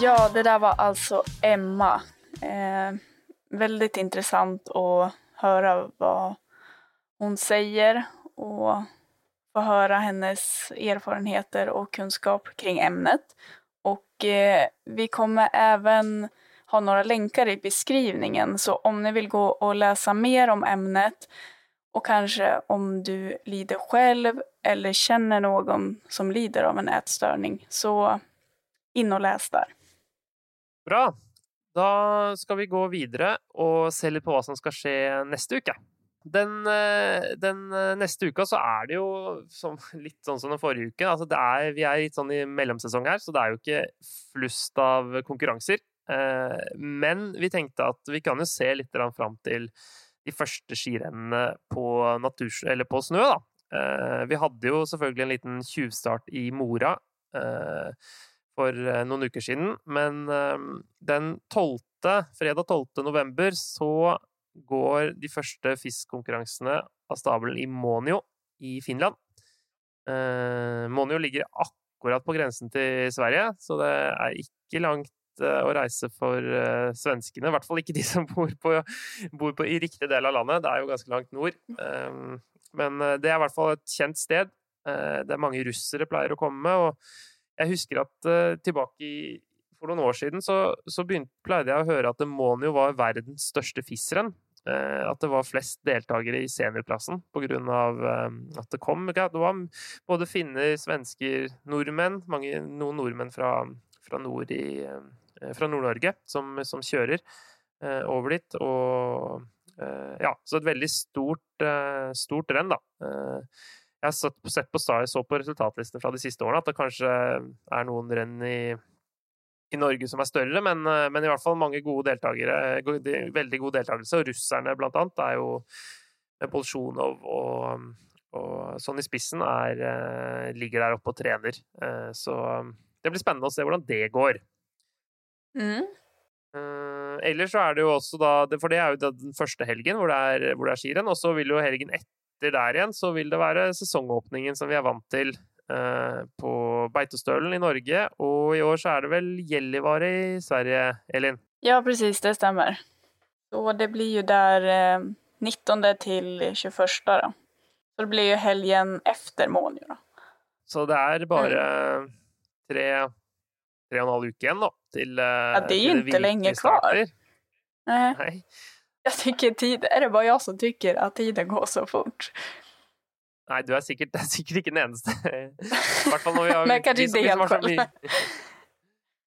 Ja, 0.00 0.30
det 0.34 0.42
där 0.42 0.58
var 0.58 0.74
alltså 0.78 1.22
Emma. 1.42 2.02
Eh, 2.40 2.94
väldigt 3.50 3.96
intressant 3.96 4.68
att 4.68 5.12
höra 5.34 5.88
vad 5.96 6.34
hon 7.18 7.36
säger 7.36 8.04
och 8.36 8.82
få 9.52 9.60
höra 9.60 9.98
hennes 9.98 10.70
erfarenheter 10.70 11.68
och 11.68 11.92
kunskap 11.92 12.48
kring 12.56 12.78
ämnet. 12.78 13.36
Och 14.16 14.24
eh, 14.24 14.68
vi 14.84 15.08
kommer 15.08 15.48
även 15.52 16.28
ha 16.66 16.80
några 16.80 17.02
länkar 17.02 17.48
i 17.48 17.56
beskrivningen 17.56 18.58
så 18.58 18.76
om 18.76 19.02
ni 19.02 19.12
vill 19.12 19.28
gå 19.28 19.46
och 19.46 19.74
läsa 19.74 20.14
mer 20.14 20.48
om 20.48 20.64
ämnet 20.64 21.28
och 21.92 22.06
kanske 22.06 22.60
om 22.66 23.02
du 23.02 23.38
lider 23.44 23.78
själv 23.78 24.42
eller 24.62 24.92
känner 24.92 25.40
någon 25.40 26.00
som 26.08 26.32
lider 26.32 26.62
av 26.62 26.78
en 26.78 26.88
ätstörning 26.88 27.66
så 27.68 28.20
in 28.92 29.12
och 29.12 29.20
läs 29.20 29.50
där. 29.50 29.74
Bra. 30.84 31.16
Då 31.74 32.36
ska 32.36 32.54
vi 32.54 32.66
gå 32.66 32.88
vidare 32.88 33.38
och 33.48 33.94
se 33.94 34.10
lite 34.10 34.24
på 34.24 34.32
vad 34.32 34.44
som 34.44 34.56
ska 34.56 34.72
ske 34.72 35.24
nästa 35.24 35.54
vecka. 35.54 35.76
Den, 36.26 36.66
eh, 36.66 37.36
den, 37.38 37.72
eh, 37.72 37.94
neste 37.94 38.26
uka 38.32 38.46
så 38.48 38.58
er 38.58 38.88
det 38.88 38.96
jo 38.96 39.08
som, 39.52 39.76
litt 40.06 40.18
sånn 40.26 40.40
som 40.42 40.50
den 40.50 40.62
forrige 40.62 40.90
uken. 40.90 41.12
Altså 41.12 41.28
er, 41.30 41.70
vi 41.76 41.86
er 41.86 42.02
litt 42.02 42.18
sånn 42.18 42.32
i 42.34 42.42
mellomsesong 42.50 43.06
her, 43.06 43.22
så 43.22 43.34
det 43.34 43.42
er 43.42 43.52
jo 43.52 43.60
ikke 43.60 43.84
flust 44.34 44.82
av 44.82 45.20
konkurranser. 45.28 45.82
Eh, 46.10 46.58
men 46.82 47.28
vi 47.38 47.50
tenkte 47.52 47.92
at 47.92 48.10
vi 48.10 48.22
kan 48.24 48.42
jo 48.42 48.48
se 48.48 48.72
litt 48.74 49.02
fram 49.14 49.38
til 49.46 49.70
de 50.26 50.34
første 50.34 50.74
skirennene 50.74 51.52
på, 51.70 51.86
naturs, 52.18 52.64
på 52.90 53.02
snø. 53.06 53.22
Da. 53.22 53.36
Vi 54.26 54.38
hadde 54.38 54.66
jo 54.66 54.80
selvfølgelig 54.90 55.22
en 55.22 55.30
liten 55.30 55.60
tjuvstart 55.62 56.26
i 56.34 56.48
Mora 56.54 56.96
for 58.56 58.80
noen 59.06 59.26
uker 59.28 59.44
siden, 59.44 59.76
men 59.86 60.24
den 60.98 61.36
12., 61.54 61.78
fredag 62.38 62.66
12. 62.66 63.04
november 63.06 63.54
så 63.54 64.16
går 64.68 65.14
de 65.20 65.30
første 65.32 65.74
FIS-konkurransene 65.80 66.78
av 66.82 67.20
stabelen 67.20 67.60
i 67.60 67.68
Monio 67.70 68.22
i 68.64 68.78
Finland. 68.84 69.18
Eh, 70.08 70.86
Monio 70.92 71.18
ligger 71.18 71.46
akkurat 71.50 72.24
på 72.24 72.36
grensen 72.36 72.70
til 72.72 73.12
Sverige, 73.14 73.50
så 73.60 73.78
det 73.80 73.92
er 73.92 74.40
ikke 74.40 74.82
langt 74.84 75.12
eh, 75.42 75.62
å 75.66 75.72
reise 75.76 76.08
for 76.14 76.40
uh, 76.40 76.92
svenskene. 76.96 77.50
I 77.50 77.54
hvert 77.56 77.66
fall 77.66 77.82
ikke 77.82 77.96
de 77.96 78.04
som 78.12 78.26
bor, 78.30 78.52
på, 78.62 78.76
bor 79.36 79.56
på, 79.56 79.66
i 79.66 79.80
riktig 79.82 80.08
del 80.10 80.28
av 80.28 80.36
landet. 80.38 80.62
Det 80.64 80.72
er 80.72 80.82
jo 80.82 80.92
ganske 80.92 81.12
langt 81.12 81.32
nord. 81.36 81.58
Um, 81.80 82.38
men 82.76 83.00
eh, 83.02 83.16
det 83.22 83.32
er 83.32 83.38
i 83.38 83.42
hvert 83.44 83.56
fall 83.56 83.74
et 83.76 83.96
kjent 83.96 84.20
sted. 84.20 84.52
Uh, 84.86 85.22
det 85.26 85.34
er 85.34 85.42
mange 85.42 85.64
russere 85.66 86.08
pleier 86.08 86.34
å 86.34 86.40
komme. 86.40 86.76
Og 86.86 87.58
jeg 87.58 87.72
husker 87.74 88.04
at 88.04 88.30
uh, 88.30 88.56
tilbake 88.62 89.06
i, 89.06 89.16
for 89.80 89.90
noen 89.90 90.04
år 90.06 90.16
siden 90.18 90.44
så, 90.44 90.74
så 90.88 91.04
begynte, 91.06 91.32
pleide 91.46 91.72
jeg 91.72 91.84
å 91.84 91.90
høre 91.90 92.12
at 92.12 92.26
Monio 92.28 92.74
var 92.76 92.96
verdens 92.98 93.50
største 93.52 93.84
FIS-renn. 93.86 94.32
Eh, 94.66 95.02
at 95.06 95.20
det 95.22 95.28
var 95.30 95.46
flest 95.46 95.78
deltakere 95.86 96.40
i 96.42 96.50
seniorklassen 96.50 97.20
pga. 97.34 97.58
Eh, 98.10 98.38
at 98.58 98.70
det 98.72 98.80
kom 98.82 99.06
Det 99.06 99.28
var 99.32 99.60
både 100.08 100.26
finner, 100.26 100.74
svensker, 100.76 101.52
nordmenn, 101.64 102.22
mange, 102.26 102.58
noen 102.60 102.98
nordmenn 102.98 103.30
fra, 103.30 103.60
fra 104.02 104.18
nord 104.18 104.50
i 104.50 104.82
eh, 104.82 105.52
fra 105.54 105.68
Nord-Norge 105.68 106.14
som, 106.24 106.56
som, 106.64 106.80
kjører 106.80 107.20
over 108.08 108.32
dit. 108.32 108.54
Og 108.64 109.42
ja, 109.76 110.30
så 110.48 110.56
et 110.56 110.64
veldig 110.64 110.88
stort, 110.88 111.64
stort 112.16 112.54
renn, 112.56 112.70
da. 112.72 112.78
Jeg 114.00 114.08
har 114.08 114.14
sett 114.48 114.70
på, 114.72 114.80
så 114.80 115.22
på 115.28 115.40
resultatlistene 115.42 116.00
fra 116.00 116.14
de 116.14 116.22
siste 116.22 116.40
årene 116.40 116.62
at 116.64 116.70
det 116.70 116.76
kanskje 116.78 117.10
er 117.12 117.84
noen 117.84 118.08
renn 118.16 118.40
i 118.48 118.56
i 119.74 119.78
Norge 119.80 120.08
som 120.10 120.22
er 120.22 120.28
større, 120.28 120.62
men, 120.62 120.86
eh, 120.86 121.08
men, 121.10 121.24
i 121.24 121.30
hvert 121.30 121.42
fall 121.42 121.58
mange 121.58 121.82
gode 121.84 122.10
deltakere. 122.10 122.80
Veldig 123.34 123.60
god 123.64 123.78
deltakelse. 123.80 124.20
Og 124.20 124.28
russerne, 124.30 124.76
blant 124.78 124.98
annet, 125.00 125.22
er 125.24 125.38
jo 125.40 125.48
Bolsjunov 126.52 127.22
og, 127.24 127.86
og 128.36 128.82
sånn 128.82 129.00
i 129.00 129.06
spissen 129.06 129.42
er, 129.42 129.80
eh, 129.90 130.50
ligger 130.58 130.84
der 130.84 130.98
oppe 130.98 131.10
og 131.12 131.18
trener. 131.18 131.58
Eh, 131.82 132.10
så 132.14 132.36
det 133.02 133.12
blir 133.12 133.22
spennende 133.22 133.50
å 133.50 133.54
se 133.54 133.66
hvordan 133.66 133.86
det 133.88 134.04
går. 134.14 134.42
Mm. 135.56 135.86
Ellers 137.26 137.50
så 137.52 137.62
er 137.62 137.76
det 137.76 137.82
jo 137.82 137.90
også 137.94 138.18
da 138.20 138.30
For 138.60 138.72
det 138.72 138.76
er 138.80 138.92
jo 138.92 139.10
den 139.10 139.32
første 139.36 139.64
helgen 139.68 139.96
hvor 139.96 140.08
det 140.08 140.16
er, 140.16 140.44
hvor 140.56 140.68
det 140.68 140.74
er 140.76 140.80
skirenn. 140.80 141.10
Og 141.10 141.16
så 141.18 141.32
vil 141.36 141.52
jo 141.52 141.60
helgen 141.60 141.92
etter 141.96 142.52
der 142.52 142.76
igjen 142.76 142.92
så 142.96 143.10
vil 143.16 143.32
det 143.32 143.40
være 143.40 143.70
sesongåpningen 143.76 144.56
som 144.56 144.68
vi 144.68 144.76
er 144.76 144.84
vant 144.84 145.04
til 145.12 145.32
Eh, 145.32 145.55
på 146.38 146.52
Beitostølen 146.94 147.56
i 147.56 147.58
Norge, 147.58 148.04
og 148.22 148.56
i 148.56 148.62
år 148.62 148.78
så 148.78 148.92
er 148.92 149.06
det 149.06 149.10
vel 149.10 149.30
Gällivare 149.50 150.10
i 150.36 150.40
Sverige, 150.40 150.92
Elin? 151.14 151.40
Ja, 151.60 151.80
precis, 151.82 152.20
det 152.20 152.34
stämmer. 152.34 152.78
Så 153.50 153.72
det 153.72 153.88
blir 153.88 154.14
ju 154.14 154.22
där 154.22 155.00
19 155.38 155.84
eh, 155.84 155.96
till 155.96 156.50
21 156.54 156.76
då. 157.06 157.32
Så 157.96 158.02
det 158.02 158.06
blir 158.06 158.22
ju 158.22 158.34
helgen 158.34 159.00
efter 159.04 159.48
Månio 159.48 159.84
då. 159.88 159.96
Så 160.66 160.86
det 160.86 160.94
är 160.94 161.26
bara 161.26 161.96
mm. 161.96 162.10
tre, 162.68 163.08
tre 163.90 164.00
och 164.00 164.06
en 164.06 164.12
halv 164.12 164.24
uke 164.24 164.46
igen 164.46 164.60
då 164.60 164.74
till 164.92 165.18
eh, 165.18 165.24
Ja, 165.24 165.66
det 165.68 165.74
är 165.74 165.80
ju 165.80 165.90
inte 165.90 166.18
länge 166.18 166.54
kvar. 166.54 167.06
Nej. 167.86 168.14
Nej. 168.18 168.46
Jag 169.02 169.12
tycker 169.12 169.50
tid, 169.50 169.84
är 169.84 170.00
det 170.00 170.10
bara 170.10 170.24
jag 170.24 170.42
som 170.42 170.58
tycker 170.58 170.94
att 170.94 171.14
tiden 171.14 171.48
går 171.48 171.66
så 171.66 171.86
fort? 171.86 172.32
Nei, 173.46 173.62
du 173.66 173.72
er 173.76 173.84
sikkert, 173.84 174.16
er 174.18 174.26
sikkert 174.36 174.62
ikke 174.62 174.74
den 174.74 174.82
eneste. 174.88 175.14
I 175.26 176.10
hvert 176.10 176.24
fall 176.24 176.36
når 176.38 176.48
vi 176.48 176.56
har 176.56 176.70
Men 176.70 176.84
kanskje 176.84 177.08
ikke 177.10 177.24
helt 177.30 177.52
fall. 177.52 177.70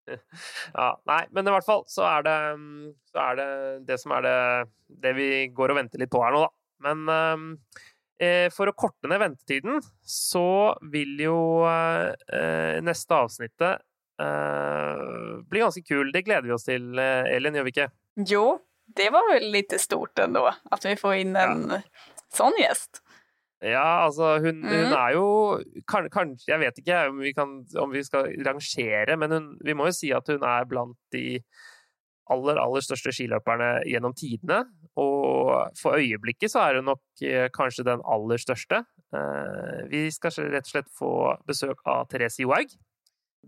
ja, 0.79 0.89
nei, 1.11 1.23
men 1.37 1.51
i 1.51 1.53
hvert 1.53 1.69
fall 1.69 1.85
så 1.91 2.07
er 2.09 2.25
det, 2.25 2.39
så 3.13 3.27
er 3.27 3.39
det 3.41 3.51
det 3.91 3.99
som 4.01 4.17
er 4.17 4.25
det, 4.25 4.39
det 5.05 5.13
vi 5.19 5.29
går 5.53 5.75
og 5.75 5.81
venter 5.83 6.01
litt 6.01 6.13
på 6.13 6.23
her 6.25 6.33
nå, 6.35 6.47
da. 6.47 6.55
Men 6.89 7.11
eh, 8.23 8.47
for 8.55 8.71
å 8.71 8.77
korte 8.79 9.11
ned 9.11 9.21
ventetiden, 9.21 9.83
så 10.07 10.79
vil 10.93 11.19
jo 11.21 11.39
eh, 11.69 12.79
neste 12.87 13.19
avsnittet 13.19 13.83
eh, 14.23 15.43
bli 15.51 15.65
ganske 15.65 15.83
kul. 15.83 16.13
Det 16.15 16.25
gleder 16.27 16.47
vi 16.47 16.55
oss 16.57 16.69
til, 16.69 16.91
eh, 16.99 17.35
Elin, 17.35 17.59
gjør 17.59 17.69
vi 17.69 17.75
ikke? 17.75 17.91
Jo, 18.29 18.45
det 18.97 19.11
var 19.15 19.27
vel 19.33 19.51
litt 19.53 19.75
stort 19.81 20.19
ändå, 20.19 20.47
at 20.49 20.87
vi 20.87 20.97
får 20.97 21.21
inn 21.23 21.37
en 21.37 21.67
ja. 21.77 21.83
sånn 22.35 22.57
gjest. 22.63 23.03
Ja, 23.59 24.05
altså 24.05 24.37
hun, 24.39 24.61
mm. 24.63 24.69
hun 24.71 24.93
er 24.95 25.15
jo 25.17 25.25
Kanskje 25.91 26.13
kan, 26.15 26.35
Jeg 26.47 26.61
vet 26.63 26.77
ikke 26.79 26.99
om 27.09 27.17
vi, 27.19 27.33
kan, 27.35 27.57
om 27.83 27.91
vi 27.91 28.05
skal 28.07 28.31
rangere, 28.47 29.17
men 29.19 29.35
hun, 29.35 29.49
vi 29.67 29.75
må 29.75 29.89
jo 29.89 29.97
si 29.97 30.13
at 30.15 30.31
hun 30.31 30.47
er 30.47 30.69
blant 30.71 30.99
de 31.15 31.41
aller, 32.33 32.61
aller 32.61 32.85
største 32.85 33.13
skiløperne 33.17 33.71
gjennom 33.89 34.15
tidene. 34.17 34.63
Og 35.01 35.73
for 35.81 35.99
øyeblikket 35.99 36.53
så 36.53 36.67
er 36.67 36.79
hun 36.79 36.91
nok 36.93 37.25
eh, 37.25 37.49
kanskje 37.55 37.87
den 37.89 38.05
aller 38.05 38.41
største. 38.43 38.83
Eh, 39.17 39.81
vi 39.91 40.05
skal 40.15 40.35
rett 40.53 40.69
og 40.69 40.73
slett 40.75 40.93
få 40.95 41.13
besøk 41.49 41.83
av 41.89 42.07
Therese 42.13 42.45
Johaug. 42.45 42.75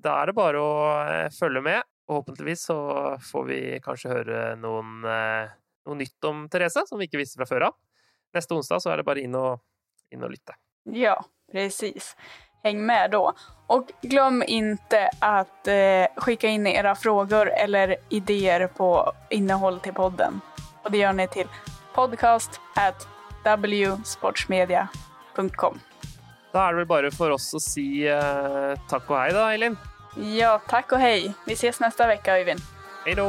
Da 0.01 0.17
er 0.21 0.31
det 0.31 0.39
bare 0.39 0.63
å 0.63 0.75
eh, 1.05 1.27
følge 1.37 1.63
med. 1.67 1.87
Forhåpentligvis 2.09 2.67
så 2.71 2.81
får 3.23 3.45
vi 3.47 3.61
kanskje 3.85 4.11
høre 4.11 4.39
noen, 4.59 5.05
noe 5.07 5.99
nytt 6.01 6.27
om 6.27 6.49
Therese 6.51 6.83
som 6.89 6.99
vi 6.99 7.07
ikke 7.07 7.21
visste 7.21 7.39
fra 7.39 7.47
før 7.47 7.69
av. 7.69 7.77
Neste 8.35 8.57
onsdag 8.57 8.83
så 8.83 8.91
er 8.91 8.99
det 8.99 9.07
bare 9.07 9.23
inn 9.23 9.37
og 9.39 9.61
in 10.11 10.23
och 10.23 10.31
lite. 10.31 10.55
Ja, 10.85 11.25
precis. 11.53 12.17
Häng 12.63 12.87
med 12.87 13.11
då. 13.11 13.33
Och 13.67 13.87
glöm 14.03 14.43
inte 14.47 15.11
att 15.19 15.69
eh, 15.69 16.07
skicka 16.17 16.49
in 16.49 16.67
era 16.67 16.95
frågor 16.95 17.51
eller 17.51 17.97
idéer 18.09 18.67
på 18.67 19.13
innehåll 19.31 19.81
till 19.81 19.93
podden. 19.95 20.41
Och 20.83 20.91
det 20.91 20.99
gör 20.99 21.13
ni 21.13 21.29
till 21.29 21.49
podcast 21.95 22.61
at 22.75 23.09
wsportsmedia.com. 24.05 25.81
Da 26.53 26.65
er 26.67 26.73
det 26.73 26.79
vel 26.83 26.87
bare 26.87 27.11
for 27.15 27.31
oss 27.31 27.53
å 27.55 27.61
si 27.63 28.03
eh, 28.11 28.75
takk 28.91 29.07
og 29.07 29.21
hei, 29.21 29.31
da, 29.31 29.45
Eileen. 29.53 29.77
Ja, 30.35 30.57
takk 30.67 30.97
og 30.97 31.03
hei. 31.05 31.31
Vi 31.47 31.55
ses 31.55 31.79
neste 31.79 32.11
uke, 32.11 32.41
Øyvind. 32.41 32.61
Hei 33.05 33.15
då. 33.15 33.29